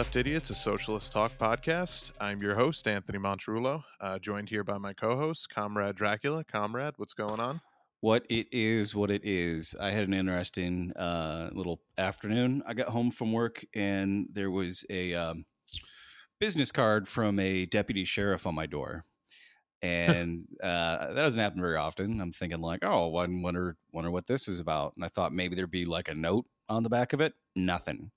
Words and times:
Left 0.00 0.16
Idiots, 0.16 0.48
a 0.48 0.54
socialist 0.54 1.12
talk 1.12 1.36
podcast. 1.36 2.12
I'm 2.18 2.40
your 2.40 2.54
host, 2.54 2.88
Anthony 2.88 3.18
Montrullo, 3.18 3.84
uh, 4.00 4.18
joined 4.18 4.48
here 4.48 4.64
by 4.64 4.78
my 4.78 4.94
co 4.94 5.14
host, 5.14 5.50
Comrade 5.50 5.94
Dracula. 5.94 6.42
Comrade, 6.42 6.94
what's 6.96 7.12
going 7.12 7.38
on? 7.38 7.60
What 8.00 8.24
it 8.30 8.46
is, 8.50 8.94
what 8.94 9.10
it 9.10 9.20
is. 9.26 9.74
I 9.78 9.90
had 9.90 10.08
an 10.08 10.14
interesting 10.14 10.94
uh, 10.96 11.50
little 11.52 11.82
afternoon. 11.98 12.62
I 12.66 12.72
got 12.72 12.88
home 12.88 13.10
from 13.10 13.34
work 13.34 13.62
and 13.74 14.26
there 14.32 14.50
was 14.50 14.86
a 14.88 15.12
um, 15.12 15.44
business 16.38 16.72
card 16.72 17.06
from 17.06 17.38
a 17.38 17.66
deputy 17.66 18.06
sheriff 18.06 18.46
on 18.46 18.54
my 18.54 18.64
door. 18.64 19.04
And 19.82 20.44
uh, 20.62 21.08
that 21.08 21.22
doesn't 21.22 21.42
happen 21.42 21.60
very 21.60 21.76
often. 21.76 22.20
I'm 22.20 22.32
thinking 22.32 22.60
like, 22.60 22.80
oh, 22.82 23.16
I 23.16 23.26
wonder, 23.26 23.76
wonder 23.92 24.10
what 24.10 24.26
this 24.26 24.46
is 24.46 24.60
about. 24.60 24.94
And 24.96 25.04
I 25.04 25.08
thought 25.08 25.32
maybe 25.32 25.56
there'd 25.56 25.70
be 25.70 25.86
like 25.86 26.10
a 26.10 26.14
note 26.14 26.44
on 26.68 26.82
the 26.82 26.90
back 26.90 27.14
of 27.14 27.22
it. 27.22 27.32
Nothing 27.56 28.10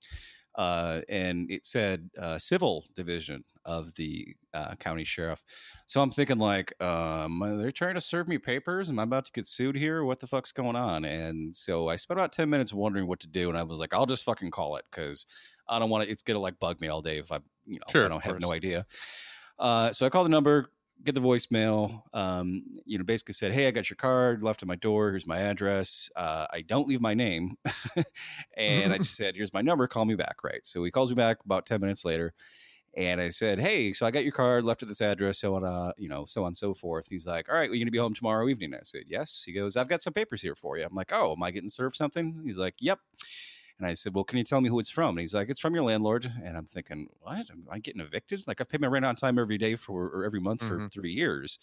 uh, 0.54 1.00
and 1.08 1.50
it 1.50 1.66
said 1.66 2.10
uh, 2.20 2.38
civil 2.38 2.84
division 2.94 3.44
of 3.64 3.94
the 3.94 4.36
uh, 4.52 4.74
county 4.76 5.04
sheriff. 5.04 5.42
So 5.86 6.00
I'm 6.00 6.10
thinking 6.10 6.38
like, 6.38 6.80
um, 6.82 7.42
they're 7.58 7.72
trying 7.72 7.94
to 7.94 8.00
serve 8.00 8.28
me 8.28 8.38
papers. 8.38 8.90
Am 8.90 8.98
I 8.98 9.02
about 9.02 9.24
to 9.26 9.32
get 9.32 9.46
sued 9.46 9.76
here? 9.76 10.04
What 10.04 10.20
the 10.20 10.26
fuck's 10.26 10.52
going 10.52 10.76
on? 10.76 11.04
And 11.04 11.54
so 11.54 11.88
I 11.88 11.96
spent 11.96 12.20
about 12.20 12.32
ten 12.32 12.48
minutes 12.50 12.72
wondering 12.72 13.06
what 13.06 13.20
to 13.20 13.26
do, 13.26 13.48
and 13.48 13.58
I 13.58 13.62
was 13.62 13.78
like, 13.78 13.94
I'll 13.94 14.06
just 14.06 14.24
fucking 14.24 14.50
call 14.50 14.76
it 14.76 14.84
because 14.90 15.26
I 15.68 15.78
don't 15.78 15.90
want 15.90 16.04
to. 16.04 16.10
It's 16.10 16.22
gonna 16.22 16.38
like 16.38 16.58
bug 16.60 16.80
me 16.80 16.88
all 16.88 17.02
day 17.02 17.18
if 17.18 17.32
I, 17.32 17.40
you 17.66 17.78
know, 17.78 17.86
sure, 17.90 18.04
I 18.04 18.08
don't 18.08 18.22
have 18.22 18.40
no 18.40 18.52
idea. 18.52 18.86
Uh, 19.58 19.92
so 19.92 20.04
I 20.04 20.08
called 20.08 20.26
the 20.26 20.30
number, 20.30 20.70
get 21.02 21.14
the 21.14 21.20
voicemail. 21.20 22.02
Um, 22.14 22.64
you 22.84 22.98
know, 22.98 23.04
basically 23.04 23.34
said, 23.34 23.52
"Hey, 23.52 23.66
I 23.66 23.70
got 23.70 23.90
your 23.90 23.96
card 23.96 24.42
left 24.42 24.62
at 24.62 24.68
my 24.68 24.76
door. 24.76 25.10
Here's 25.10 25.26
my 25.26 25.38
address. 25.38 26.10
Uh, 26.16 26.46
I 26.52 26.62
don't 26.62 26.88
leave 26.88 27.00
my 27.00 27.14
name." 27.14 27.56
and 28.56 28.92
I 28.92 28.98
just 29.04 29.16
said, 29.16 29.34
"Here's 29.36 29.52
my 29.52 29.62
number. 29.62 29.86
Call 29.86 30.04
me 30.04 30.14
back." 30.14 30.44
Right. 30.44 30.64
So 30.66 30.84
he 30.84 30.90
calls 30.90 31.10
me 31.10 31.16
back 31.16 31.38
about 31.44 31.66
ten 31.66 31.80
minutes 31.80 32.04
later, 32.04 32.32
and 32.96 33.20
I 33.20 33.30
said, 33.30 33.60
"Hey, 33.60 33.92
so 33.92 34.06
I 34.06 34.10
got 34.10 34.24
your 34.24 34.32
card 34.32 34.64
left 34.64 34.82
at 34.82 34.88
this 34.88 35.00
address. 35.00 35.40
So 35.40 35.56
on, 35.56 35.64
uh, 35.64 35.92
you 35.98 36.08
know, 36.08 36.24
so 36.26 36.42
on 36.42 36.48
and 36.48 36.56
so 36.56 36.74
forth." 36.74 37.08
He's 37.08 37.26
like, 37.26 37.48
"All 37.48 37.56
right, 37.56 37.68
well, 37.68 37.76
you 37.76 37.84
gonna 37.84 37.90
be 37.90 37.98
home 37.98 38.14
tomorrow 38.14 38.48
evening?" 38.48 38.74
I 38.74 38.80
said, 38.84 39.04
"Yes." 39.08 39.42
He 39.46 39.52
goes, 39.52 39.76
"I've 39.76 39.88
got 39.88 40.02
some 40.02 40.12
papers 40.12 40.42
here 40.42 40.54
for 40.56 40.78
you." 40.78 40.84
I'm 40.84 40.94
like, 40.94 41.12
"Oh, 41.12 41.32
am 41.32 41.42
I 41.42 41.50
getting 41.50 41.68
served 41.68 41.96
something?" 41.96 42.42
He's 42.44 42.58
like, 42.58 42.74
"Yep." 42.80 43.00
And 43.78 43.88
I 43.88 43.94
said, 43.94 44.14
Well, 44.14 44.24
can 44.24 44.38
you 44.38 44.44
tell 44.44 44.60
me 44.60 44.68
who 44.68 44.78
it's 44.78 44.90
from? 44.90 45.10
And 45.10 45.20
he's 45.20 45.34
like, 45.34 45.48
It's 45.48 45.60
from 45.60 45.74
your 45.74 45.84
landlord. 45.84 46.30
And 46.42 46.56
I'm 46.56 46.66
thinking, 46.66 47.08
What? 47.20 47.50
Am 47.50 47.66
I 47.70 47.78
getting 47.78 48.00
evicted? 48.00 48.46
Like, 48.46 48.60
I've 48.60 48.68
paid 48.68 48.80
my 48.80 48.86
rent 48.86 49.04
on 49.04 49.16
time 49.16 49.38
every 49.38 49.58
day 49.58 49.74
for, 49.74 50.06
or 50.06 50.24
every 50.24 50.40
month 50.40 50.62
for 50.62 50.76
mm-hmm. 50.76 50.86
three 50.88 51.12
years. 51.12 51.58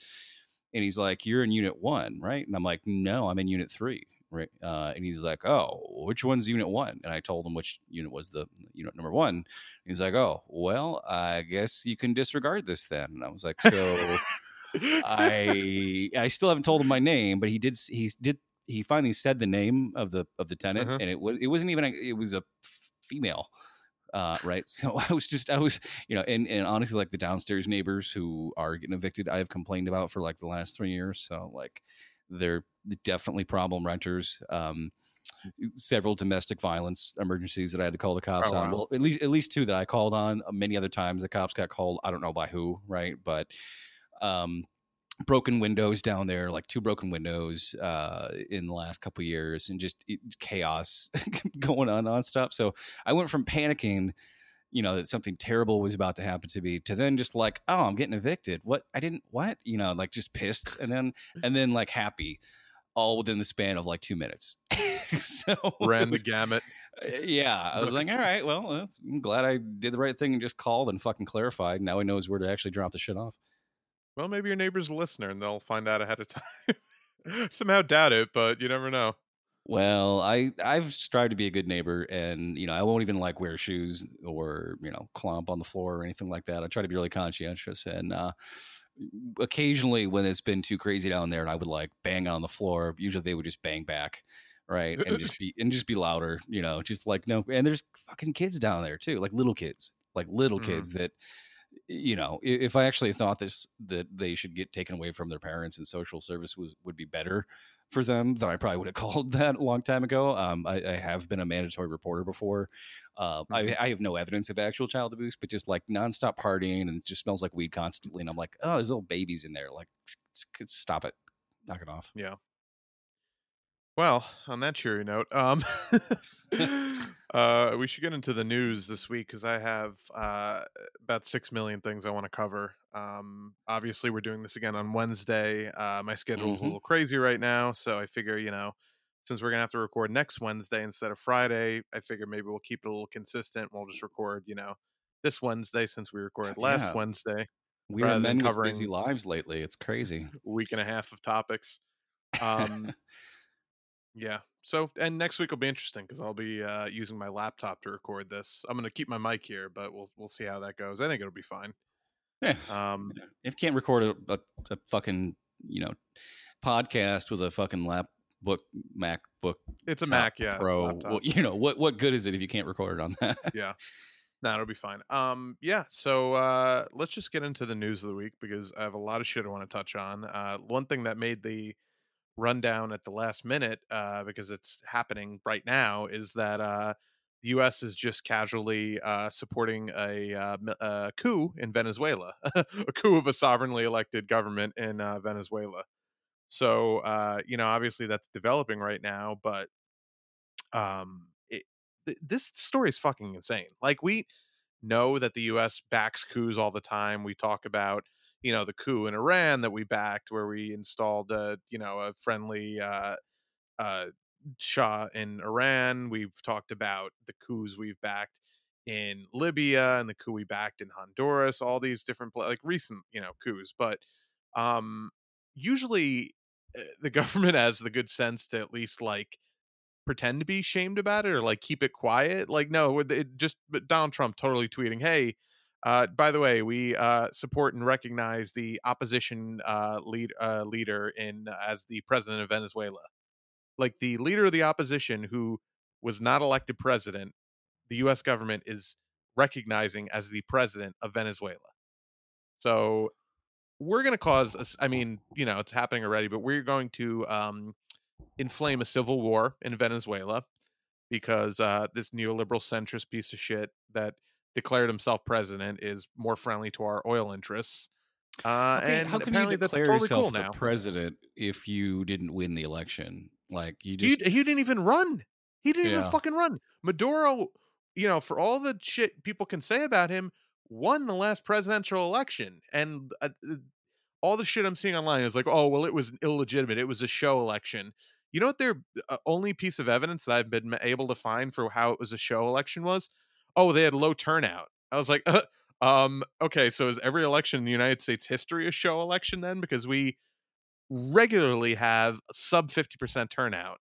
And 0.74 0.84
he's 0.84 0.98
like, 0.98 1.26
You're 1.26 1.44
in 1.44 1.52
unit 1.52 1.82
one, 1.82 2.20
right? 2.20 2.46
And 2.46 2.56
I'm 2.56 2.64
like, 2.64 2.82
No, 2.86 3.30
I'm 3.30 3.40
in 3.40 3.48
unit 3.48 3.72
three. 3.72 4.04
Right. 4.30 4.50
Uh, 4.64 4.94
and 4.96 5.04
he's 5.04 5.20
like, 5.20 5.46
Oh, 5.46 5.86
which 6.06 6.24
one's 6.24 6.48
unit 6.48 6.68
one? 6.68 7.00
And 7.04 7.14
I 7.14 7.20
told 7.20 7.46
him 7.46 7.54
which 7.54 7.80
unit 7.90 8.12
was 8.12 8.30
the 8.30 8.46
unit 8.74 8.96
number 8.96 9.12
one. 9.12 9.46
He's 9.86 10.00
like, 10.00 10.14
Oh, 10.14 10.44
well, 10.48 11.04
I 11.08 11.44
guess 11.44 11.86
you 11.86 11.96
can 11.96 12.14
disregard 12.14 12.66
this 12.66 12.86
then. 12.86 13.08
And 13.14 13.24
I 13.24 13.30
was 13.30 13.44
like, 13.44 13.62
So. 13.62 14.18
I 14.74 16.10
I 16.18 16.30
still 16.30 16.48
haven't 16.48 16.64
told 16.64 16.80
him 16.80 16.88
my 16.88 17.00
name, 17.00 17.42
but 17.42 17.50
he 17.50 17.60
did 17.60 17.78
he 17.90 18.10
did 18.22 18.38
he 18.72 18.84
finally 18.84 19.14
said 19.14 19.40
the 19.40 19.48
name 19.48 19.94
of 19.96 20.12
the 20.12 20.26
of 20.40 20.48
the 20.48 20.56
tenant, 20.56 20.88
uh-huh. 20.88 20.98
and 21.02 21.10
it 21.10 21.20
was 21.20 21.38
it 21.42 21.48
wasn't 21.48 21.70
even 21.70 21.86
a, 21.86 21.90
it 21.90 22.14
was 22.14 22.34
a 22.34 22.44
female. 23.04 23.48
Uh, 24.14 24.38
right. 24.44 24.64
So 24.68 24.98
I 24.98 25.14
was 25.14 25.28
just, 25.28 25.50
I 25.50 25.58
was, 25.58 25.80
you 26.08 26.16
know, 26.16 26.24
and, 26.28 26.48
and 26.48 26.66
honestly, 26.66 26.98
like 26.98 27.12
the 27.12 27.18
downstairs 27.18 27.68
neighbors 27.68 28.12
who 28.12 28.54
are 28.58 28.78
getting 28.78 28.96
evicted, 28.96 29.30
I 29.30 29.38
have 29.38 29.50
complained 29.50 29.88
about 29.88 30.12
for 30.12 30.22
like 30.22 30.40
the 30.40 30.48
last 30.48 30.76
three 30.76 30.92
years. 30.92 31.26
So 31.28 31.52
like 31.54 31.82
they're 32.30 32.64
definitely 33.04 33.44
problem 33.44 33.86
renters. 33.86 34.40
Um, 34.50 34.92
several 35.76 36.16
domestic 36.16 36.60
violence 36.60 37.16
emergencies 37.20 37.72
that 37.72 37.82
I 37.82 37.86
had 37.86 37.94
to 37.94 38.00
call 38.00 38.16
the 38.16 38.22
cops 38.22 38.52
oh, 38.52 38.58
on. 38.58 38.72
Well, 38.72 38.88
at 38.92 39.02
least, 39.02 39.22
at 39.22 39.30
least 39.30 39.52
two 39.52 39.66
that 39.66 39.76
I 39.76 39.86
called 39.86 40.14
on 40.14 40.42
many 40.52 40.78
other 40.78 40.90
times. 40.90 41.22
The 41.22 41.30
cops 41.30 41.54
got 41.54 41.70
called. 41.70 42.00
I 42.04 42.12
don't 42.12 42.22
know 42.22 42.34
by 42.34 42.48
who, 42.48 42.80
right. 42.88 43.16
But, 43.24 43.48
um, 44.22 44.66
broken 45.26 45.60
windows 45.60 46.02
down 46.02 46.28
there, 46.28 46.50
like 46.50 46.68
two 46.68 46.82
broken 46.82 47.10
windows 47.10 47.76
uh, 47.82 48.30
in 48.50 48.68
the 48.68 48.74
last 48.74 49.02
couple 49.02 49.24
years, 49.24 49.70
and 49.70 49.80
just 49.80 50.04
chaos 50.40 51.10
going 51.60 51.90
on 51.90 52.06
nonstop. 52.06 52.54
So 52.54 52.74
I 53.06 53.14
went 53.14 53.30
from 53.30 53.46
panicking, 53.46 54.12
you 54.72 54.82
know, 54.82 54.96
that 54.96 55.08
something 55.08 55.38
terrible 55.38 55.82
was 55.82 55.94
about 55.94 56.16
to 56.18 56.22
happen 56.22 56.50
to 56.50 56.62
me, 56.62 56.80
to 56.82 56.96
then 56.96 57.18
just 57.18 57.36
like, 57.36 57.62
oh, 57.68 57.84
I'm 57.84 57.96
getting 57.96 58.14
evicted. 58.14 58.62
What? 58.64 58.84
I 58.94 59.00
didn't. 59.00 59.24
What? 59.30 59.58
You 59.64 59.78
know, 59.78 59.94
like 59.94 60.12
just 60.12 60.34
pissed, 60.34 60.78
and 60.80 60.92
then 60.92 61.14
and 61.44 61.56
then 61.56 61.74
like 61.74 61.90
happy, 61.90 62.40
all 62.96 63.18
within 63.18 63.38
the 63.38 63.46
span 63.46 63.78
of 63.78 63.86
like 63.86 64.02
two 64.02 64.16
minutes. 64.16 64.58
so 65.20 65.56
ran 65.82 66.12
the 66.12 66.20
gamut. 66.20 66.64
Uh, 67.02 67.18
yeah, 67.24 67.72
I 67.74 67.82
was 67.82 67.94
like, 67.94 68.10
all 68.10 68.18
right, 68.18 68.46
well, 68.46 68.88
I'm 69.04 69.22
glad 69.22 69.46
I 69.46 69.58
did 69.58 69.94
the 69.94 69.98
right 69.98 70.18
thing 70.18 70.34
and 70.34 70.42
just 70.42 70.58
called 70.58 70.90
and 70.90 71.02
fucking 71.02 71.26
clarified. 71.26 71.82
Now 71.82 72.00
he 72.00 72.06
knows 72.06 72.28
where 72.28 72.40
to 72.40 72.50
actually 72.50 72.72
drop 72.72 72.92
the 72.92 73.00
shit 73.00 73.18
off. 73.18 73.36
Well, 74.16 74.28
maybe 74.28 74.50
your 74.50 74.56
neighbor's 74.56 74.90
a 74.90 74.94
listener 74.94 75.30
and 75.30 75.42
they'll 75.42 75.60
find 75.60 75.88
out 75.88 76.02
ahead 76.02 76.20
of 76.20 76.28
time. 76.28 77.48
Somehow 77.52 77.82
doubt 77.82 78.14
it, 78.14 78.30
but 78.34 78.60
you 78.62 78.68
never 78.68 78.92
know. 78.92 79.16
Well, 79.66 80.22
I 80.22 80.52
I've 80.64 80.92
strived 80.92 81.30
to 81.30 81.36
be 81.36 81.46
a 81.46 81.52
good 81.52 81.68
neighbor, 81.68 82.04
and 82.04 82.58
you 82.58 82.66
know 82.66 82.74
I 82.74 82.82
won't 82.82 83.04
even 83.04 83.20
like 83.20 83.40
wear 83.40 83.58
shoes 83.58 84.08
or 84.26 84.76
you 84.82 84.92
know 84.92 85.08
clomp 85.16 85.50
on 85.50 85.60
the 85.60 85.66
floor 85.66 85.98
or 85.98 86.04
anything 86.04 86.30
like 86.30 86.46
that. 86.46 86.64
I 86.64 86.68
try 86.68 86.82
to 86.82 86.88
be 86.88 86.96
really 86.96 87.10
conscientious, 87.10 87.86
and 87.86 88.12
uh, 88.12 88.32
occasionally 89.40 90.08
when 90.08 90.26
it's 90.26 90.42
been 90.42 90.64
too 90.64 90.78
crazy 90.78 91.10
down 91.10 91.30
there, 91.30 91.42
and 91.42 91.50
I 91.50 91.56
would 91.56 91.68
like 91.68 91.92
bang 92.04 92.28
on 92.28 92.42
the 92.42 92.48
floor. 92.48 92.96
Usually 92.98 93.22
they 93.22 93.36
would 93.36 93.46
just 93.46 93.62
bang 93.62 93.84
back, 93.84 94.24
right, 94.68 95.00
and 95.06 95.20
just 95.20 95.38
be 95.38 95.54
and 95.60 95.72
just 95.72 95.86
be 95.86 95.96
louder, 95.96 96.40
you 96.48 96.64
know, 96.64 96.82
just 96.82 97.06
like 97.06 97.28
no. 97.28 97.46
And 97.48 97.66
there's 97.66 97.84
fucking 98.08 98.34
kids 98.34 98.58
down 98.58 98.84
there 98.84 98.98
too, 98.98 99.20
like 99.20 99.32
little 99.32 99.56
kids, 99.56 99.94
like 100.16 100.28
little 100.28 100.60
mm. 100.62 100.66
kids 100.66 100.94
that 100.94 101.12
you 101.88 102.16
know, 102.16 102.40
if 102.42 102.76
I 102.76 102.86
actually 102.86 103.14
thought 103.14 103.40
this 103.40 103.68
that 103.88 104.08
they 104.16 104.36
should 104.36 104.56
get 104.56 104.72
taken 104.72 104.96
away 104.96 105.12
from 105.12 105.30
their 105.30 105.40
parents 105.40 105.78
and 105.78 105.88
social 105.88 106.22
service 106.22 106.56
was, 106.58 106.76
would 106.84 106.96
be 106.96 107.06
better 107.06 107.46
for 107.92 108.04
them, 108.04 108.36
then 108.36 108.50
I 108.50 108.56
probably 108.56 108.78
would 108.78 108.88
have 108.88 108.94
called 108.96 109.32
that 109.34 109.56
a 109.56 109.64
long 109.64 109.82
time 109.82 110.04
ago. 110.04 110.36
Um, 110.36 110.66
I, 110.66 110.84
I, 110.84 110.96
have 110.96 111.28
been 111.28 111.42
a 111.42 111.46
mandatory 111.46 111.88
reporter 111.88 112.24
before. 112.24 112.70
Uh, 113.18 113.44
I, 113.52 113.64
mm-hmm. 113.64 113.84
I, 113.84 113.90
have 113.90 114.00
no 114.00 114.16
evidence 114.16 114.50
of 114.50 114.58
actual 114.58 114.88
child 114.88 115.14
abuse, 115.14 115.36
but 115.40 115.50
just 115.50 115.68
like 115.68 115.84
nonstop 115.90 116.38
partying 116.38 116.82
and 116.84 116.98
it 116.98 117.06
just 117.06 117.22
smells 117.22 117.42
like 117.42 117.54
weed 117.54 117.72
constantly. 117.72 118.22
And 118.22 118.30
I'm 118.30 118.38
like, 118.38 118.56
oh, 118.64 118.76
there's 118.76 118.90
little 118.90 119.02
babies 119.02 119.44
in 119.44 119.54
there. 119.54 119.68
Like, 119.74 119.88
stop 120.66 121.04
it, 121.04 121.14
knock 121.68 121.82
it 121.82 121.90
off. 121.90 122.12
Yeah. 122.16 122.36
Well, 123.98 124.26
on 124.48 124.62
that 124.62 124.76
cheery 124.76 125.04
note, 125.04 125.28
um, 125.34 125.64
uh, 127.34 127.76
we 127.78 127.88
should 127.88 128.04
get 128.04 128.14
into 128.14 128.34
the 128.34 128.44
news 128.44 128.88
this 128.88 129.10
week 129.10 129.28
because 129.28 129.44
I 129.44 129.60
have 129.60 130.00
uh, 130.16 130.64
about 131.04 131.26
six 131.26 131.52
million 131.52 131.82
things 131.82 132.06
I 132.06 132.10
want 132.10 132.26
to 132.26 132.30
cover. 132.30 132.74
Um, 132.94 133.54
obviously, 133.68 134.10
we're 134.10 134.22
doing 134.22 134.44
this 134.44 134.56
again 134.56 134.76
on 134.76 134.92
Wednesday. 134.94 135.72
Uh, 135.72 136.02
my 136.04 136.16
schedule 136.16 136.54
is 136.54 136.58
mm-hmm. 136.58 136.66
a 136.66 136.68
little 136.68 136.80
crazy 136.80 137.18
right 137.18 137.40
now, 137.40 137.72
so 137.72 138.00
I 138.00 138.06
figure, 138.06 138.38
you 138.38 138.52
know, 138.52 138.72
since 139.28 139.42
we're 139.42 139.52
gonna 139.52 139.62
have 139.62 139.72
to 139.72 139.80
record 139.80 140.12
next 140.12 140.42
Wednesday 140.42 140.84
instead 140.84 141.12
of 141.12 141.20
Friday, 141.20 141.82
I 141.94 142.00
figure 142.00 142.26
maybe 142.26 142.48
we'll 142.48 142.60
keep 142.60 142.82
it 142.84 142.88
a 142.88 142.92
little 142.92 143.08
consistent. 143.08 143.70
We'll 143.72 143.86
just 143.86 144.04
record, 144.04 144.44
you 144.46 144.56
know, 144.56 144.74
this 145.24 145.42
Wednesday 145.42 145.86
since 145.86 146.12
we 146.12 146.20
recorded 146.22 146.58
last 146.58 146.88
yeah. 146.88 146.94
Wednesday. 146.94 147.48
We 147.90 148.04
are 148.04 148.20
men 148.20 148.40
covering 148.40 148.70
with 148.70 148.78
busy 148.78 148.88
lives 148.88 149.26
lately. 149.26 149.62
It's 149.62 149.76
crazy. 149.76 150.28
week 150.46 150.72
and 150.72 150.80
a 150.80 150.86
half 150.86 151.12
of 151.12 151.22
topics. 151.22 151.80
Um, 152.42 152.94
Yeah. 154.14 154.40
So, 154.64 154.92
and 155.00 155.18
next 155.18 155.40
week 155.40 155.52
will 155.52 155.58
be 155.58 155.68
interesting 155.68 156.04
because 156.04 156.20
I'll 156.20 156.34
be 156.34 156.64
uh, 156.64 156.86
using 156.86 157.18
my 157.18 157.30
laptop 157.30 157.82
to 157.82 157.90
record 157.90 158.30
this. 158.30 158.64
I'm 158.70 158.78
going 158.78 158.86
to 158.86 158.92
keep 158.92 159.10
my 159.10 159.18
mic 159.18 159.44
here, 159.44 159.70
but 159.70 159.94
we'll 159.94 160.10
we'll 160.18 160.30
see 160.30 160.46
how 160.46 160.60
that 160.60 160.78
goes. 160.78 161.02
I 161.02 161.08
think 161.08 161.22
it'll 161.22 161.32
be 161.32 161.42
fine. 161.42 161.74
Yeah. 162.42 162.56
Um, 162.70 163.12
if 163.44 163.54
you 163.54 163.68
can't 163.68 163.76
record 163.76 164.04
a, 164.04 164.34
a, 164.34 164.40
a, 164.72 164.78
fucking 164.90 165.36
you 165.68 165.82
know 165.82 165.94
podcast 166.64 167.32
with 167.32 167.42
a 167.42 167.52
fucking 167.52 167.86
lap 167.86 168.08
book 168.42 168.62
MacBook, 169.00 169.56
it's 169.88 170.04
a 170.04 170.08
Mac, 170.08 170.40
yeah, 170.40 170.58
Pro. 170.58 171.00
Well, 171.04 171.20
you 171.24 171.42
know 171.42 171.56
what 171.56 171.78
what 171.78 171.98
good 171.98 172.14
is 172.14 172.26
it 172.26 172.36
if 172.36 172.42
you 172.42 172.48
can't 172.48 172.68
record 172.68 173.00
it 173.00 173.04
on 173.04 173.16
that? 173.22 173.38
yeah. 173.56 173.74
No, 174.44 174.56
it'll 174.56 174.66
be 174.66 174.74
fine. 174.74 175.02
Um, 175.12 175.56
yeah. 175.62 175.84
So 175.90 176.34
uh, 176.34 176.86
let's 176.94 177.12
just 177.12 177.32
get 177.32 177.44
into 177.44 177.68
the 177.68 177.76
news 177.76 178.04
of 178.04 178.10
the 178.10 178.16
week 178.16 178.34
because 178.42 178.74
I 178.76 178.82
have 178.82 178.96
a 178.96 179.00
lot 179.00 179.22
of 179.22 179.28
shit 179.28 179.46
I 179.46 179.50
want 179.50 179.70
to 179.70 179.78
touch 179.78 179.96
on. 179.96 180.26
Uh, 180.26 180.58
one 180.58 180.86
thing 180.86 181.04
that 181.04 181.18
made 181.18 181.44
the 181.44 181.76
rundown 182.38 182.92
at 182.94 183.04
the 183.04 183.12
last 183.12 183.46
minute 183.46 183.80
uh, 183.92 184.24
because 184.24 184.50
it's 184.50 184.80
happening 184.86 185.40
right 185.46 185.64
now 185.66 186.06
is 186.08 186.34
that 186.34 186.62
uh, 186.62 186.94
the 187.44 187.50
U.S. 187.50 187.84
is 187.84 187.96
just 187.96 188.24
casually 188.24 189.00
uh, 189.02 189.30
supporting 189.30 189.90
a, 189.90 190.34
uh, 190.34 190.58
a, 190.80 191.12
coup 191.18 191.54
in 191.58 191.74
Venezuela, 191.74 192.34
a 192.56 192.66
coup 192.96 193.18
of 193.18 193.28
a 193.28 193.34
sovereignly 193.34 193.84
elected 193.84 194.28
government 194.28 194.74
in 194.78 195.02
uh, 195.02 195.20
Venezuela. 195.20 195.84
So 196.50 197.00
uh, 197.00 197.40
you 197.46 197.58
know, 197.58 197.68
obviously 197.68 198.08
that's 198.08 198.28
developing 198.34 198.80
right 198.80 199.02
now, 199.02 199.40
but 199.42 199.70
um, 200.74 201.28
it, 201.50 201.64
th- 202.06 202.18
this 202.22 202.52
story 202.54 202.90
is 202.90 202.98
fucking 202.98 203.36
insane. 203.36 203.68
Like 203.82 204.04
we 204.04 204.26
know 204.84 205.20
that 205.20 205.34
the 205.34 205.42
U.S. 205.44 205.82
backs 205.92 206.24
coups 206.24 206.58
all 206.58 206.72
the 206.72 206.82
time. 206.82 207.24
We 207.24 207.36
talk 207.36 207.66
about 207.66 208.04
you 208.42 208.52
know 208.52 208.66
the 208.66 208.74
coup 208.74 209.08
in 209.08 209.14
Iran 209.14 209.62
that 209.62 209.72
we 209.72 209.84
backed, 209.84 210.32
where 210.32 210.48
we 210.48 210.74
installed 210.74 211.32
a 211.32 211.58
you 211.70 211.80
know 211.80 212.00
a 212.00 212.14
friendly 212.22 212.80
uh, 212.80 213.16
uh, 213.80 214.06
Shah 214.58 215.08
in 215.14 215.42
Iran. 215.42 216.10
We've 216.10 216.34
talked 216.44 216.72
about 216.72 217.12
the 217.28 217.34
coups 217.46 217.78
we've 217.78 218.00
backed 218.02 218.40
in 218.86 219.28
Libya 219.34 220.00
and 220.00 220.10
the 220.10 220.14
coup 220.16 220.32
we 220.32 220.44
backed 220.44 220.82
in 220.82 220.90
Honduras, 220.96 221.62
all 221.62 221.80
these 221.80 222.04
different 222.04 222.34
like 222.36 222.60
recent, 222.64 223.02
you 223.12 223.22
know, 223.22 223.32
coups. 223.44 223.74
But 223.78 224.00
um 224.56 225.12
usually 225.56 226.32
uh, 226.78 226.84
the 227.02 227.10
government 227.22 227.56
has 227.56 227.80
the 227.80 227.90
good 227.90 228.10
sense 228.10 228.48
to 228.48 228.60
at 228.60 228.74
least 228.74 229.02
like 229.02 229.38
pretend 230.06 230.40
to 230.42 230.46
be 230.46 230.62
shamed 230.62 230.98
about 231.00 231.26
it 231.26 231.32
or 231.32 231.42
like 231.42 231.62
keep 231.62 231.84
it 231.84 231.94
quiet. 231.94 232.50
Like 232.50 232.72
no, 232.72 233.00
it 233.00 233.38
just 233.38 233.58
but 233.70 233.88
Donald 233.88 234.14
Trump 234.14 234.36
totally 234.36 234.68
tweeting, 234.70 235.02
"Hey, 235.02 235.36
uh, 235.84 236.08
by 236.08 236.32
the 236.32 236.40
way, 236.40 236.62
we 236.62 236.96
uh, 236.96 237.30
support 237.32 237.74
and 237.74 237.86
recognize 237.86 238.52
the 238.52 238.80
opposition 238.86 239.60
uh, 239.66 240.00
lead 240.04 240.32
uh, 240.40 240.64
leader 240.64 241.12
in 241.18 241.46
as 241.68 241.86
the 241.90 242.02
president 242.02 242.42
of 242.42 242.50
Venezuela." 242.50 243.00
Like 243.78 243.96
the 244.00 244.18
leader 244.18 244.46
of 244.46 244.52
the 244.52 244.64
opposition 244.64 245.24
who 245.24 245.60
was 246.02 246.22
not 246.22 246.42
elected 246.42 246.78
president, 246.78 247.34
the 247.90 247.98
U.S. 247.98 248.22
government 248.22 248.64
is 248.66 248.96
recognizing 249.38 250.10
as 250.12 250.30
the 250.30 250.42
president 250.48 250.96
of 251.02 251.14
Venezuela. 251.14 251.58
So 252.60 253.10
we're 253.80 254.04
going 254.04 254.14
to 254.14 254.20
cause, 254.20 254.56
a, 254.56 254.84
I 254.84 254.88
mean, 254.88 255.20
you 255.36 255.46
know, 255.46 255.60
it's 255.60 255.72
happening 255.72 256.04
already, 256.04 256.28
but 256.28 256.40
we're 256.40 256.62
going 256.62 256.90
to 256.92 257.28
um, 257.28 257.74
inflame 258.38 258.82
a 258.82 258.86
civil 258.86 259.22
war 259.22 259.56
in 259.62 259.76
Venezuela 259.76 260.44
because 261.10 261.60
uh, 261.60 261.88
this 261.96 262.12
neoliberal 262.12 262.62
centrist 262.62 263.10
piece 263.10 263.34
of 263.34 263.40
shit 263.40 263.72
that 263.94 264.14
declared 264.56 264.90
himself 264.90 265.26
president 265.26 265.80
is 265.82 266.08
more 266.18 266.36
friendly 266.36 266.72
to 266.72 266.84
our 266.84 267.02
oil 267.08 267.32
interests. 267.32 267.90
Uh, 268.44 268.80
Okay, 268.80 269.00
and 269.02 269.08
how 269.08 269.20
can 269.20 269.34
you 269.36 269.46
declare 269.46 269.86
totally 269.86 269.90
yourself 269.90 270.10
cool 270.10 270.32
the 270.32 270.44
now. 270.44 270.52
president 270.52 271.18
if 271.36 271.68
you 271.68 272.06
didn't 272.06 272.34
win 272.34 272.56
the 272.56 272.64
election? 272.64 273.30
Like 273.50 273.84
you 273.86 273.98
just 273.98 274.22
he 274.22 274.44
didn't 274.44 274.60
even 274.60 274.80
run. 274.84 275.24
He 275.64 275.74
didn't 275.74 275.92
Yeah. 275.92 275.92
even 275.92 276.04
fucking 276.04 276.34
run. 276.34 276.60
Maduro, 276.84 277.48
you 277.96 278.08
know, 278.08 278.20
for 278.20 278.40
all 278.40 278.60
the 278.60 278.78
shit 278.82 279.24
people 279.24 279.46
can 279.46 279.62
say 279.62 279.84
about 279.84 280.10
him, 280.10 280.32
won 280.70 281.06
the 281.06 281.14
last 281.16 281.46
presidential 281.46 282.06
election, 282.06 282.62
and 282.74 283.12
uh, 283.22 283.30
all 284.22 284.38
the 284.38 284.46
shit 284.46 284.66
I'm 284.66 284.76
seeing 284.76 284.96
online 284.96 285.24
is 285.24 285.36
like, 285.36 285.48
oh 285.48 285.68
well, 285.68 285.86
it 285.86 285.94
was 285.94 286.12
illegitimate. 286.22 286.78
It 286.78 286.88
was 286.88 287.02
a 287.02 287.08
show 287.08 287.40
election. 287.42 287.94
You 288.32 288.40
know 288.40 288.48
what 288.48 288.60
their 288.60 288.84
uh, 289.10 289.18
only 289.26 289.54
piece 289.54 289.80
of 289.80 289.90
evidence 289.90 290.26
that 290.26 290.36
I've 290.36 290.50
been 290.50 290.76
able 290.82 291.08
to 291.10 291.16
find 291.16 291.54
for 291.54 291.70
how 291.70 291.92
it 291.92 292.00
was 292.00 292.14
a 292.14 292.18
show 292.18 292.48
election 292.48 292.84
was? 292.84 293.10
Oh, 293.56 293.72
they 293.72 293.84
had 293.84 293.94
low 293.94 294.14
turnout. 294.14 294.70
I 294.92 294.98
was 294.98 295.10
like, 295.10 295.24
uh, 295.26 295.42
um, 295.82 296.24
okay, 296.42 296.70
so 296.70 296.88
is 296.90 297.00
every 297.04 297.24
election 297.24 297.58
in 297.60 297.66
the 297.66 297.72
United 297.72 298.02
States 298.02 298.28
history 298.28 298.68
a 298.68 298.72
show 298.72 299.02
election 299.02 299.42
then? 299.42 299.60
Because 299.60 299.88
we 299.88 300.18
regularly 300.90 301.76
have 301.76 302.20
sub 302.34 302.70
50% 302.70 303.30
turnout 303.30 303.78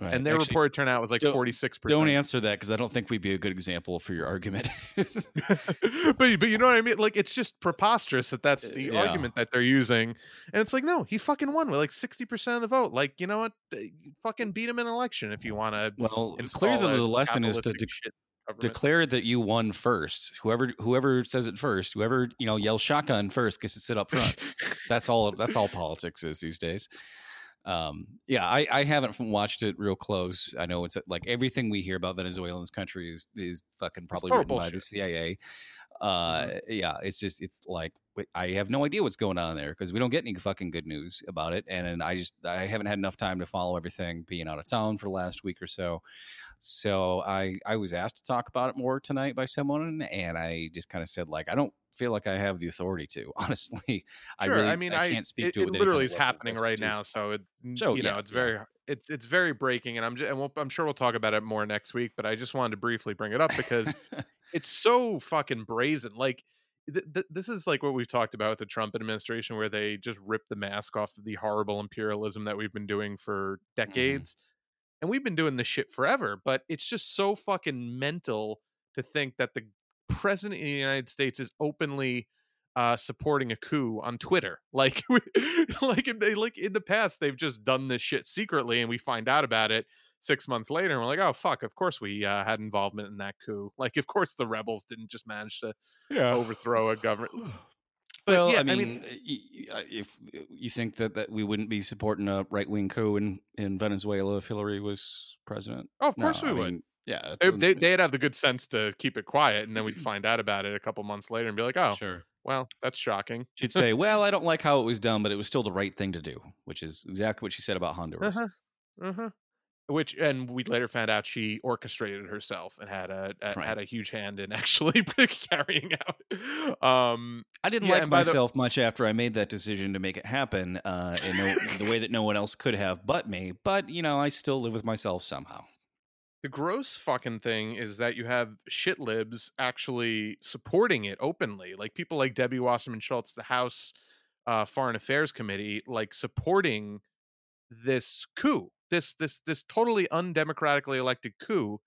right. 0.00 0.14
and 0.14 0.24
their 0.26 0.34
Actually, 0.34 0.48
reported 0.48 0.74
turnout 0.74 1.02
was 1.02 1.10
like 1.10 1.20
46%. 1.20 1.80
Don't 1.88 2.08
answer 2.08 2.40
that 2.40 2.52
because 2.54 2.70
I 2.70 2.76
don't 2.76 2.92
think 2.92 3.10
we'd 3.10 3.20
be 3.20 3.34
a 3.34 3.38
good 3.38 3.52
example 3.52 3.98
for 3.98 4.14
your 4.14 4.26
argument. 4.26 4.68
but 4.96 6.16
but 6.18 6.48
you 6.48 6.58
know 6.58 6.66
what 6.66 6.76
I 6.76 6.80
mean? 6.80 6.96
Like 6.98 7.16
it's 7.16 7.34
just 7.34 7.58
preposterous 7.60 8.30
that 8.30 8.42
that's 8.42 8.68
the 8.68 8.84
Yeah. 8.84 9.00
argument 9.04 9.34
that 9.36 9.50
they're 9.52 9.62
using, 9.62 10.14
and 10.52 10.60
it's 10.60 10.72
like 10.72 10.84
no, 10.84 11.02
he 11.04 11.18
fucking 11.18 11.52
won 11.52 11.70
with 11.70 11.78
like 11.78 11.92
sixty 11.92 12.24
percent 12.24 12.56
of 12.56 12.62
the 12.62 12.68
vote. 12.68 12.92
Like 12.92 13.14
you 13.18 13.26
know 13.26 13.38
what? 13.38 13.52
Uh, 13.74 13.78
Fucking 14.22 14.52
beat 14.52 14.68
him 14.68 14.78
in 14.78 14.86
an 14.86 14.92
election 14.92 15.32
if 15.32 15.44
you 15.44 15.54
want 15.54 15.74
to. 15.74 15.92
well, 15.98 16.36
clearly 16.52 16.96
the 16.96 17.02
lesson 17.02 17.44
is 17.44 17.58
to 17.58 17.72
de- 17.72 17.86
declare. 18.52 18.70
declare 18.70 19.06
that 19.06 19.24
you 19.24 19.40
won 19.40 19.72
first. 19.72 20.38
Whoever 20.42 20.70
whoever 20.78 21.24
says 21.24 21.46
it 21.46 21.58
first, 21.58 21.94
whoever 21.94 22.28
you 22.38 22.46
know 22.46 22.56
yells 22.56 22.82
shotgun 22.82 23.30
first 23.30 23.60
gets 23.60 23.74
to 23.74 23.80
sit 23.80 23.96
up 23.96 24.10
front. 24.10 24.36
that's 24.88 25.08
all. 25.08 25.32
That's 25.32 25.56
all 25.56 25.68
politics 25.68 26.22
is 26.22 26.40
these 26.40 26.58
days. 26.58 26.88
Um, 27.64 28.06
yeah, 28.26 28.44
I, 28.44 28.66
I 28.70 28.84
haven't 28.84 29.18
watched 29.20 29.62
it 29.62 29.78
real 29.78 29.94
close. 29.94 30.54
I 30.58 30.66
know 30.66 30.84
it's 30.84 30.96
like 31.06 31.22
everything 31.26 31.70
we 31.70 31.80
hear 31.80 31.96
about 31.96 32.16
Venezuela 32.16 32.56
in 32.56 32.62
this 32.62 32.70
country 32.70 33.12
is 33.12 33.28
is 33.36 33.62
fucking 33.78 34.08
probably 34.08 34.32
written 34.32 34.56
by 34.56 34.70
the. 34.70 34.80
CIA. 34.80 35.38
Uh, 36.00 36.58
yeah, 36.66 36.96
it's 37.04 37.20
just 37.20 37.40
it's 37.40 37.62
like 37.66 37.92
I 38.34 38.48
have 38.48 38.68
no 38.68 38.84
idea 38.84 39.04
what's 39.04 39.14
going 39.14 39.38
on 39.38 39.54
there 39.54 39.70
because 39.70 39.92
we 39.92 40.00
don't 40.00 40.10
get 40.10 40.24
any 40.24 40.34
fucking 40.34 40.72
good 40.72 40.86
news 40.86 41.22
about 41.28 41.52
it, 41.52 41.64
and, 41.68 41.86
and 41.86 42.02
I 42.02 42.16
just 42.16 42.34
I 42.44 42.66
haven't 42.66 42.86
had 42.86 42.98
enough 42.98 43.16
time 43.16 43.38
to 43.38 43.46
follow 43.46 43.76
everything 43.76 44.24
being 44.26 44.48
out 44.48 44.58
of 44.58 44.68
town 44.68 44.98
for 44.98 45.06
the 45.06 45.10
last 45.10 45.44
week 45.44 45.62
or 45.62 45.68
so. 45.68 46.02
So 46.64 47.22
I 47.26 47.58
I 47.66 47.76
was 47.76 47.92
asked 47.92 48.16
to 48.18 48.22
talk 48.22 48.48
about 48.48 48.70
it 48.70 48.76
more 48.76 49.00
tonight 49.00 49.34
by 49.34 49.46
someone, 49.46 50.02
and 50.02 50.38
I 50.38 50.70
just 50.72 50.88
kind 50.88 51.02
of 51.02 51.08
said 51.08 51.28
like 51.28 51.50
I 51.50 51.56
don't 51.56 51.72
feel 51.92 52.12
like 52.12 52.26
I 52.26 52.36
have 52.36 52.60
the 52.60 52.68
authority 52.68 53.06
to. 53.08 53.32
Honestly, 53.36 54.04
I 54.38 54.46
really 54.46 54.68
I 54.68 54.76
mean, 54.76 54.92
I, 54.92 55.10
can't 55.10 55.26
speak 55.26 55.52
to 55.54 55.62
it. 55.62 55.68
it 55.68 55.72
literally 55.72 56.04
is 56.04 56.14
of 56.14 56.20
level 56.20 56.30
of 56.30 56.34
happening 56.34 56.56
right 56.56 56.80
now, 56.80 57.02
so 57.02 57.32
it, 57.32 57.40
So, 57.74 57.94
you 57.94 58.02
know, 58.04 58.18
it's 58.18 58.30
yeah. 58.30 58.34
very, 58.34 58.58
it's 58.86 59.10
it's 59.10 59.26
very 59.26 59.52
breaking, 59.52 59.96
and 59.96 60.06
I'm 60.06 60.16
just, 60.16 60.30
and 60.30 60.38
we'll, 60.38 60.52
I'm 60.56 60.68
sure 60.68 60.84
we'll 60.84 60.94
talk 60.94 61.14
about 61.14 61.34
it 61.34 61.42
more 61.42 61.66
next 61.66 61.94
week. 61.94 62.12
But 62.16 62.26
I 62.26 62.36
just 62.36 62.54
wanted 62.54 62.72
to 62.72 62.76
briefly 62.76 63.14
bring 63.14 63.32
it 63.32 63.40
up 63.40 63.56
because 63.56 63.92
it's 64.52 64.68
so 64.68 65.18
fucking 65.18 65.64
brazen. 65.64 66.12
Like 66.14 66.44
th- 66.92 67.06
th- 67.12 67.26
this 67.30 67.48
is 67.48 67.66
like 67.66 67.82
what 67.82 67.94
we've 67.94 68.08
talked 68.08 68.34
about 68.34 68.50
with 68.50 68.58
the 68.60 68.66
Trump 68.66 68.94
administration, 68.94 69.56
where 69.56 69.68
they 69.68 69.96
just 69.96 70.18
rip 70.24 70.42
the 70.48 70.56
mask 70.56 70.96
off 70.96 71.16
of 71.18 71.24
the 71.24 71.34
horrible 71.34 71.80
imperialism 71.80 72.44
that 72.44 72.56
we've 72.56 72.72
been 72.72 72.86
doing 72.86 73.16
for 73.16 73.56
mm-hmm. 73.56 73.82
decades, 73.82 74.36
and 75.02 75.10
we've 75.10 75.24
been 75.24 75.34
doing 75.34 75.56
this 75.56 75.66
shit 75.66 75.90
forever. 75.90 76.40
But 76.42 76.62
it's 76.68 76.86
just 76.86 77.14
so 77.14 77.34
fucking 77.34 77.98
mental 77.98 78.60
to 78.94 79.02
think 79.02 79.36
that 79.36 79.52
the 79.54 79.66
president 80.08 80.60
of 80.60 80.64
the 80.64 80.70
United 80.70 81.08
States 81.08 81.40
is 81.40 81.52
openly 81.60 82.28
uh 82.74 82.96
supporting 82.96 83.52
a 83.52 83.56
coup 83.56 84.00
on 84.02 84.16
Twitter. 84.16 84.60
Like 84.72 85.02
like 85.82 86.08
if 86.08 86.18
they 86.18 86.34
like 86.34 86.56
in 86.56 86.72
the 86.72 86.80
past 86.80 87.20
they've 87.20 87.36
just 87.36 87.64
done 87.64 87.88
this 87.88 88.00
shit 88.00 88.26
secretly 88.26 88.80
and 88.80 88.88
we 88.88 88.96
find 88.96 89.28
out 89.28 89.44
about 89.44 89.70
it 89.70 89.84
6 90.20 90.48
months 90.48 90.70
later 90.70 90.92
and 90.92 91.00
we're 91.00 91.06
like, 91.06 91.18
"Oh 91.18 91.32
fuck, 91.34 91.62
of 91.62 91.74
course 91.74 92.00
we 92.00 92.24
uh, 92.24 92.44
had 92.44 92.60
involvement 92.60 93.08
in 93.08 93.18
that 93.18 93.34
coup." 93.44 93.72
Like 93.76 93.96
of 93.98 94.06
course 94.06 94.34
the 94.34 94.46
rebels 94.46 94.84
didn't 94.84 95.10
just 95.10 95.26
manage 95.26 95.60
to 95.60 95.74
yeah. 96.10 96.32
overthrow 96.32 96.90
a 96.90 96.96
government. 96.96 97.32
But 98.26 98.32
well, 98.34 98.50
yeah, 98.52 98.60
I 98.60 98.62
mean, 98.62 99.02
y- 99.04 99.38
y- 99.52 99.66
uh, 99.72 99.82
if 99.90 100.16
you 100.48 100.70
think 100.70 100.96
that, 100.96 101.14
that 101.14 101.30
we 101.30 101.42
wouldn't 101.42 101.68
be 101.68 101.82
supporting 101.82 102.28
a 102.28 102.46
right 102.50 102.68
wing 102.70 102.88
coup 102.88 103.16
in, 103.16 103.40
in 103.58 103.78
Venezuela 103.78 104.36
if 104.36 104.46
Hillary 104.46 104.80
was 104.80 105.36
president, 105.44 105.90
Oh, 106.00 106.08
of 106.08 106.16
course 106.16 106.40
No, 106.42 106.48
we 106.48 106.50
I 106.50 106.52
would. 106.60 106.72
mean, 106.72 106.82
yeah, 107.06 107.32
it's- 107.32 107.58
they 107.58 107.74
they'd 107.74 107.98
have 108.00 108.12
the 108.12 108.18
good 108.18 108.36
sense 108.36 108.66
to 108.68 108.94
keep 108.98 109.16
it 109.16 109.24
quiet 109.26 109.66
and 109.66 109.76
then 109.76 109.84
we'd 109.84 109.96
find 110.00 110.24
out 110.24 110.38
about 110.40 110.64
it 110.66 110.74
a 110.74 110.80
couple 110.80 111.02
months 111.04 111.30
later 111.30 111.48
and 111.48 111.56
be 111.56 111.62
like, 111.64 111.76
"Oh, 111.76 111.96
sure. 111.96 112.24
well, 112.44 112.68
that's 112.80 112.98
shocking." 112.98 113.46
She'd 113.54 113.72
say, 113.72 113.92
"Well, 113.92 114.22
I 114.22 114.30
don't 114.30 114.44
like 114.44 114.62
how 114.62 114.80
it 114.80 114.84
was 114.84 115.00
done, 115.00 115.22
but 115.24 115.32
it 115.32 115.36
was 115.36 115.48
still 115.48 115.64
the 115.64 115.72
right 115.72 115.96
thing 115.96 116.12
to 116.12 116.22
do," 116.22 116.40
which 116.64 116.82
is 116.84 117.04
exactly 117.08 117.44
what 117.44 117.52
she 117.52 117.62
said 117.62 117.76
about 117.76 117.96
Honduras. 117.96 118.36
Uh-huh. 118.36 118.48
Uh-huh. 119.08 119.30
Which 119.92 120.14
and 120.14 120.50
we 120.50 120.64
later 120.64 120.88
found 120.88 121.10
out 121.10 121.26
she 121.26 121.60
orchestrated 121.62 122.26
herself 122.26 122.78
and 122.80 122.88
had 122.88 123.10
a, 123.10 123.34
a 123.42 123.52
Right. 123.54 123.66
had 123.66 123.78
a 123.78 123.84
huge 123.84 124.10
hand 124.10 124.40
in 124.40 124.52
actually 124.60 125.02
carrying 125.50 125.90
out. 126.06 126.82
Um, 126.82 127.44
I 127.62 127.70
didn't 127.70 127.88
Yeah, 127.88 127.94
like 128.00 128.10
by 128.10 128.22
the- 128.22 128.28
myself 128.30 128.54
much 128.56 128.78
after 128.78 129.06
I 129.06 129.12
made 129.12 129.34
that 129.34 129.48
decision 129.48 129.92
to 129.92 129.98
make 129.98 130.16
it 130.16 130.26
happen 130.26 130.78
uh, 130.78 131.16
in 131.24 131.36
no, 131.36 131.54
the 131.78 131.90
way 131.90 131.98
that 131.98 132.10
no 132.10 132.22
one 132.22 132.36
else 132.36 132.54
could 132.54 132.74
have 132.74 133.06
but 133.06 133.28
me. 133.28 133.52
But 133.64 133.88
you 133.88 134.02
know, 134.02 134.18
I 134.18 134.28
still 134.30 134.60
live 134.62 134.72
with 134.72 134.84
myself 134.84 135.22
somehow. 135.22 135.64
the 136.42 136.48
gross 136.48 136.96
fucking 136.96 137.38
thing 137.40 137.74
is 137.76 137.98
that 137.98 138.16
you 138.16 138.24
have 138.24 138.48
shit 138.68 138.98
libs 138.98 139.52
actually 139.58 140.38
supporting 140.40 141.04
it 141.04 141.18
openly, 141.20 141.74
like 141.78 141.94
people 141.94 142.18
like 142.18 142.34
Debbie 142.34 142.58
Wasserman 142.60 142.98
Schultz, 143.00 143.32
the 143.32 143.44
House 143.44 143.92
uh, 144.46 144.64
Foreign 144.64 144.96
Affairs 144.96 145.30
Committee, 145.30 145.82
like 145.86 146.12
supporting 146.14 147.00
this 147.70 148.26
coup, 148.34 148.70
this 148.92 149.14
this 149.14 149.40
this 149.46 149.64
totally 149.64 150.06
undemocratically 150.10 150.98
elected 150.98 151.32
coup. 151.40 151.80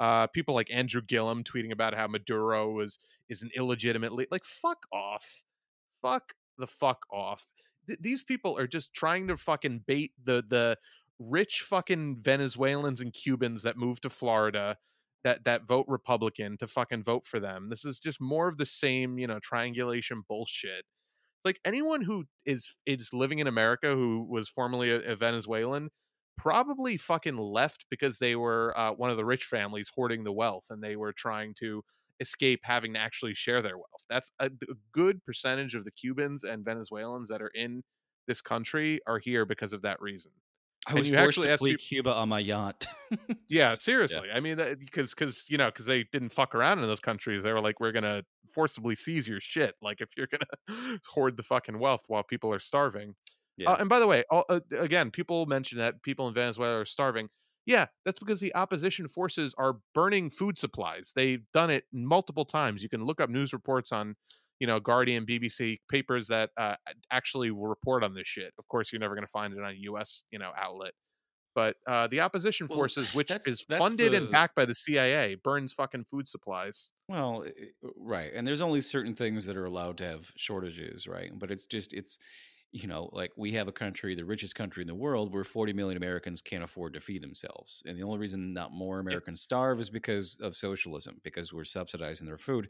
Uh, 0.00 0.26
people 0.26 0.54
like 0.54 0.70
Andrew 0.70 1.00
Gillum 1.00 1.44
tweeting 1.44 1.72
about 1.72 1.94
how 1.94 2.08
Maduro 2.08 2.70
was 2.72 2.98
is 3.30 3.42
an 3.42 3.50
illegitimate 3.54 4.12
le- 4.12 4.26
like 4.30 4.44
fuck 4.44 4.84
off, 4.92 5.44
fuck 6.02 6.32
the 6.58 6.66
fuck 6.66 7.06
off. 7.12 7.46
Th- 7.86 7.98
these 8.02 8.24
people 8.24 8.58
are 8.58 8.66
just 8.66 8.92
trying 8.92 9.28
to 9.28 9.36
fucking 9.36 9.84
bait 9.86 10.12
the 10.24 10.42
the 10.48 10.76
rich 11.20 11.64
fucking 11.68 12.18
Venezuelans 12.20 13.00
and 13.00 13.12
Cubans 13.12 13.62
that 13.62 13.76
move 13.76 14.00
to 14.00 14.10
Florida 14.10 14.76
that 15.22 15.44
that 15.44 15.68
vote 15.68 15.86
Republican 15.86 16.56
to 16.58 16.66
fucking 16.66 17.04
vote 17.04 17.26
for 17.26 17.38
them. 17.38 17.68
This 17.70 17.84
is 17.84 18.00
just 18.00 18.20
more 18.20 18.48
of 18.48 18.58
the 18.58 18.66
same, 18.66 19.18
you 19.18 19.28
know, 19.28 19.38
triangulation 19.38 20.24
bullshit. 20.28 20.84
Like 21.44 21.60
anyone 21.64 22.02
who 22.02 22.24
is 22.44 22.74
is 22.86 23.12
living 23.12 23.38
in 23.38 23.46
America 23.46 23.94
who 23.94 24.26
was 24.28 24.48
formerly 24.48 24.90
a, 24.90 25.12
a 25.12 25.16
Venezuelan 25.16 25.90
probably 26.40 26.96
fucking 26.96 27.36
left 27.36 27.84
because 27.90 28.18
they 28.18 28.34
were 28.34 28.72
uh, 28.76 28.92
one 28.92 29.10
of 29.10 29.16
the 29.16 29.24
rich 29.24 29.44
families 29.44 29.90
hoarding 29.94 30.24
the 30.24 30.32
wealth 30.32 30.64
and 30.70 30.82
they 30.82 30.96
were 30.96 31.12
trying 31.12 31.54
to 31.54 31.82
escape 32.20 32.60
having 32.62 32.94
to 32.94 32.98
actually 32.98 33.34
share 33.34 33.60
their 33.62 33.76
wealth. 33.76 34.04
That's 34.08 34.32
a, 34.40 34.46
a 34.46 34.74
good 34.92 35.22
percentage 35.24 35.74
of 35.74 35.84
the 35.84 35.90
Cubans 35.90 36.44
and 36.44 36.64
Venezuelans 36.64 37.28
that 37.28 37.42
are 37.42 37.50
in 37.54 37.82
this 38.26 38.40
country 38.40 39.00
are 39.06 39.18
here 39.18 39.44
because 39.44 39.72
of 39.72 39.82
that 39.82 40.00
reason. 40.00 40.32
I 40.86 40.94
was 40.94 41.10
forced 41.10 41.38
actually 41.38 41.48
to 41.48 41.58
flee 41.58 41.70
peop- 41.72 41.80
Cuba 41.80 42.14
on 42.14 42.28
my 42.28 42.38
yacht. 42.38 42.86
Yeah, 43.48 43.74
seriously. 43.74 44.28
I 44.32 44.38
mean, 44.38 44.56
because 44.78 45.10
because 45.10 45.44
you 45.48 45.58
know 45.58 45.66
because 45.66 45.84
they 45.84 46.04
didn't 46.12 46.32
fuck 46.32 46.54
around 46.54 46.78
in 46.78 46.86
those 46.86 47.00
countries. 47.00 47.42
They 47.42 47.52
were 47.52 47.60
like, 47.60 47.80
we're 47.80 47.90
gonna 47.90 48.22
forcibly 48.54 48.94
seize 48.94 49.26
your 49.26 49.40
shit. 49.40 49.74
Like 49.82 50.00
if 50.00 50.10
you're 50.16 50.28
gonna 50.28 50.98
hoard 51.08 51.36
the 51.36 51.42
fucking 51.42 51.78
wealth 51.80 52.04
while 52.06 52.22
people 52.22 52.52
are 52.52 52.60
starving. 52.60 53.16
Yeah. 53.60 53.70
Uh, 53.72 53.76
and 53.80 53.88
by 53.88 53.98
the 54.00 54.06
way, 54.06 54.24
all, 54.30 54.44
uh, 54.48 54.60
again, 54.78 55.10
people 55.10 55.46
mention 55.46 55.78
that 55.78 56.02
people 56.02 56.26
in 56.28 56.34
Venezuela 56.34 56.80
are 56.80 56.84
starving. 56.84 57.28
Yeah, 57.66 57.86
that's 58.04 58.18
because 58.18 58.40
the 58.40 58.54
opposition 58.54 59.06
forces 59.06 59.54
are 59.58 59.76
burning 59.94 60.30
food 60.30 60.56
supplies. 60.58 61.12
They've 61.14 61.42
done 61.52 61.70
it 61.70 61.84
multiple 61.92 62.44
times. 62.46 62.82
You 62.82 62.88
can 62.88 63.04
look 63.04 63.20
up 63.20 63.28
news 63.30 63.52
reports 63.52 63.92
on, 63.92 64.16
you 64.60 64.66
know, 64.66 64.80
Guardian, 64.80 65.26
BBC 65.26 65.78
papers 65.90 66.26
that 66.28 66.50
uh, 66.56 66.76
actually 67.12 67.50
will 67.50 67.68
report 67.68 68.02
on 68.02 68.14
this 68.14 68.26
shit. 68.26 68.52
Of 68.58 68.66
course, 68.68 68.90
you're 68.92 68.98
never 69.00 69.14
going 69.14 69.26
to 69.26 69.30
find 69.30 69.52
it 69.52 69.60
on 69.62 69.70
a 69.70 69.74
U.S. 69.80 70.24
you 70.30 70.38
know 70.38 70.50
outlet. 70.56 70.92
But 71.54 71.76
uh, 71.86 72.06
the 72.06 72.20
opposition 72.20 72.66
Well, 72.68 72.78
forces, 72.78 73.14
which 73.14 73.28
that's 73.28 73.46
is 73.46 73.64
that's 73.68 73.80
funded 73.80 74.14
and 74.14 74.30
backed 74.30 74.54
by 74.56 74.64
the 74.64 74.74
CIA, 74.74 75.34
burns 75.34 75.72
fucking 75.72 76.04
food 76.10 76.26
supplies. 76.26 76.92
Well, 77.08 77.44
i- 77.46 77.48
i- 77.48 77.88
right. 77.96 78.32
And 78.34 78.46
there's 78.46 78.60
only 78.62 78.80
certain 78.80 79.14
things 79.14 79.44
that 79.44 79.56
are 79.56 79.66
allowed 79.66 79.98
to 79.98 80.04
have 80.04 80.32
shortages, 80.36 81.06
right? 81.06 81.30
But 81.38 81.50
it's 81.50 81.66
just, 81.66 81.92
it's, 81.92 82.18
you 82.72 82.86
know, 82.86 83.10
like 83.12 83.32
we 83.36 83.52
have 83.52 83.66
a 83.66 83.72
country, 83.72 84.14
the 84.14 84.24
richest 84.24 84.54
country 84.54 84.82
in 84.82 84.86
the 84.86 84.94
world, 84.94 85.32
where 85.32 85.42
40 85.42 85.72
million 85.72 85.96
Americans 85.96 86.40
can't 86.40 86.62
afford 86.62 86.94
to 86.94 87.00
feed 87.00 87.22
themselves. 87.22 87.82
And 87.84 87.98
the 87.98 88.04
only 88.04 88.18
reason 88.18 88.52
not 88.52 88.72
more. 88.72 89.00
Americans 89.00 89.40
starve 89.40 89.80
is 89.80 89.90
because 89.90 90.38
of 90.40 90.54
socialism, 90.54 91.20
because 91.24 91.52
we're 91.52 91.64
subsidizing 91.64 92.26
their 92.26 92.38
food. 92.38 92.68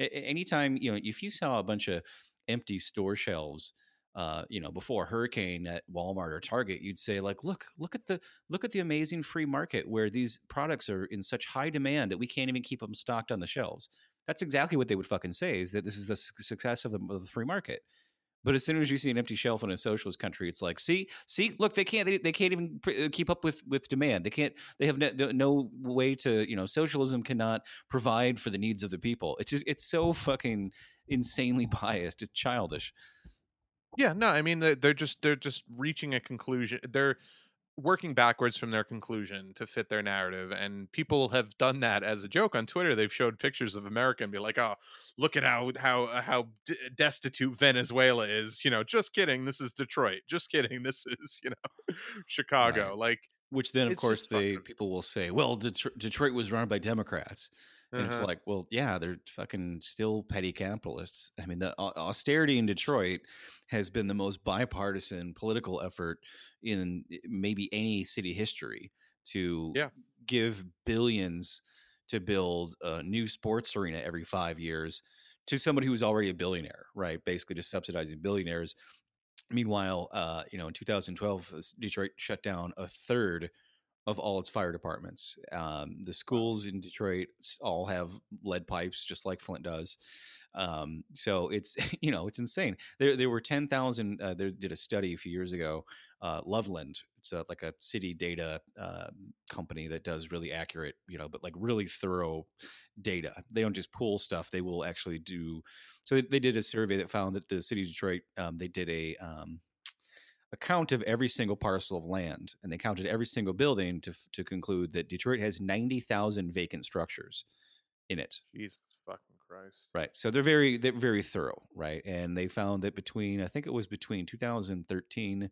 A- 0.00 0.12
anytime, 0.12 0.78
you 0.80 0.92
know, 0.92 0.98
if 1.02 1.22
you 1.22 1.30
saw 1.30 1.58
a 1.58 1.62
bunch 1.62 1.88
of 1.88 2.02
empty 2.48 2.78
store 2.78 3.14
shelves, 3.14 3.74
uh, 4.14 4.44
you 4.48 4.60
know, 4.60 4.70
before 4.70 5.04
a 5.04 5.06
hurricane 5.06 5.66
at 5.66 5.84
Walmart 5.90 6.32
or 6.32 6.40
Target, 6.40 6.80
you'd 6.80 6.98
say, 6.98 7.20
like, 7.20 7.44
look, 7.44 7.66
look 7.78 7.94
at 7.94 8.06
the 8.06 8.20
look 8.48 8.64
at 8.64 8.72
the 8.72 8.80
amazing 8.80 9.22
free 9.22 9.46
market 9.46 9.88
where 9.88 10.10
these 10.10 10.40
products 10.48 10.88
are 10.88 11.06
in 11.06 11.22
such 11.22 11.46
high 11.46 11.70
demand 11.70 12.10
that 12.10 12.18
we 12.18 12.26
can't 12.26 12.48
even 12.48 12.62
keep 12.62 12.80
them 12.80 12.94
stocked 12.94 13.32
on 13.32 13.40
the 13.40 13.46
shelves. 13.46 13.88
That's 14.26 14.42
exactly 14.42 14.76
what 14.76 14.88
they 14.88 14.96
would 14.96 15.06
fucking 15.06 15.32
say 15.32 15.60
is 15.60 15.72
that 15.72 15.84
this 15.84 15.96
is 15.96 16.06
the 16.06 16.16
su- 16.16 16.32
success 16.38 16.84
of 16.84 16.92
the, 16.92 17.00
of 17.10 17.22
the 17.22 17.28
free 17.28 17.44
market. 17.44 17.82
But 18.44 18.54
as 18.54 18.64
soon 18.64 18.80
as 18.80 18.90
you 18.90 18.98
see 18.98 19.10
an 19.10 19.18
empty 19.18 19.34
shelf 19.34 19.62
in 19.62 19.70
a 19.70 19.76
socialist 19.76 20.18
country, 20.18 20.48
it's 20.48 20.62
like, 20.62 20.80
see, 20.80 21.08
see, 21.26 21.54
look, 21.58 21.74
they 21.74 21.84
can't, 21.84 22.06
they, 22.06 22.18
they 22.18 22.32
can't 22.32 22.52
even 22.52 22.80
uh, 22.86 23.08
keep 23.12 23.30
up 23.30 23.44
with 23.44 23.62
with 23.66 23.88
demand. 23.88 24.24
They 24.24 24.30
can't, 24.30 24.54
they 24.78 24.86
have 24.86 24.98
no, 24.98 25.10
no- 25.32 25.70
way 25.80 26.14
to, 26.16 26.48
you 26.48 26.56
know, 26.56 26.66
socialism 26.66 27.22
cannot 27.22 27.62
provide 27.88 28.40
for 28.40 28.50
the 28.50 28.58
needs 28.58 28.82
of 28.82 28.90
the 28.90 28.98
people. 28.98 29.36
It's 29.38 29.50
just, 29.50 29.64
it's 29.66 29.84
so 29.84 30.12
fucking 30.12 30.72
insanely 31.08 31.66
biased. 31.82 32.22
It's 32.22 32.32
childish. 32.32 32.92
Yeah, 33.96 34.14
no, 34.14 34.28
I 34.28 34.40
mean 34.40 34.58
they're 34.58 34.94
just 34.94 35.20
they're 35.20 35.36
just 35.36 35.64
reaching 35.76 36.14
a 36.14 36.20
conclusion. 36.20 36.80
They're 36.90 37.18
working 37.82 38.14
backwards 38.14 38.56
from 38.56 38.70
their 38.70 38.84
conclusion 38.84 39.52
to 39.56 39.66
fit 39.66 39.88
their 39.88 40.02
narrative, 40.02 40.52
and 40.52 40.90
people 40.92 41.28
have 41.30 41.56
done 41.58 41.80
that 41.80 42.02
as 42.02 42.24
a 42.24 42.28
joke 42.28 42.54
on 42.54 42.66
Twitter. 42.66 42.94
They've 42.94 43.12
showed 43.12 43.38
pictures 43.38 43.74
of 43.74 43.86
America 43.86 44.22
and 44.22 44.32
be 44.32 44.38
like, 44.38 44.58
"Oh, 44.58 44.74
look 45.18 45.36
at 45.36 45.44
how 45.44 45.72
how 45.78 46.04
uh, 46.04 46.22
how 46.22 46.48
d- 46.66 46.76
destitute 46.94 47.58
Venezuela 47.58 48.26
is." 48.26 48.64
You 48.64 48.70
know, 48.70 48.84
just 48.84 49.12
kidding. 49.12 49.44
This 49.44 49.60
is 49.60 49.72
Detroit. 49.72 50.22
Just 50.28 50.50
kidding. 50.50 50.82
This 50.82 51.04
is 51.20 51.40
you 51.42 51.50
know 51.50 51.96
Chicago. 52.26 52.90
Right. 52.90 52.98
Like, 52.98 53.20
Which 53.50 53.72
then, 53.72 53.88
of 53.88 53.96
course, 53.96 54.26
the 54.26 54.58
people 54.58 54.90
will 54.90 55.02
say, 55.02 55.30
well, 55.30 55.56
Detroit, 55.56 55.98
Detroit 55.98 56.32
was 56.32 56.52
run 56.52 56.68
by 56.68 56.78
Democrats. 56.78 57.50
And 57.92 58.06
it's 58.06 58.16
uh-huh. 58.16 58.26
like, 58.26 58.40
well, 58.46 58.66
yeah, 58.70 58.96
they're 58.96 59.18
fucking 59.26 59.80
still 59.82 60.22
petty 60.22 60.50
capitalists. 60.50 61.30
I 61.40 61.44
mean, 61.44 61.58
the 61.58 61.74
au- 61.78 61.92
austerity 61.94 62.58
in 62.58 62.64
Detroit 62.64 63.20
has 63.72 63.90
been 63.90 64.06
the 64.06 64.14
most 64.14 64.44
bipartisan 64.44 65.34
political 65.34 65.82
effort 65.82 66.20
in 66.62 67.04
maybe 67.24 67.68
any 67.74 68.04
city 68.04 68.32
history 68.34 68.92
to 69.24 69.74
Yeah. 69.74 69.90
give 70.26 70.64
billions 70.86 71.62
to 72.08 72.20
build 72.20 72.76
a 72.82 73.02
new 73.02 73.26
sports 73.28 73.74
arena 73.76 73.98
every 73.98 74.24
five 74.24 74.60
years 74.60 75.02
to 75.46 75.58
somebody 75.58 75.86
who's 75.88 76.02
already 76.04 76.30
a 76.30 76.34
billionaire, 76.34 76.86
right? 76.94 77.24
Basically, 77.24 77.56
just 77.56 77.70
subsidizing 77.70 78.20
billionaires. 78.20 78.76
Meanwhile, 79.50 80.08
uh, 80.12 80.44
you 80.50 80.58
know, 80.58 80.68
in 80.68 80.74
2012, 80.74 81.52
uh, 81.52 81.60
Detroit 81.78 82.12
shut 82.16 82.42
down 82.42 82.72
a 82.76 82.88
third 82.88 83.50
of 84.06 84.18
all 84.18 84.40
its 84.40 84.48
fire 84.50 84.72
departments. 84.72 85.38
Um, 85.52 86.04
the 86.04 86.14
schools 86.14 86.66
in 86.66 86.80
Detroit 86.80 87.28
all 87.60 87.86
have 87.86 88.20
lead 88.42 88.66
pipes, 88.66 89.04
just 89.04 89.26
like 89.26 89.40
Flint 89.40 89.64
does. 89.64 89.98
Um, 90.54 91.04
so 91.14 91.48
it's 91.48 91.76
you 92.00 92.10
know 92.10 92.28
it's 92.28 92.38
insane. 92.38 92.76
There 92.98 93.16
there 93.16 93.30
were 93.30 93.40
ten 93.40 93.68
thousand. 93.68 94.20
Uh, 94.20 94.34
they 94.34 94.50
did 94.50 94.72
a 94.72 94.76
study 94.76 95.14
a 95.14 95.18
few 95.18 95.32
years 95.32 95.52
ago. 95.52 95.84
Uh, 96.20 96.40
Loveland, 96.46 97.00
it's 97.18 97.32
a, 97.32 97.44
like 97.48 97.64
a 97.64 97.74
city 97.80 98.14
data 98.14 98.60
uh, 98.80 99.08
company 99.50 99.88
that 99.88 100.04
does 100.04 100.30
really 100.30 100.52
accurate, 100.52 100.94
you 101.08 101.18
know, 101.18 101.28
but 101.28 101.42
like 101.42 101.52
really 101.56 101.84
thorough 101.84 102.46
data. 103.00 103.34
They 103.50 103.60
don't 103.60 103.74
just 103.74 103.92
pull 103.92 104.18
stuff; 104.18 104.50
they 104.50 104.60
will 104.60 104.84
actually 104.84 105.18
do. 105.18 105.62
So 106.04 106.16
they, 106.16 106.22
they 106.22 106.38
did 106.38 106.56
a 106.56 106.62
survey 106.62 106.96
that 106.98 107.10
found 107.10 107.34
that 107.34 107.48
the 107.48 107.60
city 107.60 107.82
of 107.82 107.88
Detroit, 107.88 108.22
um, 108.38 108.56
they 108.56 108.68
did 108.68 108.88
a 108.88 109.16
um, 109.16 109.60
a 110.52 110.56
count 110.56 110.92
of 110.92 111.02
every 111.02 111.28
single 111.28 111.56
parcel 111.56 111.96
of 111.96 112.04
land, 112.04 112.54
and 112.62 112.70
they 112.70 112.78
counted 112.78 113.06
every 113.06 113.26
single 113.26 113.54
building 113.54 114.00
to 114.02 114.14
to 114.32 114.44
conclude 114.44 114.92
that 114.92 115.08
Detroit 115.08 115.40
has 115.40 115.60
ninety 115.60 115.98
thousand 115.98 116.52
vacant 116.52 116.84
structures 116.84 117.46
in 118.08 118.20
it. 118.20 118.38
Jesus 118.54 118.78
Christ. 119.52 119.90
Right. 119.94 120.10
So 120.12 120.30
they're 120.30 120.42
very 120.42 120.78
they're 120.78 120.92
very 120.92 121.22
thorough, 121.22 121.62
right? 121.74 122.02
And 122.04 122.36
they 122.36 122.48
found 122.48 122.82
that 122.82 122.94
between 122.94 123.42
I 123.42 123.48
think 123.48 123.66
it 123.66 123.72
was 123.72 123.86
between 123.86 124.26
2013 124.26 125.50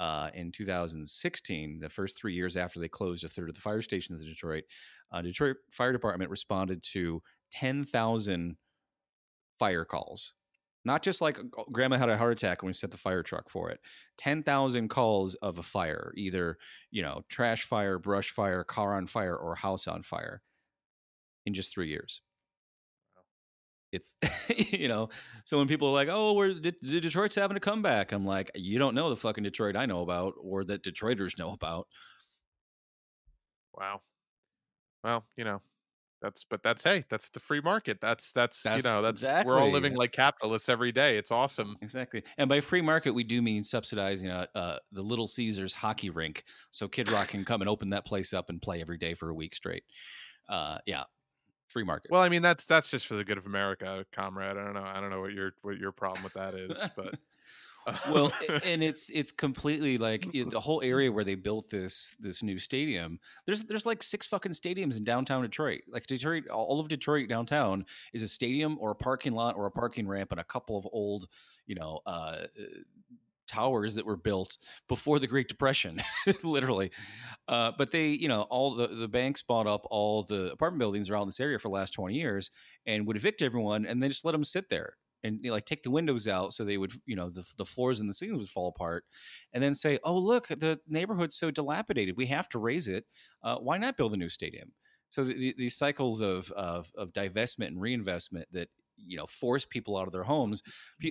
uh, 0.00 0.30
and 0.34 0.52
2016, 0.52 1.80
the 1.80 1.88
first 1.88 2.18
three 2.18 2.34
years 2.34 2.56
after 2.56 2.80
they 2.80 2.88
closed 2.88 3.24
a 3.24 3.28
third 3.28 3.48
of 3.48 3.54
the 3.54 3.60
fire 3.60 3.82
stations 3.82 4.20
in 4.20 4.26
Detroit, 4.26 4.64
uh, 5.12 5.22
Detroit 5.22 5.56
Fire 5.70 5.92
Department 5.92 6.30
responded 6.30 6.82
to 6.82 7.22
10,000 7.52 8.56
fire 9.58 9.84
calls. 9.84 10.34
Not 10.84 11.02
just 11.02 11.20
like 11.20 11.38
uh, 11.38 11.62
grandma 11.70 11.98
had 11.98 12.08
a 12.08 12.18
heart 12.18 12.32
attack 12.32 12.62
and 12.62 12.66
we 12.66 12.72
set 12.72 12.90
the 12.90 12.96
fire 12.96 13.22
truck 13.22 13.48
for 13.48 13.70
it. 13.70 13.80
10,000 14.18 14.88
calls 14.88 15.34
of 15.36 15.58
a 15.58 15.62
fire, 15.62 16.12
either, 16.16 16.58
you 16.90 17.02
know, 17.02 17.22
trash 17.28 17.62
fire, 17.62 17.98
brush 17.98 18.30
fire, 18.30 18.64
car 18.64 18.94
on 18.94 19.06
fire, 19.06 19.36
or 19.36 19.54
house 19.54 19.86
on 19.86 20.02
fire 20.02 20.42
in 21.46 21.54
just 21.54 21.72
three 21.72 21.88
years 21.88 22.20
it's 23.92 24.16
you 24.56 24.88
know 24.88 25.08
so 25.44 25.58
when 25.58 25.68
people 25.68 25.88
are 25.88 25.92
like 25.92 26.08
oh 26.10 26.32
we're 26.32 26.54
De- 26.54 26.70
De- 26.70 27.00
detroit's 27.00 27.34
having 27.34 27.56
a 27.56 27.60
comeback 27.60 28.12
i'm 28.12 28.24
like 28.26 28.50
you 28.54 28.78
don't 28.78 28.94
know 28.94 29.10
the 29.10 29.16
fucking 29.16 29.44
detroit 29.44 29.76
i 29.76 29.84
know 29.86 30.00
about 30.00 30.34
or 30.40 30.64
that 30.64 30.82
detroiters 30.82 31.38
know 31.38 31.52
about 31.52 31.86
Wow. 33.74 34.02
Well, 35.02 35.24
you 35.36 35.44
know, 35.44 35.62
that's 36.20 36.44
but 36.44 36.62
that's 36.62 36.82
hey, 36.84 37.04
that's 37.08 37.30
the 37.30 37.40
free 37.40 37.60
market. 37.62 37.98
That's 38.00 38.30
that's, 38.32 38.64
you 38.64 38.82
know, 38.82 39.00
That's 39.02 39.22
that's 39.22 39.46
we're 39.46 39.54
all 39.54 39.60
exactly- 39.68 39.72
living 39.72 39.94
like 39.96 40.12
capitalists 40.12 40.68
every 40.68 40.92
day. 40.92 41.16
It's 41.16 41.30
awesome. 41.32 41.76
exactly 41.80 42.22
and 42.38 42.48
by 42.48 42.60
free 42.60 42.82
market 42.82 43.12
we 43.12 43.24
do 43.24 43.40
mean 43.42 43.64
subsidizing 43.64 44.28
uh, 44.28 44.46
uh, 44.54 44.76
the 44.92 45.02
little 45.02 45.26
caesars 45.26 45.72
hockey 45.72 46.10
rink 46.10 46.44
so 46.70 46.86
kid 46.86 47.10
rock 47.10 47.28
can 47.28 47.44
come 47.44 47.60
and 47.62 47.68
open 47.68 47.90
that 47.90 48.04
place 48.04 48.32
up 48.32 48.50
and 48.50 48.60
play 48.62 48.80
every 48.80 48.98
day 48.98 49.14
for 49.14 49.30
a 49.30 49.34
week 49.34 49.54
straight 49.54 49.84
uh, 50.48 50.78
yeah 50.86 51.04
free 51.72 51.84
market 51.84 52.10
Well, 52.10 52.22
I 52.22 52.28
mean, 52.28 52.42
that's 52.42 52.64
that's 52.64 52.86
just 52.86 53.06
for 53.06 53.14
the 53.14 53.24
good 53.24 53.38
of 53.38 53.46
America, 53.46 54.04
comrade. 54.12 54.56
I 54.56 54.64
don't 54.64 54.74
know. 54.74 54.84
I 54.84 55.00
don't 55.00 55.10
know 55.10 55.20
what 55.20 55.32
your 55.32 55.52
what 55.62 55.78
your 55.78 55.92
problem 55.92 56.22
with 56.22 56.34
that 56.34 56.54
is, 56.54 56.70
but 56.96 57.14
well 58.10 58.32
and 58.64 58.82
it's 58.82 59.10
it's 59.10 59.32
completely 59.32 59.98
like 59.98 60.32
it- 60.34 60.50
the 60.50 60.60
whole 60.60 60.80
area 60.82 61.10
where 61.10 61.24
they 61.24 61.34
built 61.34 61.68
this 61.68 62.14
this 62.20 62.42
new 62.42 62.58
stadium 62.58 63.18
there's 63.46 63.64
there's 63.64 63.84
like 63.86 64.02
six 64.04 64.24
fucking 64.26 64.52
stadiums 64.52 64.96
in 64.96 65.02
downtown 65.02 65.42
detroit 65.42 65.80
like 65.88 66.06
detroit 66.06 66.46
all 66.48 66.78
of 66.78 66.88
detroit 66.88 67.28
downtown 67.28 67.84
is 68.12 68.22
a 68.22 68.28
stadium 68.28 68.78
or 68.80 68.92
a 68.92 68.94
parking 68.94 69.32
lot 69.32 69.56
or 69.56 69.66
a 69.66 69.70
parking 69.70 70.06
ramp 70.06 70.30
and 70.30 70.38
a 70.40 70.44
couple 70.44 70.78
of 70.78 70.86
old 70.92 71.26
you 71.66 71.74
know 71.74 71.98
uh 72.06 72.42
towers 73.46 73.94
that 73.94 74.06
were 74.06 74.16
built 74.16 74.56
before 74.88 75.18
the 75.18 75.26
great 75.26 75.48
depression 75.48 76.00
literally. 76.42 76.90
Uh, 77.48 77.72
but 77.76 77.90
they 77.90 78.08
you 78.08 78.28
know 78.28 78.42
all 78.42 78.74
the, 78.74 78.88
the 78.88 79.08
banks 79.08 79.42
bought 79.42 79.66
up 79.66 79.86
all 79.90 80.22
the 80.22 80.52
apartment 80.52 80.80
buildings 80.80 81.10
around 81.10 81.26
this 81.26 81.40
area 81.40 81.58
for 81.58 81.68
the 81.68 81.74
last 81.74 81.92
20 81.92 82.14
years 82.14 82.50
and 82.86 83.06
would 83.06 83.16
evict 83.16 83.42
everyone 83.42 83.84
and 83.86 84.02
they 84.02 84.08
just 84.08 84.24
let 84.24 84.32
them 84.32 84.44
sit 84.44 84.68
there 84.68 84.96
and 85.24 85.38
you 85.42 85.50
know, 85.50 85.54
like 85.54 85.66
take 85.66 85.82
the 85.82 85.90
windows 85.90 86.26
out 86.26 86.52
so 86.52 86.64
they 86.64 86.76
would 86.76 86.92
you 87.06 87.16
know 87.16 87.30
the, 87.30 87.44
the 87.56 87.64
floors 87.64 88.00
and 88.00 88.08
the 88.08 88.14
ceilings 88.14 88.38
would 88.38 88.48
fall 88.48 88.68
apart 88.68 89.04
and 89.52 89.62
then 89.62 89.74
say 89.74 89.98
oh 90.04 90.16
look 90.16 90.48
the 90.48 90.78
neighborhood's 90.88 91.36
so 91.36 91.50
dilapidated 91.50 92.16
we 92.16 92.26
have 92.26 92.48
to 92.48 92.58
raise 92.58 92.88
it. 92.88 93.04
Uh, 93.42 93.56
why 93.56 93.78
not 93.78 93.96
build 93.96 94.14
a 94.14 94.16
new 94.16 94.28
stadium? 94.28 94.72
So 95.08 95.24
the, 95.24 95.34
the, 95.34 95.54
these 95.58 95.76
cycles 95.76 96.20
of, 96.20 96.50
of 96.52 96.90
of 96.96 97.12
divestment 97.12 97.68
and 97.68 97.80
reinvestment 97.80 98.48
that 98.52 98.68
you 98.96 99.16
know 99.16 99.26
force 99.26 99.64
people 99.64 99.96
out 99.96 100.06
of 100.06 100.12
their 100.12 100.22
homes 100.22 100.62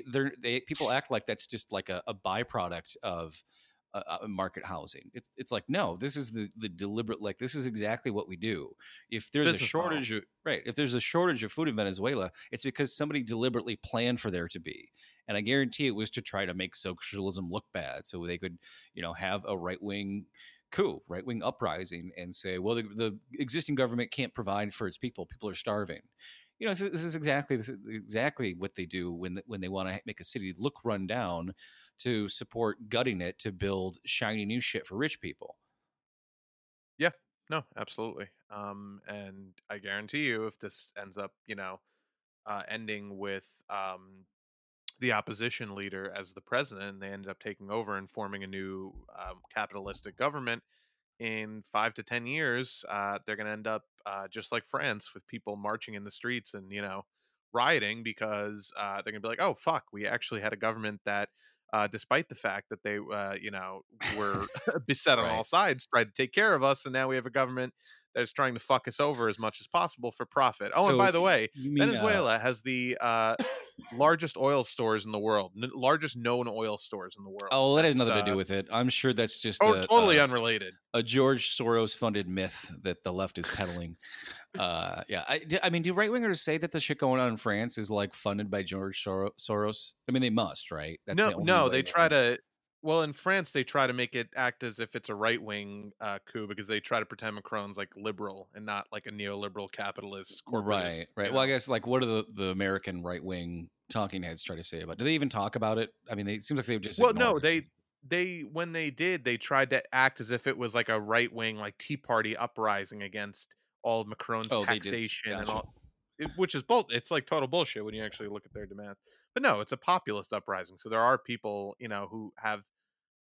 they're, 0.07 0.31
they 0.39 0.59
people 0.61 0.91
act 0.91 1.11
like 1.11 1.25
that's 1.25 1.47
just 1.47 1.71
like 1.71 1.89
a, 1.89 2.01
a 2.07 2.13
byproduct 2.13 2.95
of 3.03 3.43
uh, 3.93 4.01
uh, 4.07 4.27
market 4.27 4.65
housing. 4.65 5.11
It's 5.13 5.29
it's 5.35 5.51
like 5.51 5.65
no 5.67 5.97
this 5.97 6.15
is 6.15 6.31
the 6.31 6.49
the 6.55 6.69
deliberate 6.69 7.21
like 7.21 7.37
this 7.39 7.55
is 7.55 7.65
exactly 7.65 8.09
what 8.09 8.25
we 8.25 8.37
do. 8.37 8.69
If 9.09 9.29
there's 9.31 9.49
a 9.49 9.51
Business 9.51 9.69
shortage 9.69 10.11
of 10.11 10.23
right 10.45 10.61
if 10.65 10.75
there's 10.75 10.93
a 10.93 11.01
shortage 11.01 11.43
of 11.43 11.51
food 11.51 11.67
in 11.67 11.75
venezuela 11.75 12.31
it's 12.53 12.63
because 12.63 12.95
somebody 12.95 13.21
deliberately 13.21 13.75
planned 13.75 14.21
for 14.21 14.31
there 14.31 14.47
to 14.47 14.59
be. 14.61 14.89
And 15.27 15.35
i 15.35 15.41
guarantee 15.41 15.87
it 15.87 15.95
was 15.95 16.09
to 16.11 16.21
try 16.21 16.45
to 16.45 16.53
make 16.53 16.73
socialism 16.73 17.49
look 17.49 17.65
bad 17.73 18.07
so 18.07 18.25
they 18.25 18.37
could 18.37 18.57
you 18.93 19.01
know 19.01 19.11
have 19.11 19.43
a 19.45 19.57
right-wing 19.57 20.25
coup 20.71 21.01
right-wing 21.09 21.43
uprising 21.43 22.11
and 22.17 22.33
say 22.33 22.59
well 22.59 22.75
the, 22.75 22.83
the 22.83 23.19
existing 23.39 23.75
government 23.75 24.09
can't 24.09 24.33
provide 24.33 24.73
for 24.73 24.87
its 24.87 24.97
people. 24.97 25.25
People 25.25 25.49
are 25.49 25.55
starving 25.55 26.01
you 26.61 26.67
know, 26.67 26.75
this 26.75 27.03
is, 27.03 27.15
exactly 27.15 27.57
this 27.57 27.69
is 27.69 27.79
exactly 27.89 28.53
what 28.53 28.75
they 28.75 28.85
do 28.85 29.11
when 29.11 29.41
when 29.47 29.61
they 29.61 29.67
want 29.67 29.89
to 29.89 29.99
make 30.05 30.19
a 30.19 30.23
city 30.23 30.53
look 30.55 30.75
run 30.83 31.07
down 31.07 31.55
to 31.97 32.29
support 32.29 32.87
gutting 32.87 33.19
it 33.19 33.39
to 33.39 33.51
build 33.51 33.97
shiny 34.05 34.45
new 34.45 34.61
shit 34.61 34.85
for 34.85 34.95
rich 34.95 35.19
people. 35.19 35.57
Yeah, 36.99 37.09
no, 37.49 37.63
absolutely. 37.75 38.27
Um, 38.51 39.01
and 39.07 39.53
I 39.71 39.79
guarantee 39.79 40.25
you, 40.25 40.45
if 40.45 40.59
this 40.59 40.93
ends 41.01 41.17
up, 41.17 41.31
you 41.47 41.55
know, 41.55 41.79
uh, 42.45 42.61
ending 42.69 43.17
with 43.17 43.63
um, 43.71 44.25
the 44.99 45.13
opposition 45.13 45.73
leader 45.73 46.13
as 46.15 46.31
the 46.31 46.41
president, 46.41 46.99
they 46.99 47.07
ended 47.07 47.31
up 47.31 47.39
taking 47.39 47.71
over 47.71 47.97
and 47.97 48.07
forming 48.07 48.43
a 48.43 48.47
new 48.47 48.93
um, 49.19 49.39
capitalistic 49.51 50.15
government 50.15 50.61
in 51.17 51.63
five 51.71 51.95
to 51.95 52.03
ten 52.03 52.27
years, 52.27 52.85
uh, 52.87 53.17
they're 53.25 53.35
going 53.35 53.47
to 53.47 53.51
end 53.51 53.67
up 53.67 53.85
uh, 54.05 54.27
just 54.29 54.51
like 54.51 54.65
France, 54.65 55.13
with 55.13 55.25
people 55.27 55.55
marching 55.55 55.95
in 55.95 56.03
the 56.03 56.11
streets 56.11 56.53
and 56.53 56.71
you 56.71 56.81
know 56.81 57.03
rioting 57.53 58.03
because 58.03 58.71
uh, 58.77 59.01
they're 59.01 59.11
going 59.11 59.21
to 59.21 59.27
be 59.27 59.27
like, 59.27 59.41
"Oh 59.41 59.53
fuck, 59.53 59.85
we 59.91 60.05
actually 60.05 60.41
had 60.41 60.53
a 60.53 60.57
government 60.57 61.01
that." 61.05 61.29
Uh, 61.73 61.87
despite 61.87 62.27
the 62.27 62.35
fact 62.35 62.67
that 62.69 62.83
they, 62.83 62.97
uh, 63.13 63.33
you 63.41 63.49
know, 63.49 63.79
were 64.17 64.45
beset 64.87 65.17
on 65.17 65.23
all 65.29 65.41
sides, 65.41 65.85
tried 65.85 66.03
to 66.03 66.11
take 66.11 66.33
care 66.33 66.53
of 66.53 66.63
us, 66.63 66.83
and 66.83 66.91
now 66.91 67.07
we 67.07 67.15
have 67.15 67.25
a 67.25 67.29
government 67.29 67.73
that's 68.13 68.33
trying 68.33 68.53
to 68.53 68.59
fuck 68.59 68.89
us 68.89 68.99
over 68.99 69.29
as 69.29 69.39
much 69.39 69.61
as 69.61 69.67
possible 69.67 70.11
for 70.11 70.25
profit. 70.25 70.71
Oh, 70.75 70.89
and 70.89 70.97
by 70.97 71.11
the 71.11 71.21
way, 71.21 71.47
mean 71.55 71.81
uh 71.81 71.85
Venezuela 71.85 72.39
has 72.39 72.61
the 72.61 72.97
uh, 72.99 73.35
largest 73.93 74.37
oil 74.37 74.63
stores 74.63 75.05
in 75.05 75.11
the 75.11 75.19
world, 75.19 75.51
n- 75.61 75.69
largest 75.73 76.15
known 76.15 76.47
oil 76.47 76.77
stores 76.77 77.15
in 77.17 77.23
the 77.23 77.29
world. 77.29 77.49
oh, 77.51 77.75
that 77.75 77.85
has 77.85 77.95
nothing 77.95 78.15
to 78.15 78.21
uh, 78.21 78.25
do 78.25 78.35
with 78.35 78.51
it. 78.51 78.67
I'm 78.71 78.89
sure 78.89 79.13
that's 79.13 79.39
just 79.39 79.59
oh, 79.63 79.73
a 79.73 79.87
totally 79.87 80.17
a, 80.17 80.23
unrelated. 80.23 80.73
a 80.93 81.03
George 81.03 81.55
Soros 81.57 81.95
funded 81.95 82.27
myth 82.27 82.71
that 82.83 83.03
the 83.03 83.11
left 83.13 83.37
is 83.37 83.47
peddling. 83.47 83.97
Uh, 84.57 85.03
yeah, 85.07 85.23
I 85.63 85.69
mean, 85.69 85.81
do 85.81 85.93
right 85.93 86.09
wingers 86.09 86.39
say 86.39 86.57
that 86.57 86.71
the 86.71 86.79
shit 86.79 86.97
going 86.97 87.21
on 87.21 87.29
in 87.29 87.37
France 87.37 87.77
is 87.77 87.89
like 87.89 88.13
funded 88.13 88.51
by 88.51 88.63
George 88.63 89.01
Soro- 89.03 89.31
Soros? 89.39 89.93
I 90.07 90.11
mean, 90.11 90.21
they 90.21 90.29
must, 90.29 90.71
right? 90.71 90.99
That's 91.07 91.17
No, 91.17 91.31
the 91.31 91.43
no, 91.43 91.69
they 91.69 91.83
try 91.83 92.09
to. 92.09 92.37
Well, 92.83 93.03
in 93.03 93.13
France, 93.13 93.51
they 93.51 93.63
try 93.63 93.85
to 93.87 93.93
make 93.93 94.15
it 94.15 94.29
act 94.35 94.63
as 94.63 94.79
if 94.79 94.95
it's 94.95 95.09
a 95.09 95.15
right 95.15 95.41
wing 95.41 95.93
uh, 95.99 96.19
coup 96.25 96.47
because 96.47 96.67
they 96.67 96.79
try 96.79 96.99
to 96.99 97.05
pretend 97.05 97.35
Macron's 97.35 97.77
like 97.77 97.95
liberal 97.95 98.49
and 98.55 98.65
not 98.65 98.87
like 98.91 99.05
a 99.05 99.11
neoliberal 99.11 99.71
capitalist 99.71 100.43
corporatist. 100.45 101.03
Right, 101.03 101.07
right. 101.15 101.31
Well, 101.31 101.41
I 101.41 101.47
guess 101.47 101.67
like 101.67 101.85
what 101.85 102.01
do 102.01 102.07
the, 102.07 102.25
the 102.31 102.45
American 102.49 103.03
right 103.03 103.23
wing 103.23 103.69
talking 103.89 104.23
heads 104.23 104.43
try 104.43 104.55
to 104.55 104.63
say 104.63 104.81
about? 104.81 104.93
it? 104.93 104.99
Do 104.99 105.05
they 105.05 105.13
even 105.15 105.29
talk 105.29 105.55
about 105.55 105.77
it? 105.77 105.93
I 106.09 106.15
mean, 106.15 106.25
they, 106.25 106.35
it 106.35 106.43
seems 106.43 106.57
like 106.57 106.67
they've 106.67 106.81
just 106.81 106.99
Well, 106.99 107.13
no, 107.13 107.39
it. 107.39 107.39
they 107.39 107.69
they 108.03 108.41
when 108.41 108.71
they 108.71 108.89
did, 108.91 109.23
they 109.23 109.37
tried 109.37 109.69
to 109.71 109.95
act 109.95 110.19
as 110.21 110.31
if 110.31 110.47
it 110.47 110.57
was 110.57 110.73
like 110.75 110.89
a 110.89 110.99
right 110.99 111.31
wing 111.31 111.57
like 111.57 111.77
Tea 111.77 111.97
Party 111.97 112.35
uprising 112.35 113.03
against 113.03 113.55
all 113.83 114.03
Macron's 114.05 114.51
Oh, 114.51 114.65
taxation 114.67 115.39
and 115.39 115.49
all, 115.49 115.73
which 116.35 116.55
is 116.55 116.63
bull. 116.63 116.85
It's 116.89 117.11
like 117.11 117.25
total 117.25 117.47
bullshit 117.47 117.85
when 117.85 117.93
you 117.93 118.03
actually 118.03 118.29
look 118.29 118.45
at 118.45 118.53
their 118.53 118.65
demands. 118.65 118.99
But 119.33 119.43
no, 119.43 119.61
it's 119.61 119.71
a 119.71 119.77
populist 119.77 120.33
uprising. 120.33 120.77
So 120.77 120.89
there 120.89 121.01
are 121.01 121.17
people, 121.17 121.75
you 121.79 121.87
know, 121.87 122.07
who 122.09 122.33
have 122.37 122.63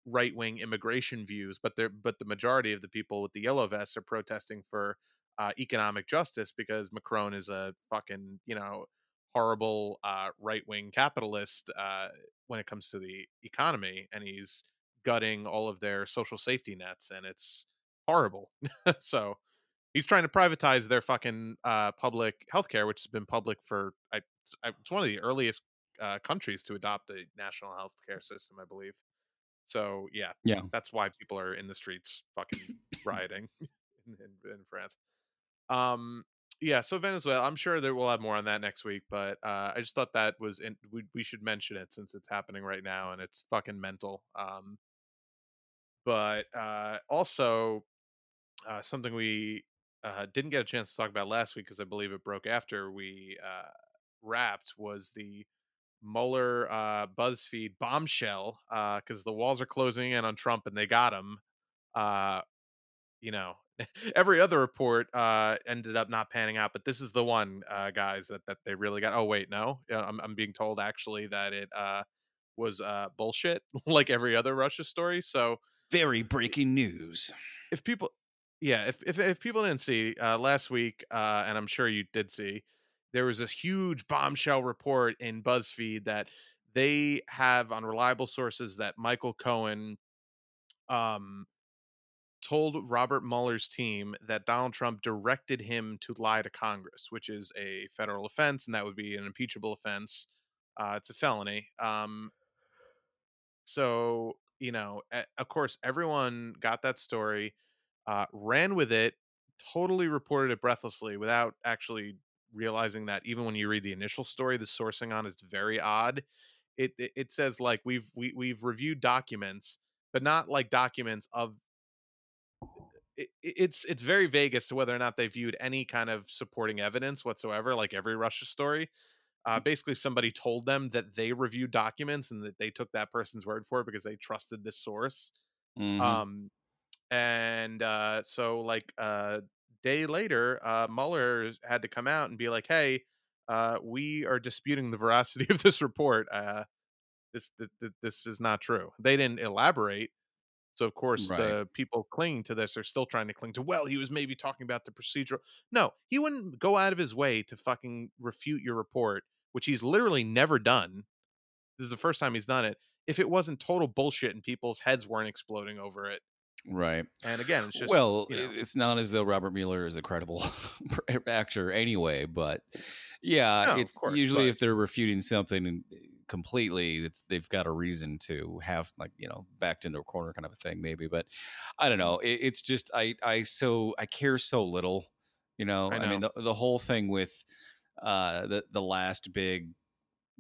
right 0.05 0.35
wing 0.35 0.59
immigration 0.59 1.25
views, 1.25 1.59
but 1.62 1.75
they're 1.75 1.89
but 1.89 2.19
the 2.19 2.25
majority 2.25 2.74
of 2.74 2.81
the 2.81 2.88
people 2.88 3.21
with 3.21 3.33
the 3.33 3.41
yellow 3.41 3.67
vests 3.67 3.97
are 3.97 4.01
protesting 4.01 4.63
for 4.69 4.97
uh, 5.38 5.51
economic 5.59 6.07
justice 6.07 6.53
because 6.55 6.91
Macron 6.94 7.33
is 7.33 7.50
a 7.50 7.74
fucking 7.89 8.39
you 8.46 8.55
know 8.55 8.85
horrible 9.33 10.00
uh, 10.03 10.29
right 10.39 10.63
wing 10.68 10.91
capitalist 10.94 11.70
uh, 11.77 12.07
when 12.48 12.59
it 12.59 12.68
comes 12.68 12.89
to 12.89 13.00
the 13.00 13.25
economy, 13.44 14.07
and 14.13 14.24
he's 14.24 14.63
gutting 15.05 15.46
all 15.46 15.68
of 15.68 15.79
their 15.79 16.05
social 16.05 16.37
safety 16.37 16.75
nets, 16.75 17.11
and 17.15 17.25
it's 17.25 17.65
horrible. 18.07 18.51
so 19.00 19.37
he's 19.94 20.05
trying 20.05 20.24
to 20.24 20.29
privatize 20.29 20.87
their 20.87 21.01
fucking 21.01 21.55
uh, 21.63 21.91
public 21.94 22.46
healthcare, 22.53 22.87
which 22.87 23.01
has 23.01 23.07
been 23.07 23.25
public 23.25 23.57
for 23.63 23.94
I, 24.13 24.20
I, 24.63 24.70
it's 24.79 24.91
one 24.91 25.01
of 25.01 25.07
the 25.07 25.20
earliest 25.20 25.63
uh, 26.01 26.20
countries 26.20 26.64
to 26.64 26.75
adopt 26.75 27.10
a 27.10 27.25
national 27.38 27.72
healthcare 27.72 28.24
system, 28.24 28.58
I 28.62 28.66
believe. 28.66 28.94
So 29.68 30.08
yeah, 30.14 30.34
Yeah. 30.44 30.62
that's 30.72 30.94
why 30.94 31.10
people 31.20 31.40
are 31.40 31.55
in 31.55 31.68
the 31.68 31.75
streets 31.75 32.24
fucking 32.36 32.70
rioting 33.05 33.50
in, 34.08 34.14
in, 34.20 34.51
in 34.51 34.66
France. 34.70 34.98
Um, 35.70 36.24
yeah, 36.62 36.81
so 36.81 36.98
Venezuela, 37.00 37.44
I'm 37.46 37.55
sure 37.58 37.81
that 37.81 37.94
we'll 37.94 38.10
have 38.10 38.22
more 38.22 38.36
on 38.36 38.46
that 38.46 38.62
next 38.62 38.86
week, 38.86 39.03
but 39.10 39.38
uh, 39.44 39.74
I 39.75 39.81
just 39.81 39.96
thought 39.96 40.14
that 40.14 40.36
was 40.40 40.60
in, 40.62 40.77
we 40.92 41.03
we 41.14 41.24
should 41.24 41.44
mention 41.44 41.77
it 41.77 41.92
since 41.92 42.14
it's 42.14 42.29
happening 42.29 42.64
right 42.64 42.84
now 42.84 43.12
and 43.14 43.22
it's 43.22 43.44
fucking 43.50 43.79
mental. 43.79 44.24
Um, 44.36 44.77
but 46.05 46.46
uh, 46.55 46.98
also 47.10 47.86
uh, 48.68 48.81
something 48.81 49.14
we 49.14 49.66
uh, 50.03 50.27
didn't 50.34 50.51
get 50.51 50.62
a 50.62 50.66
chance 50.66 50.92
to 50.92 50.98
talk 50.98 51.10
about 51.10 51.27
last 51.27 51.55
week 51.55 51.66
because 51.66 51.79
I 51.79 51.86
believe 51.86 52.12
it 52.12 52.24
broke 52.24 52.48
after 52.48 52.92
we 52.92 53.38
uh, 53.46 53.70
wrapped 54.22 54.74
was 54.77 55.12
the 55.16 55.46
Mueller 56.03 56.72
uh, 56.72 57.08
BuzzFeed 57.08 57.74
bombshell 57.79 58.60
because 58.70 59.24
the 59.24 59.34
walls 59.34 59.62
are 59.62 59.66
closing 59.66 60.12
in 60.12 60.25
on 60.25 60.36
Trump 60.36 60.64
and 60.66 60.75
they 60.77 60.86
got 60.86 61.14
him. 61.14 61.40
Uh, 61.96 62.42
you 63.22 63.31
know, 63.31 63.53
every 64.16 64.40
other 64.42 64.60
report 64.60 65.08
uh, 65.14 65.58
ended 65.68 65.96
up 65.96 66.10
not 66.10 66.29
panning 66.29 66.58
out, 66.58 66.72
but 66.74 66.86
this 66.86 67.01
is 67.01 67.12
the 67.12 67.24
one, 67.24 67.64
uh, 67.70 67.92
guys, 67.92 68.27
that 68.27 68.42
that 68.48 68.58
they 68.66 68.75
really 68.75 69.01
got. 69.01 69.14
Oh 69.14 69.25
wait, 69.25 69.50
no, 69.50 69.79
I'm 69.90 70.20
I'm 70.22 70.36
being 70.36 70.53
told 70.53 70.79
actually 70.79 71.27
that 71.27 71.53
it 71.53 71.70
uh, 71.75 72.03
was 72.58 72.81
uh, 72.81 73.08
bullshit, 73.18 73.64
like 73.86 74.10
every 74.10 74.36
other 74.36 74.55
Russia 74.55 74.84
story. 74.84 75.22
So 75.22 75.58
Very 75.92 76.24
breaking 76.24 76.74
news. 76.74 77.31
if 77.72 77.84
people 77.84 78.12
yeah 78.62 78.86
if 78.86 79.01
if, 79.05 79.20
if 79.20 79.40
people 79.40 79.64
didn't 79.64 79.81
see 79.81 80.16
uh 80.22 80.38
last 80.38 80.70
week 80.70 81.03
uh 81.12 81.44
and 81.48 81.58
i'm 81.58 81.68
sure 81.68 81.88
you 81.90 82.05
did 82.14 82.31
see 82.31 82.64
there 83.16 83.25
was 83.25 83.40
this 83.40 83.51
huge 83.51 84.08
bombshell 84.08 84.64
report 84.64 85.16
in 85.22 85.42
buzzfeed 85.42 86.06
that 86.06 86.28
they 86.74 87.22
have 87.30 87.72
on 87.72 87.86
reliable 87.86 88.28
sources 88.28 88.78
that 88.78 88.96
michael 88.98 89.34
cohen 89.34 89.98
um 90.90 91.48
told 92.48 92.75
robert 92.90 93.24
mueller's 93.24 93.68
team 93.68 94.16
that 94.28 94.46
donald 94.46 94.74
trump 94.74 95.01
directed 95.01 95.62
him 95.62 95.98
to 96.01 96.14
lie 96.20 96.42
to 96.42 96.50
congress 96.50 97.08
which 97.10 97.30
is 97.30 97.51
a 97.58 97.88
federal 97.96 98.25
offense 98.25 98.68
and 98.68 98.75
that 98.75 98.86
would 98.86 98.96
be 98.96 99.16
an 99.16 99.25
impeachable 99.25 99.74
offense. 99.74 100.28
Uh 100.78 100.96
it's 100.98 101.10
a 101.10 101.14
felony. 101.14 101.68
Um 101.80 102.32
so 103.66 104.38
you 104.60 104.72
know 104.72 105.01
of 105.38 105.50
course 105.50 105.78
everyone 105.84 106.54
got 106.60 106.82
that 106.82 107.00
story 107.00 107.56
uh, 108.08 108.25
ran 108.34 108.75
with 108.75 108.92
it 108.92 109.16
totally 109.74 110.08
reported 110.08 110.51
it 110.51 110.62
breathlessly 110.62 111.18
without 111.18 111.56
actually 111.66 112.18
realizing 112.55 113.07
that 113.07 113.25
even 113.25 113.46
when 113.46 113.55
you 113.55 113.68
read 113.70 113.83
the 113.83 113.94
initial 113.94 114.24
story 114.24 114.57
the 114.57 114.65
sourcing 114.65 115.13
on 115.13 115.25
it's 115.25 115.41
very 115.44 115.79
odd. 115.79 116.24
It, 116.77 116.94
it 116.98 117.11
it 117.15 117.31
says 117.33 117.59
like 117.59 117.81
we've 117.85 118.09
we, 118.15 118.33
we've 118.35 118.63
reviewed 118.63 119.01
documents 119.01 119.79
but 120.13 120.24
not 120.24 120.50
like 120.50 120.70
documents 120.72 121.29
of 121.33 121.57
it, 123.18 123.29
it's 123.41 123.85
it's 123.85 124.01
very 124.01 124.27
vague 124.27 124.55
as 124.55 124.68
to 124.68 124.75
whether 124.75 124.96
or 124.96 125.00
not 125.00 125.18
they 125.18 125.27
viewed 125.27 125.55
any 125.59 125.85
kind 125.85 126.09
of 126.09 126.29
supporting 126.29 126.79
evidence 126.79 127.24
whatsoever 127.24 127.75
like 127.75 127.94
every 127.94 128.15
russia 128.15 128.46
story. 128.46 128.89
Uh, 129.46 129.59
basically 129.61 129.96
somebody 129.96 130.31
told 130.31 130.68
them 130.68 130.89
that 130.91 131.15
they 131.15 131.33
reviewed 131.33 131.72
documents 131.72 132.31
and 132.31 132.44
that 132.44 132.59
they 132.59 132.70
took 132.70 132.91
that 132.91 133.11
person's 133.13 133.48
word 133.48 133.65
for 133.65 133.81
it 133.81 133.85
because 133.87 134.03
they 134.03 134.18
trusted 134.18 134.63
this 134.63 134.77
source. 134.77 135.31
Mhm. 135.77 136.20
um 136.22 136.50
and 137.11 137.83
uh 137.83 138.24
so 138.24 138.61
like 138.61 138.94
a 139.00 139.44
day 139.85 140.07
later 140.07 140.59
uh 140.67 140.87
mueller 140.91 141.53
had 141.63 141.83
to 141.83 141.89
come 141.89 142.07
out 142.07 142.29
and 142.29 142.39
be 142.39 142.50
like 142.50 142.67
hey 142.67 143.03
uh 143.50 143.77
we 143.83 144.25
are 144.25 144.39
disputing 144.39 144.91
the 144.91 144.98
veracity 144.98 145.48
of 145.51 145.63
this 145.63 145.81
report 145.83 146.27
uh 146.33 146.65
this 147.33 147.51
th- 147.59 147.69
th- 147.81 147.93
this 148.01 148.25
is 148.27 148.39
not 148.39 148.61
true. 148.61 148.91
They 149.00 149.17
didn't 149.17 149.39
elaborate 149.39 150.11
so 150.75 150.85
of 150.85 150.95
course 150.95 151.29
Right. 151.29 151.39
the 151.39 151.69
people 151.74 152.07
clinging 152.11 152.43
to 152.45 152.55
this 152.55 152.77
are 152.77 152.83
still 152.83 153.05
trying 153.05 153.27
to 153.29 153.33
cling 153.35 153.53
to 153.53 153.61
well 153.61 153.85
he 153.85 153.98
was 153.98 154.11
maybe 154.11 154.35
talking 154.35 154.65
about 154.65 154.85
the 154.85 154.91
procedural 154.91 155.39
no 155.71 155.93
he 156.09 156.19
wouldn't 156.19 156.59
go 156.59 156.77
out 156.77 156.93
of 156.93 157.00
his 157.00 157.15
way 157.15 157.43
to 157.43 157.55
fucking 157.57 158.11
refute 158.19 158.61
your 158.63 158.75
report 158.75 159.24
which 159.53 159.65
he's 159.67 159.83
literally 159.83 160.24
never 160.25 160.59
done. 160.59 161.05
This 161.79 161.85
is 161.85 161.91
the 161.91 161.98
first 161.98 162.19
time 162.19 162.33
he's 162.33 162.45
done 162.45 162.65
it. 162.65 162.77
If 163.07 163.19
it 163.19 163.29
wasn't 163.29 163.59
total 163.61 163.87
bullshit 163.87 164.33
and 164.35 164.43
people's 164.43 164.79
heads 164.79 165.07
weren't 165.07 165.29
exploding 165.29 165.79
over 165.79 166.09
it 166.09 166.21
Right. 166.68 167.06
and 167.24 167.42
again 167.42 167.66
it's 167.66 167.78
just 167.78 167.92
well, 167.92 168.28
you 168.30 168.36
know, 168.38 168.50
it's 168.56 168.75
not 168.75 168.98
as 168.98 169.12
though 169.12 169.24
Robert 169.24 169.54
Mueller 169.54 169.86
is 169.86 169.96
a 169.96 170.01
credible 170.01 170.44
actor 171.28 171.72
anyway, 171.72 172.25
but 172.25 172.62
yeah, 173.22 173.66
No, 173.75 173.82
it's 173.82 173.94
course, 173.94 174.16
usually 174.18 174.46
but- 174.46 174.50
if 174.50 174.60
they're 174.60 174.75
refuting 174.75 175.22
something 175.22 175.84
eh, 175.92 175.96
completely, 176.28 176.98
it's 177.06 177.24
they've 177.30 177.48
got 177.50 177.68
a 177.68 177.72
reason 177.72 178.18
to 178.20 178.60
have 178.64 178.92
like 178.98 179.12
you 179.18 179.28
know 179.28 179.46
backed 179.60 179.86
into 179.86 180.00
a 180.00 180.04
corner 180.04 180.34
kind 180.34 180.46
of 180.46 180.54
a 180.54 180.56
thing, 180.56 180.82
maybe. 180.82 181.08
But 181.08 181.28
I 181.78 181.88
don't 181.90 182.00
know. 182.00 182.18
It, 182.20 182.40
it's 182.42 182.62
just 182.64 182.90
I 182.94 183.16
I 183.22 183.44
so 183.44 183.94
I 184.00 184.06
care 184.08 184.38
so 184.40 184.66
little, 184.66 185.06
you 185.58 185.66
know. 185.66 185.92
I 185.92 186.10
mean, 186.10 186.22
the, 186.22 186.32
the 186.36 186.54
whole 186.54 186.80
thing 186.80 187.08
with 187.10 187.44
uh 188.01 188.48
the 188.48 188.64
the 188.72 188.82
last 188.82 189.32
big 189.34 189.70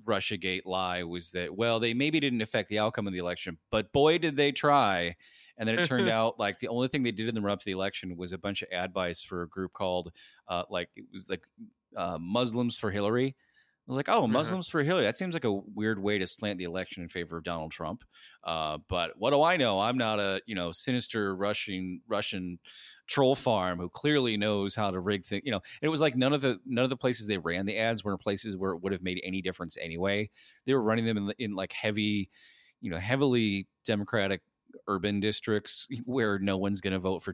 Russiagate 0.05 0.65
lie 0.65 1.03
was 1.03 1.29
that 1.31 1.55
well 1.55 1.79
they 1.79 1.93
maybe 1.93 2.19
didn't 2.19 2.41
affect 2.41 2.69
the 2.69 2.79
outcome 2.79 3.07
of 3.07 3.13
the 3.13 3.19
election, 3.19 3.57
but 3.71 3.93
boy 3.93 4.17
did 4.17 4.35
they 4.35 4.51
try. 4.51 5.15
And 5.57 5.67
then 5.67 5.75
it 5.75 5.83
turned 5.83 6.09
out 6.09 6.39
like 6.39 6.59
the 6.59 6.67
only 6.67 6.87
thing 6.87 7.03
they 7.03 7.11
did 7.11 7.27
in 7.29 7.35
the 7.35 7.41
run 7.41 7.53
up 7.53 7.59
to 7.59 7.65
the 7.65 7.71
election 7.71 8.17
was 8.17 8.31
a 8.31 8.37
bunch 8.37 8.61
of 8.61 8.69
ad 8.71 8.93
buys 8.93 9.21
for 9.21 9.41
a 9.43 9.49
group 9.49 9.73
called 9.73 10.11
uh, 10.47 10.63
like 10.69 10.89
it 10.95 11.05
was 11.11 11.29
like 11.29 11.47
uh, 11.95 12.17
Muslims 12.19 12.77
for 12.77 12.91
Hillary. 12.91 13.35
I 13.87 13.91
was 13.91 13.97
like, 13.97 14.09
oh, 14.09 14.25
Mhm. 14.27 14.31
Muslims 14.31 14.67
for 14.67 14.81
Hillary. 14.81 15.03
That 15.03 15.15
seems 15.15 15.35
like 15.35 15.43
a 15.43 15.53
weird 15.53 15.99
way 16.01 16.17
to 16.17 16.25
slant 16.25 16.57
the 16.57 16.63
election 16.63 17.03
in 17.03 17.09
favor 17.09 17.37
of 17.37 17.43
Donald 17.43 17.71
Trump. 17.71 18.03
Uh, 18.43 18.79
but 18.87 19.15
what 19.19 19.29
do 19.29 19.43
I 19.43 19.57
know? 19.57 19.79
I'm 19.79 19.97
not 19.97 20.19
a 20.19 20.41
you 20.47 20.55
know 20.55 20.71
sinister 20.71 21.35
Russian 21.35 22.01
Russian 22.07 22.57
troll 23.05 23.35
farm 23.35 23.77
who 23.79 23.87
clearly 23.89 24.37
knows 24.37 24.73
how 24.73 24.89
to 24.89 24.99
rig 24.99 25.23
things. 25.23 25.43
You 25.45 25.51
know, 25.51 25.61
it 25.83 25.89
was 25.89 26.01
like 26.01 26.15
none 26.15 26.33
of 26.33 26.41
the 26.41 26.59
none 26.65 26.83
of 26.83 26.89
the 26.89 26.97
places 26.97 27.27
they 27.27 27.37
ran 27.37 27.67
the 27.67 27.77
ads 27.77 28.03
were 28.03 28.17
places 28.17 28.57
where 28.57 28.71
it 28.71 28.81
would 28.81 28.91
have 28.91 29.03
made 29.03 29.21
any 29.23 29.41
difference 29.43 29.77
anyway. 29.77 30.31
They 30.65 30.73
were 30.73 30.81
running 30.81 31.05
them 31.05 31.17
in, 31.17 31.33
in 31.37 31.55
like 31.55 31.71
heavy, 31.71 32.31
you 32.81 32.89
know, 32.89 32.97
heavily 32.97 33.67
Democratic 33.83 34.41
urban 34.87 35.19
districts 35.19 35.87
where 36.05 36.39
no 36.39 36.57
one's 36.57 36.81
going 36.81 36.93
to 36.93 36.99
vote 36.99 37.19
for. 37.23 37.33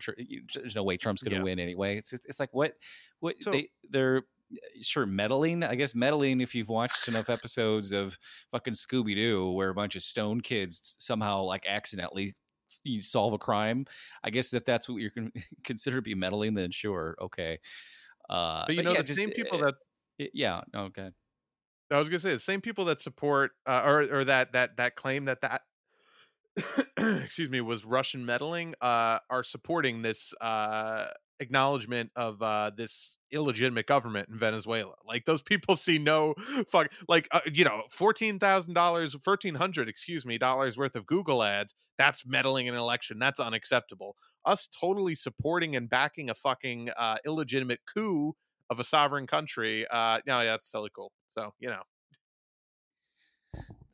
There's 0.54 0.76
no 0.76 0.84
way 0.84 0.98
Trump's 0.98 1.24
going 1.24 1.32
to 1.32 1.38
Yeah. 1.38 1.44
win 1.44 1.60
anyway. 1.60 1.98
It's 1.98 2.10
just, 2.10 2.26
it's 2.26 2.40
like 2.40 2.54
what 2.54 2.76
what 3.20 3.42
So- 3.42 3.52
they 3.52 3.70
they're 3.90 4.24
sure 4.82 5.06
meddling 5.06 5.64
i 5.64 5.76
guess 5.76 5.96
meddling 5.96 6.42
if 6.42 6.54
you've 6.54 6.68
watched 6.68 7.08
enough 7.08 7.30
episodes 7.30 7.94
of 7.94 8.18
fucking 8.52 8.74
scooby-doo 8.74 9.50
where 9.52 9.70
a 9.70 9.74
bunch 9.74 9.96
of 9.96 10.04
stone 10.04 10.42
kids 10.42 10.98
somehow 11.00 11.42
like 11.42 11.66
accidentally 11.70 12.36
you 12.84 13.02
solve 13.02 13.32
a 13.32 13.38
crime 13.38 13.86
i 14.26 14.30
guess 14.30 14.54
if 14.54 14.66
that's 14.66 14.90
what 14.90 14.98
you're 14.98 15.10
con- 15.10 15.32
considered 15.64 16.00
to 16.00 16.02
be 16.02 16.14
meddling 16.16 16.54
then 16.54 16.70
sure 16.70 17.16
okay 17.22 17.58
uh 18.30 18.66
But 18.68 18.76
you 18.76 18.84
know, 18.84 18.92
yeah, 18.92 18.98
the 18.98 19.04
just, 19.08 19.16
same 19.16 19.32
people 19.32 19.58
uh, 19.64 19.68
that 19.68 19.76
y- 20.20 20.30
yeah 20.34 20.62
okay 20.76 21.12
I 21.90 21.98
was 21.98 22.10
gonna 22.10 22.20
say 22.20 22.32
the 22.34 22.40
same 22.40 22.60
people 22.60 22.84
that 22.86 23.00
support 23.00 23.52
uh, 23.66 23.84
or 23.86 24.02
or 24.20 24.26
that 24.26 24.52
that 24.52 24.76
that 24.76 24.98
claim 24.98 25.24
that 25.26 25.40
that 25.42 25.62
excuse 26.98 27.50
me 27.50 27.62
was 27.62 27.86
Russian 27.86 28.26
meddling 28.26 28.76
uh, 28.82 29.20
are 29.30 29.44
supporting 29.44 30.02
this 30.02 30.34
uh, 30.42 31.08
acknowledgement 31.40 32.12
of 32.16 32.42
uh, 32.42 32.72
this 32.76 33.18
illegitimate 33.32 33.86
government 33.86 34.30
in 34.30 34.38
Venezuela. 34.38 34.94
Like 35.06 35.26
those 35.26 35.42
people 35.42 35.76
see 35.78 35.98
no 35.98 36.36
fuck 36.68 36.92
like 37.08 37.28
uh, 37.32 37.42
you 37.52 37.66
know 37.66 37.84
fourteen 37.90 38.40
thousand 38.40 38.74
dollars, 38.74 39.16
fourteen 39.24 39.56
hundred 39.56 39.90
excuse 39.90 40.26
me 40.26 40.38
dollars 40.38 40.78
worth 40.78 40.96
of 40.96 41.06
Google 41.06 41.44
ads. 41.44 41.74
That's 41.98 42.26
meddling 42.26 42.68
in 42.68 42.74
an 42.74 42.80
election. 42.80 43.20
That's 43.20 43.40
unacceptable. 43.40 44.16
Us 44.46 44.68
totally 44.68 45.16
supporting 45.16 45.76
and 45.76 45.90
backing 45.90 46.30
a 46.30 46.34
fucking 46.34 46.90
uh, 46.98 47.18
illegitimate 47.26 47.80
coup 47.94 48.34
of 48.70 48.80
a 48.80 48.84
sovereign 48.84 49.28
country. 49.28 49.86
Uh, 49.92 50.20
no, 50.26 50.42
yeah, 50.42 50.52
that's 50.52 50.70
totally 50.70 50.92
cool. 50.96 51.12
So 51.30 51.54
you 51.60 51.70
know. 51.70 51.82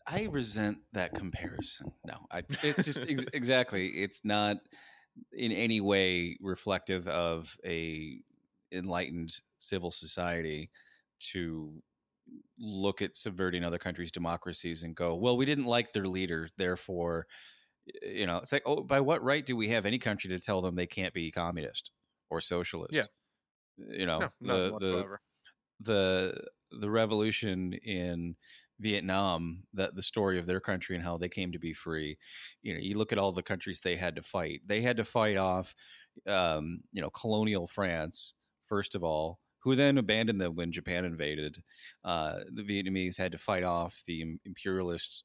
I 0.08 0.24
resent 0.26 0.80
that 0.94 1.14
comparison. 1.14 1.92
No 2.06 2.26
i 2.32 2.44
it's 2.62 2.84
just 2.84 3.06
ex- 3.08 3.26
exactly 3.34 3.88
it's 4.02 4.24
not 4.24 4.58
in 5.34 5.52
any 5.52 5.82
way 5.82 6.38
reflective 6.42 7.08
of 7.08 7.58
a 7.66 8.22
enlightened 8.72 9.40
civil 9.60 9.92
society 9.92 10.72
to 11.20 11.82
look 12.60 13.02
at 13.02 13.16
subverting 13.16 13.64
other 13.64 13.78
countries' 13.78 14.12
democracies 14.12 14.84
and 14.84 14.96
go, 14.96 15.16
well, 15.16 15.38
we 15.38 15.46
didn't 15.46 15.66
like 15.66 15.94
their 15.94 16.08
leader, 16.08 16.50
therefore, 16.58 17.28
you 18.02 18.26
know, 18.28 18.38
it's 18.38 18.52
like, 18.52 18.64
oh, 18.66 18.84
by 18.84 19.00
what 19.02 19.24
right 19.24 19.46
do 19.46 19.56
we 19.56 19.70
have 19.70 19.86
any 19.86 20.00
country 20.00 20.30
to 20.30 20.40
tell 20.40 20.62
them 20.62 20.76
they 20.76 20.88
can't 20.88 21.14
be 21.14 21.32
communist 21.32 21.92
or 22.30 22.42
socialist? 22.42 22.94
Yeah, 22.96 23.06
You 23.78 24.06
know, 24.06 24.30
No, 24.42 24.58
the, 24.80 24.80
the 24.80 25.08
the 25.80 26.48
the 26.72 26.90
revolution 26.90 27.74
in 27.74 28.36
Vietnam, 28.80 29.64
that 29.74 29.96
the 29.96 30.04
story 30.04 30.38
of 30.40 30.46
their 30.46 30.60
country 30.60 30.96
and 30.96 31.04
how 31.04 31.18
they 31.18 31.30
came 31.30 31.52
to 31.52 31.60
be 31.60 31.74
free. 31.74 32.18
You 32.62 32.74
know, 32.74 32.80
you 32.80 32.98
look 32.98 33.12
at 33.12 33.18
all 33.18 33.32
the 33.32 33.44
countries 33.44 33.80
they 33.80 33.96
had 33.96 34.16
to 34.16 34.22
fight. 34.22 34.62
They 34.66 34.82
had 34.82 34.98
to 34.98 35.04
fight 35.04 35.38
off, 35.38 35.74
um, 36.28 36.82
you 36.92 37.02
know, 37.02 37.10
colonial 37.10 37.68
France 37.68 38.36
first 38.66 38.96
of 38.96 39.04
all, 39.04 39.40
who 39.60 39.76
then 39.76 39.98
abandoned 39.98 40.42
them 40.42 40.56
when 40.56 40.72
Japan 40.72 41.06
invaded. 41.06 41.64
Uh, 42.04 42.40
the 42.54 42.64
Vietnamese 42.64 43.18
had 43.18 43.32
to 43.32 43.38
fight 43.38 43.64
off 43.64 44.04
the 44.06 44.38
imperialist, 44.46 45.24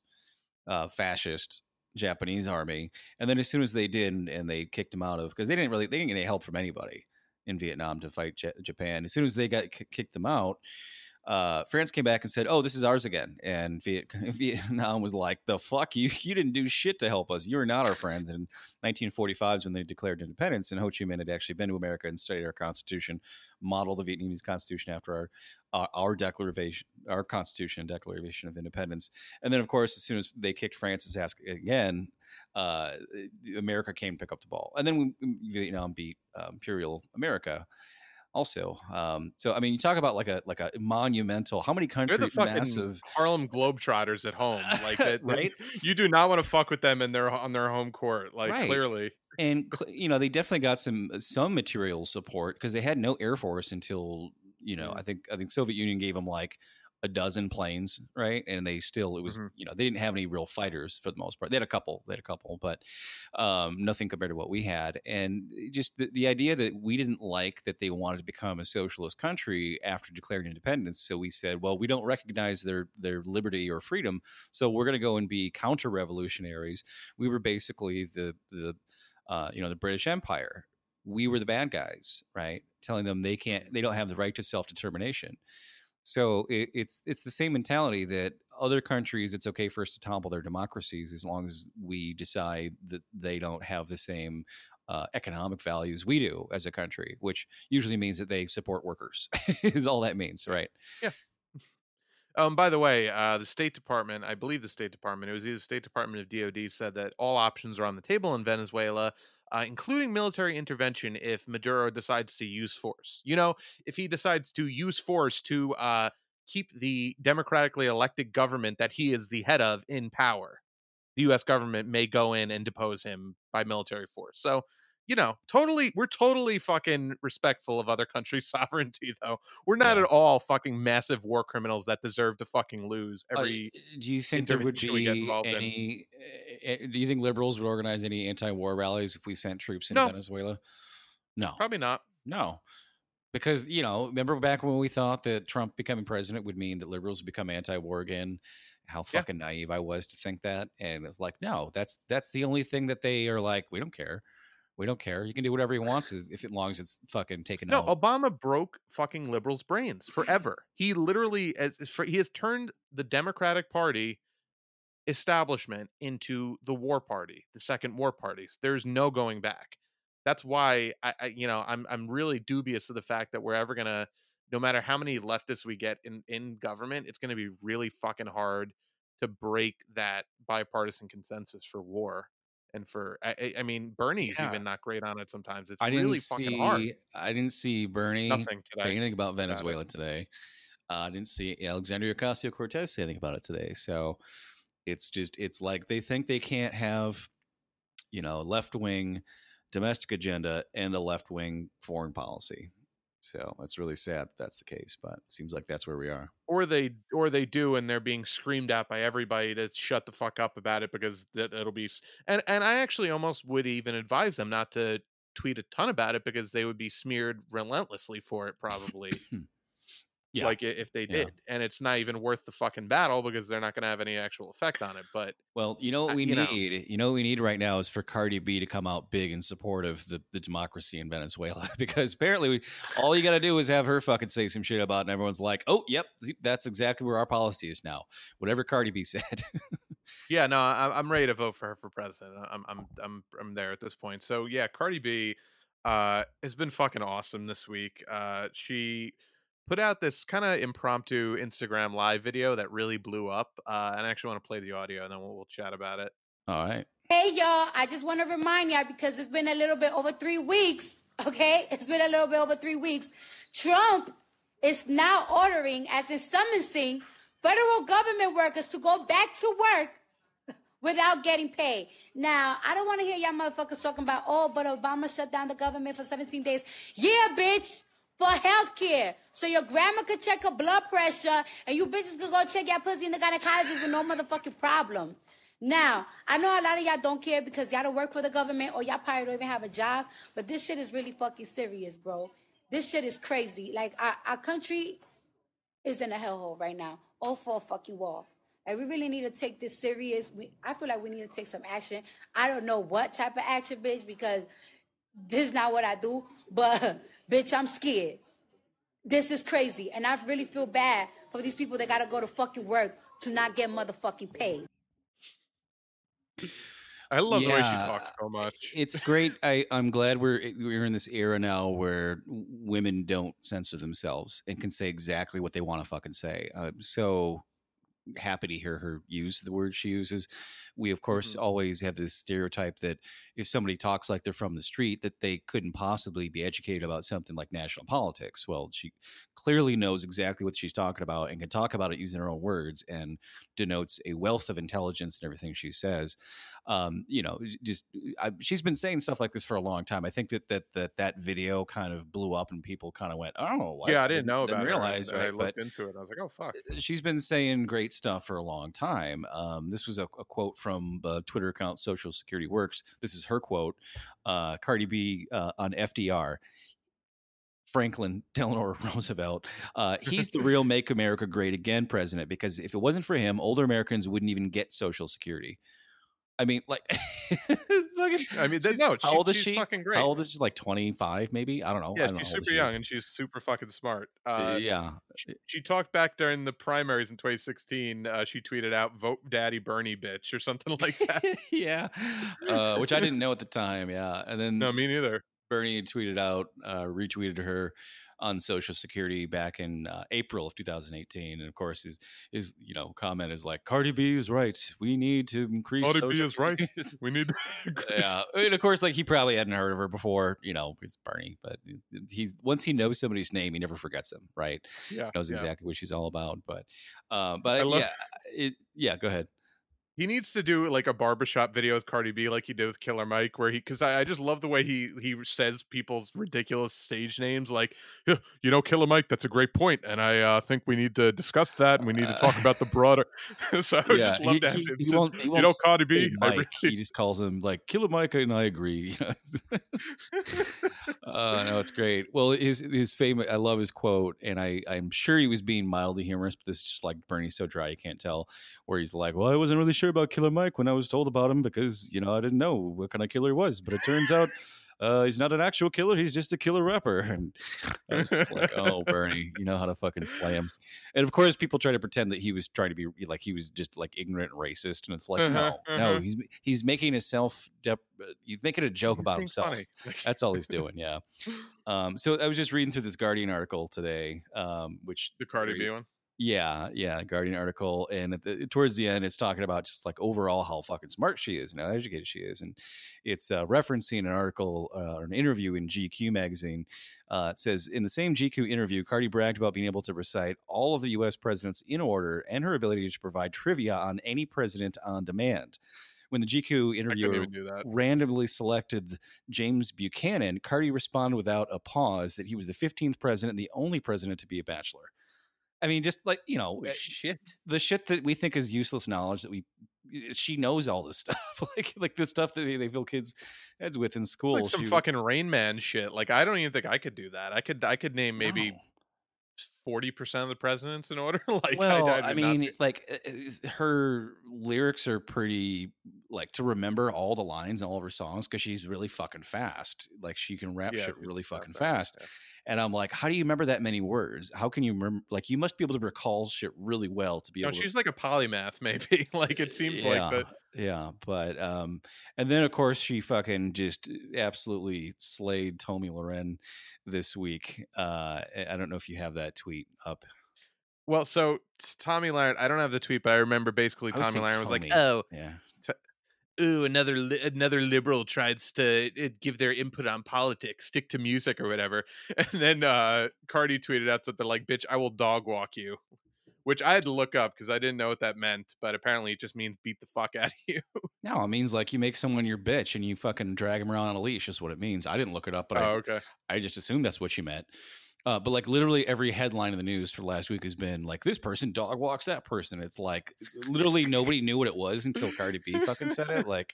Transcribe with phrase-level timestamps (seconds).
[0.67, 1.63] uh, fascist
[1.97, 5.31] Japanese army, and then as soon as they did, and they kicked them out of
[5.31, 7.07] because they didn't really they didn't get any help from anybody
[7.47, 9.05] in Vietnam to fight J- Japan.
[9.05, 10.59] As soon as they got k- kicked them out,
[11.27, 15.15] uh, France came back and said, "Oh, this is ours again." And Viet- Vietnam was
[15.15, 16.11] like, "The fuck you!
[16.23, 17.47] You didn't do shit to help us.
[17.47, 18.49] You are not our friends." And
[18.81, 22.09] 1945 is when they declared independence, and Ho Chi Minh had actually been to America
[22.09, 23.21] and studied our constitution,
[23.61, 25.31] modeled the Vietnamese constitution after our
[25.95, 29.11] our, declaration, our constitution declaration of independence.
[29.43, 32.09] And then, of course, as soon as they kicked France's ass again,
[32.55, 32.93] uh,
[33.57, 35.15] America came pick up the ball, and then we,
[35.51, 37.67] Vietnam beat uh, Imperial America
[38.35, 38.79] also.
[38.93, 41.61] Um, so I mean, you talk about like a like a monumental.
[41.63, 42.21] How many They're countries?
[42.21, 44.63] the fucking massive, Harlem Globetrotters at home.
[44.83, 45.53] Like that, Right?
[45.83, 48.35] You do not want to fuck with them in their on their home court.
[48.35, 48.67] Like Right.
[48.67, 53.15] clearly, and you know they definitely got some some material support because they had no
[53.21, 54.99] air force until you know Mm.
[54.99, 56.59] I think I think Soviet Union gave them like
[57.03, 58.45] a dozen planes, right?
[58.47, 59.51] And they still it was Mhm.
[59.55, 61.51] you know they didn't have any real fighters for the most part.
[61.51, 62.83] They had a couple, they had a couple, but
[63.35, 65.01] um, nothing compared to what we had.
[65.07, 68.65] And just the, the idea that we didn't like that they wanted to become a
[68.65, 73.71] socialist country after declaring independence, so we said, well, we don't recognize their their liberty
[73.71, 76.85] or freedom, so we're going to go and be counter revolutionaries.
[77.19, 78.77] We were basically the the
[79.27, 80.67] uh, you know the British Empire.
[81.05, 82.63] We were the bad guys, right?
[82.81, 85.37] Telling them they can't, they don't have the right to self determination.
[86.05, 89.35] So it, it's it's the same mentality that other countries.
[89.35, 93.39] It's okay for us to topple their democracies as long as we decide that they
[93.39, 94.45] don't have the same
[94.89, 99.29] uh, economic values we do as a country, which usually means that they support workers.
[99.63, 100.71] is all that means, right?
[101.03, 101.11] Yeah.
[102.35, 105.47] Um, by the way, uh, the State Department, I believe the State Department, it was
[105.47, 108.43] either the State Department of DOD, said that all options are on the table in
[108.43, 109.13] Venezuela,
[109.53, 113.21] uh, including military intervention if Maduro decides to use force.
[113.25, 113.55] You know,
[113.87, 116.11] if he decides to use force to uh,
[116.47, 120.61] keep the democratically elected government that he is the head of in power,
[121.17, 121.43] the U.S.
[121.43, 124.41] government may go in and depose him by military force.
[124.41, 124.63] So,
[125.07, 129.39] you know, totally, we're totally fucking respectful of other countries' sovereignty, though.
[129.67, 130.05] We're not Yeah.
[130.05, 133.73] at all fucking massive war criminals that deserve to fucking lose Uh, every.
[133.99, 135.57] do you think there would intervention we get be involved in.
[135.57, 136.09] any?
[136.69, 139.95] uh, Do you think liberals would organize any anti-war rallies if we sent troops in
[139.97, 140.07] No.
[140.07, 140.59] Venezuela?
[141.37, 142.03] No, Probably not.
[142.27, 142.61] no,
[143.33, 146.89] because you know, remember back when we thought that Trump becoming president would mean that
[146.89, 148.39] liberals would become anti-war again.
[148.87, 149.21] How Yeah.
[149.21, 152.65] fucking naive I was to think that, and it's like, no, that's that's the only
[152.65, 153.67] thing that they are like.
[153.71, 154.23] We don't care.
[154.79, 155.25] We don't care.
[155.25, 158.01] You can do whatever he wants, if as long as it's fucking taken No, out.
[158.01, 160.65] Obama broke fucking liberals' brains forever.
[160.75, 164.19] He literally, as he has turned the Democratic Party
[165.07, 168.59] establishment into the war party, the second war parties.
[168.63, 169.77] There's no going back.
[170.25, 173.55] That's why I, I you know, I'm I'm really dubious of the fact that we're
[173.55, 174.07] ever gonna
[174.53, 177.89] no matter how many leftists we get in in government, it's going to be really
[177.89, 178.73] fucking hard
[179.23, 182.27] to break that bipartisan consensus for war
[182.75, 184.49] and for I, I mean Bernie's Yeah.
[184.49, 185.71] even not great on it sometimes.
[185.71, 186.81] It's I didn't really fucking hard.
[186.81, 186.95] see.
[187.15, 189.37] I didn't see Bernie Nothing say anything about about.
[189.37, 190.29] Venezuela today.
[190.91, 193.73] Uh, I didn't see Alexandria Ocasio Cortez say anything about it today.
[193.75, 194.19] So
[194.87, 197.29] it's just it's like they think they can't have,
[198.11, 199.23] you know, left wing
[199.71, 202.71] domestic agenda and a left wing foreign policy.
[203.23, 204.23] So that's really sad.
[204.23, 206.31] that That's the case, but it seems like that's where we are.
[206.49, 210.13] Or they or they do and they're being screamed at by everybody to shut the
[210.13, 211.89] fuck up about it because that it'll be
[212.27, 215.01] and and I actually almost would even advise them not to
[215.35, 219.41] tweet a ton about it because they would be smeared relentlessly for it probably hmm.
[220.35, 220.47] Yeah.
[220.47, 221.25] like if they Yeah.
[221.25, 224.01] did and it's not even worth the fucking battle because they're not going to have
[224.01, 226.47] any actual effect on it but Well, you know what we you know.
[226.47, 226.87] need?
[226.89, 229.31] You know what we need right now is for Cardi B to come out big
[229.31, 232.63] in support of the, the democracy in Venezuela because apparently we,
[233.03, 235.11] all you got to do is have her fucking say some shit about it and
[235.11, 236.07] everyone's like, "Oh, yep,
[236.41, 238.05] that's exactly where our policy is now."
[238.39, 239.43] Whatever Cardi B said.
[240.29, 242.35] Yeah, no, I, I'm ready to vote for her for president.
[242.51, 244.23] I'm, I'm, I'm, I'm there at this point.
[244.23, 245.35] So yeah, Cardi B
[245.85, 248.03] uh, has been fucking awesome this week.
[248.11, 249.13] Uh, she
[249.69, 253.53] put out this kind of impromptu Instagram live video that really blew up.
[253.67, 256.01] Uh, and I actually want to play the audio, and then we'll, we'll chat about
[256.01, 256.13] it.
[256.49, 256.87] all right.
[257.09, 260.13] Hey y'all, I just want to remind y'all because it's been a little bit over
[260.13, 261.67] three weeks, okay?
[261.71, 263.09] It's been a little bit over three weeks.
[263.53, 264.15] Trump
[264.63, 267.03] is now ordering, as in summoning,
[267.43, 269.91] federal government workers to go back to work
[270.81, 271.89] without getting paid.
[272.15, 275.49] Now, I don't want to hear y'all motherfuckers talking about, oh, but Obama shut down
[275.49, 276.63] the government for 17 days.
[276.95, 277.83] Yeah, bitch,
[278.23, 279.15] for health care.
[279.33, 282.81] So your grandma could check her blood pressure and you bitches could go check your
[282.81, 285.17] pussy in the gynecologist with no motherfucking problem.
[285.61, 288.31] Now, I know a lot of y'all don't care because y'all don't work for the
[288.31, 291.47] government or y'all probably don't even have a job, but this shit is really fucking
[291.47, 292.31] serious, bro.
[292.71, 293.73] This shit is crazy.
[293.75, 294.99] Like, our, our country
[295.85, 296.99] is in a hellhole right now.
[297.21, 298.29] All for fuck you all.
[298.67, 300.31] And we really need to take this serious.
[300.37, 302.03] We, I feel like we need to take some action.
[302.35, 304.43] I don't know what type of action, bitch, because
[305.29, 306.25] this is not what I do.
[306.55, 308.19] But bitch, I'm scared.
[309.05, 312.27] This is crazy, and I really feel bad for these people that gotta go to
[312.27, 314.67] fucking work to not get motherfucking paid.
[317.11, 318.55] I love the way she talks so much.
[318.75, 319.35] It's great.
[319.43, 324.61] I, I'm glad we're we're in this era now where women don't censor themselves and
[324.61, 326.51] can say exactly what they want to fucking say.
[326.55, 327.45] I'm so
[328.17, 330.27] happy to hear her use the word she uses.
[330.77, 331.43] We of course Mhm.
[331.43, 332.99] always have this stereotype that
[333.37, 337.05] if somebody talks like they're from the street, that they couldn't possibly be educated about
[337.05, 338.47] something like national politics.
[338.47, 338.93] Well, she
[339.35, 342.41] clearly knows exactly what she's talking about and can talk about it using her own
[342.41, 343.19] words and
[343.57, 346.17] denotes a wealth of intelligence in everything she says
[346.67, 347.87] um, you know, just
[348.21, 350.05] I, she's been saying stuff like this for a long time.
[350.05, 353.19] I think that that that that video kind of blew up and people kind of
[353.19, 355.15] went, "Oh, yeah, I didn't know didn't about realize, it.
[355.15, 355.97] I right?" But looked into it.
[355.97, 356.55] I was like, oh fuck.
[356.79, 359.25] she's been saying great stuff for a long time.
[359.33, 362.85] Um, this was a, a quote from the Twitter account Social Security Works.
[363.01, 363.77] This is her quote.
[364.25, 366.37] Uh, Cardi B uh, on FDR.
[367.73, 369.47] Franklin Delano Roosevelt.
[369.75, 373.41] Uh, he's the real "Make America Great Again" president because if it wasn't for him,
[373.41, 375.59] older Americans wouldn't even get Social Security.
[376.39, 376.83] I mean, like,
[377.31, 379.55] fucking- I mean, no, how old is she's she?
[379.55, 379.99] fucking great.
[379.99, 380.39] How old is she?
[380.39, 381.63] Like twenty five, maybe?
[381.63, 381.95] I don't know.
[381.97, 382.75] I Yeah, don't she's old super she young is.
[382.75, 384.09] and she's super fucking smart.
[384.27, 384.91] Uh, Uh, yeah,
[385.47, 388.07] she talked back during the primaries in 2016.
[388.07, 391.25] Uh, she tweeted out "Vote Daddy Bernie, bitch" or something like that.
[391.53, 391.89] yeah,
[392.49, 393.91] uh, which I didn't know at the time.
[393.91, 395.23] Yeah, and then no, me neither.
[395.51, 397.75] Bernie tweeted out, uh, retweeted her
[398.23, 401.99] on Social Security back in uh, April of 2018, and of course his
[402.31, 404.57] his you know comment is like Cardi B is right.
[404.81, 405.85] We need to increase.
[405.85, 406.61] Cardi B social is right.
[407.01, 407.33] We need.
[407.91, 410.39] yeah, I mean, of course, like he probably hadn't heard of her before.
[410.43, 411.57] You know, it's Bernie, but
[412.09, 414.29] he's once he knows somebody's name, he never forgets them.
[414.37, 414.65] Right?
[414.91, 415.35] yeah, knows yeah.
[415.35, 416.39] exactly what she's all about.
[416.47, 416.65] But,
[417.11, 418.97] uh, but I love- yeah, it, yeah.
[418.97, 419.27] Go ahead.
[419.95, 422.81] He needs to do like a barbershop video with Cardi B, like he did with
[422.81, 426.11] Killer Mike, where he because I, I just love the way he he says people's
[426.15, 427.75] ridiculous stage names, like
[428.07, 429.09] "Yeah, you know Killer Mike.
[429.09, 431.93] That's a great point, and I uh, think we need to discuss that, and we
[431.93, 433.05] need to talk about the broader.
[433.61, 434.77] so I would yeah, just love he, to have he- him.
[434.79, 436.11] he to- won't, you know Cardi B.
[436.21, 436.33] Mike.
[436.33, 438.97] really, He just calls him like Killer Mike, and I agree.
[438.99, 439.07] You
[439.53, 439.59] know?
[441.07, 442.07] uh, no, it's great.
[442.13, 443.27] Well, his his famous.
[443.31, 446.59] I love his quote, and I I'm sure he was being mildly humorous, but this
[446.59, 448.29] is just like Bernie's so dry you can't tell.
[448.67, 451.09] Where he's like, "Well, I wasn't really sure about Killer Mike when I was told
[451.09, 453.75] about him because you know I didn't know what kind of killer he was, but
[453.75, 454.31] it turns out."
[454.83, 455.95] uh, he's not an actual killer.
[455.97, 457.01] He's just a killer rapper.
[457.13, 457.33] And
[457.91, 460.51] I was like, oh, Bernie, you know how to fucking slay him.
[460.95, 463.33] And of course, people try to pretend that he was trying to be like he
[463.33, 464.89] was just like ignorant and racist.
[464.89, 466.01] And it's like, Uh-huh, no, no, uh-huh.
[466.01, 467.51] he's he's making himself.
[467.63, 467.81] Dep-
[468.25, 469.59] he's making a joke about himself.
[470.05, 470.73] That's all he's doing.
[470.77, 470.99] Yeah.
[471.65, 475.57] Um, so I was just reading through this Guardian article today, um, which the Cardi
[475.57, 475.85] B one.
[476.23, 480.01] Yeah, yeah, Guardian article, and at the, towards the end, it's talking about just like
[480.01, 482.57] overall how fucking smart she is and how educated she is, and
[483.05, 486.65] it's uh, referencing an article uh, or an interview in GQ magazine.
[487.11, 490.37] Uh, it says in the same GQ interview, Cardi bragged about being able to recite
[490.47, 491.17] all of the U.S.
[491.17, 495.59] presidents in order and her ability to provide trivia on any president on demand.
[496.11, 497.63] When the GQ interviewer even do that.
[497.65, 503.31] randomly selected James Buchanan, Cardi responded without a pause that he was the 15th president
[503.31, 504.93] and the only president to be a bachelor.
[505.63, 507.21] I mean, just like, you know, eh, shit.
[507.47, 509.45] the shit that we think is useless knowledge that we
[510.13, 513.15] she knows all this stuff like like the stuff that they fill kids
[513.61, 515.93] heads with in school It's like some She- fucking Rain Man shit.
[515.93, 517.33] Like I don't even think I could do that.
[517.33, 518.57] I could I could name maybe No.
[519.65, 521.23] Forty percent of the presidents in order.
[521.29, 525.71] like well, I, I, I, did not mean, like uh, uh, her lyrics are pretty
[526.11, 529.23] like to remember all the lines in all of her songs because she's really fucking
[529.23, 529.89] fast.
[530.03, 531.97] Like she can rap Yeah, shit really fucking fast.
[532.01, 532.07] yeah.
[532.45, 534.33] And I'm like, how do you remember that many words?
[534.35, 535.05] How can you remember?
[535.11, 537.57] Like, you must be able to recall shit really well to be No, able.
[537.57, 539.09] to she's like a polymath, maybe.
[539.13, 540.27] like it seems like that.
[540.55, 541.81] Yeah, but um,
[542.19, 546.37] and then of course she fucking just absolutely slayed Tomi Lahren
[546.85, 547.65] this week.
[547.77, 548.21] Uh,
[548.51, 549.52] I don't know if you have that tweet
[549.87, 550.05] up.
[550.87, 551.39] Well, so
[551.79, 554.51] Tomi Lahren, I don't have the tweet, but I remember basically I Tomi Lahren was
[554.51, 555.35] like, "Oh, Yeah,
[556.41, 560.99] ooh, another li- another liberal tries to uh, give their input on politics, stick to
[560.99, 561.85] music or whatever."
[562.17, 565.77] And then uh Cardi tweeted out something like, "Bitch, I will dog walk you."
[566.45, 569.13] Which I had to look up because I didn't know what that meant, but apparently
[569.13, 570.61] it just means beat the fuck out of you.
[571.05, 573.91] no, it means like you make someone your bitch and you fucking drag them around
[573.91, 574.29] on a leash.
[574.29, 574.85] Is what it means.
[574.85, 576.01] I didn't look it up, but oh, I, okay.
[576.29, 577.47] I just assumed that's what she meant.
[578.05, 580.83] Uh, but like literally every headline in the news for the last week has been
[580.83, 582.61] like this person dog walks that person.
[582.61, 583.15] It's like
[583.47, 586.27] literally nobody knew what it was until Cardi B fucking said it.
[586.27, 586.53] Like,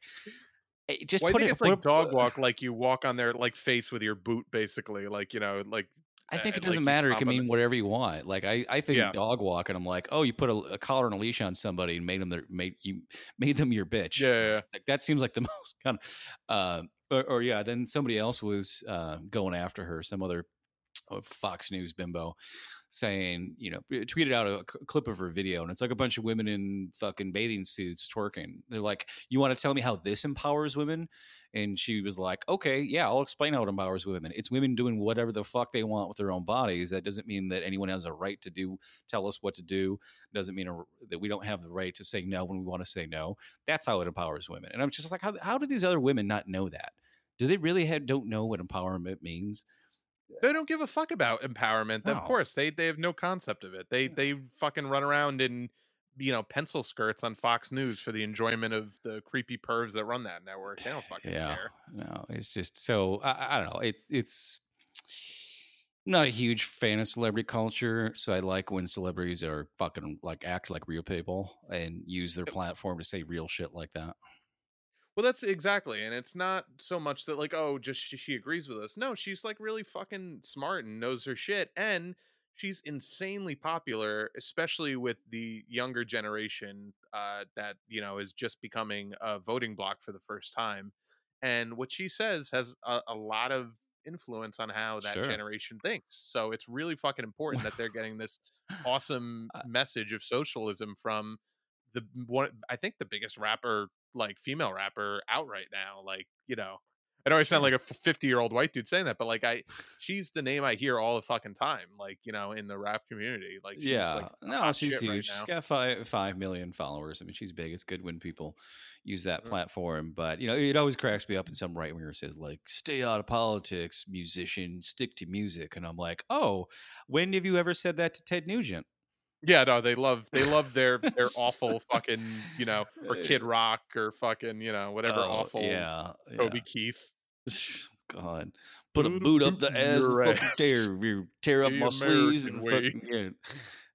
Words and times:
eh, 0.91 0.97
just 1.07 1.23
Well, 1.25 1.31
I 1.31 1.33
put 1.33 1.39
think 1.41 1.51
it. 1.51 1.53
it's 1.53 1.61
like 1.63 1.73
a- 1.79 1.81
dog 1.81 2.13
walk, 2.13 2.37
like 2.37 2.61
you 2.61 2.73
walk 2.75 3.05
on 3.07 3.17
their 3.17 3.33
like 3.33 3.57
face 3.57 3.91
with 3.91 4.03
your 4.03 4.15
boot, 4.15 4.45
basically. 4.51 5.09
Like 5.09 5.33
you 5.33 5.41
know, 5.41 5.63
like 5.67 5.87
I 6.31 6.37
think 6.37 6.57
uh, 6.57 6.59
it 6.59 6.63
doesn't 6.65 6.85
like 6.85 6.95
matter. 6.95 7.11
It 7.13 7.17
can 7.17 7.29
mean 7.29 7.47
whatever 7.49 7.75
you 7.75 7.87
want. 7.87 8.27
Like 8.27 8.45
I, 8.45 8.67
I 8.69 8.83
think 8.83 8.99
Yeah. 8.99 9.11
dog 9.13 9.41
walk, 9.41 9.71
and 9.71 9.77
I'm 9.79 9.87
like, 9.87 10.09
oh, 10.13 10.25
you 10.25 10.35
put 10.35 10.51
a, 10.51 10.55
a 10.55 10.77
collar 10.77 11.07
and 11.07 11.15
a 11.15 11.19
leash 11.19 11.41
on 11.41 11.55
somebody 11.55 11.97
and 11.97 12.05
made 12.05 12.21
them 12.21 12.29
their 12.29 12.43
made 12.51 12.75
you 12.83 13.01
made 13.39 13.57
them 13.57 13.73
your 13.73 13.87
bitch. 13.87 14.21
Yeah, 14.21 14.29
yeah. 14.57 14.61
Like 14.75 14.85
that 14.87 15.03
seems 15.03 15.23
like 15.23 15.33
the 15.33 15.41
most 15.61 15.77
kind 15.83 15.99
of, 15.99 16.55
uh, 16.55 16.83
or, 17.11 17.25
or 17.25 17.43
yeah. 17.43 17.63
Then 17.63 17.87
somebody 17.87 18.19
else 18.19 18.43
was 18.43 18.85
uh, 18.87 19.17
going 19.31 19.55
after 19.55 19.83
her. 19.87 20.03
Some 20.03 20.23
other 20.23 20.45
Fox 21.23 21.71
News 21.71 21.93
bimbo 21.93 22.35
saying, 22.91 23.55
you 23.59 23.71
know, 23.71 23.81
eh, 23.93 24.05
tweeted 24.05 24.33
out 24.33 24.47
a 24.47 24.65
clip 24.65 25.09
of 25.09 25.19
her 25.19 25.31
video, 25.31 25.63
and 25.63 25.71
it's 25.71 25.81
like 25.81 25.91
a 25.91 25.97
bunch 25.97 26.19
of 26.19 26.25
women 26.25 26.49
in 26.49 26.91
fucking 26.99 27.33
bathing 27.33 27.65
suits 27.65 28.09
twerking. 28.09 28.61
They're 28.69 28.81
like, 28.81 29.07
"You 29.29 29.41
want 29.41 29.57
to 29.57 29.61
tell 29.61 29.75
me 29.75 29.81
how 29.81 29.97
this 29.97 30.25
empowers 30.25 30.77
women?" 30.77 31.09
And 31.55 31.79
she 31.79 32.01
was 32.03 32.19
like, 32.19 32.47
"Okay, 32.49 32.81
yeah, 32.81 33.07
I'll 33.07 33.23
explain 33.23 33.55
how 33.55 33.63
it 33.63 33.69
empowers 33.69 34.07
women. 34.07 34.33
It's 34.35 34.51
women 34.51 34.75
doing 34.75 34.99
whatever 34.99 35.33
the 35.33 35.45
fuck 35.45 35.73
they 35.73 35.85
want 35.85 36.09
with 36.09 36.19
their 36.19 36.33
own 36.33 36.45
bodies. 36.45 36.91
That 36.91 37.05
doesn't 37.05 37.27
mean 37.27 37.49
that 37.49 37.63
anyone 37.63 37.89
has 37.89 38.05
a 38.05 38.13
right 38.13 38.41
to 38.43 38.51
do 38.51 38.79
tell 39.09 39.27
us 39.27 39.43
what 39.43 39.55
to 39.55 39.63
do. 39.63 39.99
Doesn't 40.35 40.55
mean 40.55 40.69
a, 40.69 40.79
that 41.11 41.19
we 41.19 41.29
don't 41.29 41.45
have 41.45 41.63
the 41.63 41.71
right 41.71 41.95
to 41.95 42.05
say 42.05 42.25
no 42.25 42.45
when 42.45 42.59
we 42.59 42.65
want 42.65 42.83
to 42.83 42.89
say 42.89 43.07
no. 43.07 43.37
That's 43.67 43.87
how 43.87 44.01
it 44.01 44.09
empowers 44.09 44.49
women." 44.49 44.71
And 44.73 44.83
I'm 44.83 44.91
just 44.91 45.11
like, 45.11 45.23
how 45.23 45.35
how 45.41 45.59
do 45.59 45.67
these 45.67 45.85
other 45.85 46.01
women 46.01 46.27
not 46.27 46.49
know 46.49 46.69
that? 46.69 46.93
Do 47.39 47.47
they 47.47 47.57
really 47.57 47.85
have, 47.87 48.07
don't 48.07 48.29
know 48.29 48.45
what 48.47 48.61
empowerment 48.61 49.23
means? 49.23 49.65
They 50.43 50.53
don't 50.53 50.69
give 50.69 50.81
a 50.81 50.87
fuck 50.87 51.11
about 51.11 51.43
empowerment. 51.43 52.05
No. 52.05 52.13
Of 52.13 52.25
course, 52.25 52.53
they 52.53 52.71
they 52.71 52.87
have 52.87 52.99
no 52.99 53.13
concept 53.13 53.65
of 53.65 53.75
it. 53.75 53.87
They 53.91 54.09
they 54.09 54.35
fucking 54.57 54.87
run 54.87 55.03
around 55.03 55.41
in 55.41 55.69
you 56.19 56.33
know 56.33 56.43
pencil 56.43 56.83
skirts 56.83 57.25
on 57.25 57.35
Fox 57.35 57.73
News 57.73 58.01
for 58.01 58.13
the 58.13 58.23
enjoyment 58.23 58.75
of 58.75 58.91
the 59.05 59.21
creepy 59.23 59.57
pervs 59.57 59.93
that 59.93 60.05
run 60.05 60.25
that 60.25 60.45
network. 60.45 60.83
They 60.83 60.91
don't 60.91 61.05
fucking 61.05 61.33
yeah 61.33 61.55
care. 61.55 61.71
no 61.95 62.25
it's 62.29 62.53
just 62.53 62.83
so 62.85 63.21
I, 63.23 63.57
I 63.57 63.61
don't 63.61 63.73
know 63.73 63.81
it's 63.81 64.05
it's 64.11 64.61
not 66.07 66.27
a 66.27 66.31
huge 66.31 66.65
fan 66.65 67.01
of 67.01 67.07
celebrity 67.07 67.47
culture 67.47 68.13
so 68.17 68.33
i 68.33 68.41
like 68.41 68.71
when 68.71 68.87
celebrities 68.87 69.45
are 69.45 69.69
fucking 69.77 70.19
like 70.23 70.43
act 70.47 70.71
like 70.71 70.89
real 70.89 71.03
people 71.03 71.53
and 71.71 72.03
use 72.07 72.35
their 72.35 72.47
platform 72.47 72.99
to 72.99 73.05
say 73.05 73.23
real 73.25 73.47
shit 73.47 73.75
like 73.75 73.93
that 73.93 74.17
Well, 75.19 75.25
that's 75.25 75.43
exactly, 75.43 76.05
and 76.05 76.15
it's 76.15 76.37
not 76.37 76.67
so 76.79 77.01
much 77.01 77.25
that 77.25 77.37
like, 77.39 77.53
oh, 77.53 77.77
just 77.81 78.01
she, 78.01 78.17
she 78.17 78.37
agrees 78.37 78.69
with 78.69 78.79
us. 78.79 78.97
No, 78.97 79.17
she's 79.17 79.43
like 79.43 79.59
really 79.59 79.83
fucking 79.83 80.43
smart 80.45 80.85
and 80.85 81.01
knows 81.01 81.25
her 81.25 81.35
shit, 81.35 81.73
and 81.77 82.15
she's 82.55 82.83
insanely 82.83 83.57
popular, 83.57 84.31
especially 84.37 84.95
with 84.95 85.19
the 85.29 85.65
younger 85.69 86.05
generation 86.05 86.95
uh, 87.13 87.47
that 87.57 87.79
you 87.89 88.01
know 88.01 88.19
is 88.19 88.33
just 88.33 88.61
becoming 88.61 89.13
a 89.21 89.41
voting 89.41 89.75
block 89.75 90.03
for 90.05 90.13
the 90.13 90.21
first 90.21 90.55
time. 90.55 90.93
And 91.43 91.77
what 91.77 91.91
she 91.91 92.09
says 92.09 92.51
has 92.53 92.77
a, 92.85 93.03
a 93.09 93.15
lot 93.17 93.51
of 93.51 93.75
influence 94.07 94.61
on 94.61 94.69
how 94.69 95.01
that 95.01 95.21
Sure. 95.21 95.23
generation 95.23 95.81
thinks. 95.81 96.15
So 96.15 96.53
it's 96.53 96.69
really 96.69 96.95
fucking 96.97 97.25
important 97.25 97.65
that 97.65 97.77
they're 97.77 97.89
getting 97.89 98.19
this 98.19 98.39
awesome 98.85 99.51
Uh, 99.55 99.63
message 99.65 100.13
of 100.13 100.23
socialism 100.23 100.95
from 100.95 101.39
the 101.95 102.03
one 102.27 102.51
I 102.69 102.77
think 102.77 102.95
the 102.99 103.05
biggest 103.05 103.39
rapper 103.39 103.89
like 104.15 104.39
female 104.39 104.73
rapper 104.73 105.23
out 105.29 105.49
right 105.49 105.67
now 105.73 106.03
like 106.05 106.27
you 106.47 106.57
know 106.57 106.77
I 107.27 107.31
know 107.31 107.37
I 107.37 107.43
sound 107.43 107.63
like 107.63 107.75
a 107.75 107.79
50 107.79 108.27
year 108.27 108.39
old 108.39 108.53
white 108.53 108.73
dude 108.73 108.89
saying 108.89 109.05
that 109.05 109.19
but 109.19 109.27
like 109.27 109.45
I 109.45 109.63
she's 109.99 110.31
the 110.31 110.41
name 110.41 110.65
I 110.65 110.75
hear 110.77 110.99
all 110.99 111.17
the 111.17 111.23
fucking 111.23 111.55
time 111.55 111.87
like 111.99 112.19
you 112.25 112.33
know 112.33 112.53
in 112.53 112.69
the 112.69 112.79
rap 112.79 113.03
community 113.09 113.59
like 113.63 113.77
she's 113.77 113.87
yeah. 113.87 114.15
like 114.15 114.31
no 114.43 114.73
she's 114.73 114.97
huge 114.99 115.11
right 115.11 115.25
she's 115.25 115.43
got 115.47 115.65
five 115.65 116.09
five 116.09 116.39
million 116.39 116.73
followers. 116.73 117.21
I 117.21 117.27
mean 117.27 117.35
she's 117.35 117.53
big. 117.53 117.73
It's 117.73 117.85
good 117.85 118.03
when 118.03 118.19
people 118.19 118.57
use 119.05 119.25
that 119.25 119.45
Mm. 119.45 119.49
platform 119.49 120.13
but 120.15 120.41
you 120.41 120.49
know 120.49 120.57
it 120.57 120.77
always 120.77 120.97
cracks 120.97 121.29
me 121.29 121.37
up 121.37 121.49
in 121.49 121.55
some 121.55 121.77
right 121.77 121.95
winger 121.95 122.13
says 122.13 122.37
like 122.37 122.61
stay 122.67 123.03
out 123.03 123.21
of 123.21 123.27
politics 123.27 124.05
musician 124.09 124.83
stick 124.83 125.15
to 125.15 125.27
music 125.27 125.77
and 125.77 125.87
i'm 125.87 125.97
like 125.97 126.25
oh 126.29 126.67
when 127.07 127.33
have 127.33 127.47
you 127.47 127.57
ever 127.57 127.73
said 127.73 127.97
that 127.97 128.15
to 128.15 128.25
ted 128.25 128.47
nugent 128.47 128.85
yeah 129.43 129.65
no 129.65 129.81
they 129.81 129.95
love 129.95 130.29
they 130.33 130.45
love 130.45 130.75
their 130.75 130.99
their 131.17 131.29
awful 131.37 131.81
fucking 131.91 132.23
you 132.59 132.65
know 132.65 132.85
or 133.09 133.17
eh, 133.17 133.23
Kid 133.25 133.43
Rock 133.43 133.83
or 133.95 134.13
fucking 134.13 134.61
you 134.61 134.73
know 134.73 134.91
whatever 134.93 135.21
Oh, 135.21 135.31
awful 135.31 135.63
yeah, 135.63 136.13
Toby 136.37 136.61
Keith. 136.61 137.13
God, 138.13 138.53
put 138.95 139.07
a 139.07 139.11
boot 139.11 139.43
up 139.43 139.59
the 139.61 139.71
ass, 139.71 140.03
fucking 140.03 140.51
tear, 140.57 141.25
tear 141.43 141.65
up 141.65 141.73
my 141.73 141.89
sleeves, 141.91 142.47
and 142.47 142.63
fucking, 142.69 143.01
yeah. 143.05 143.29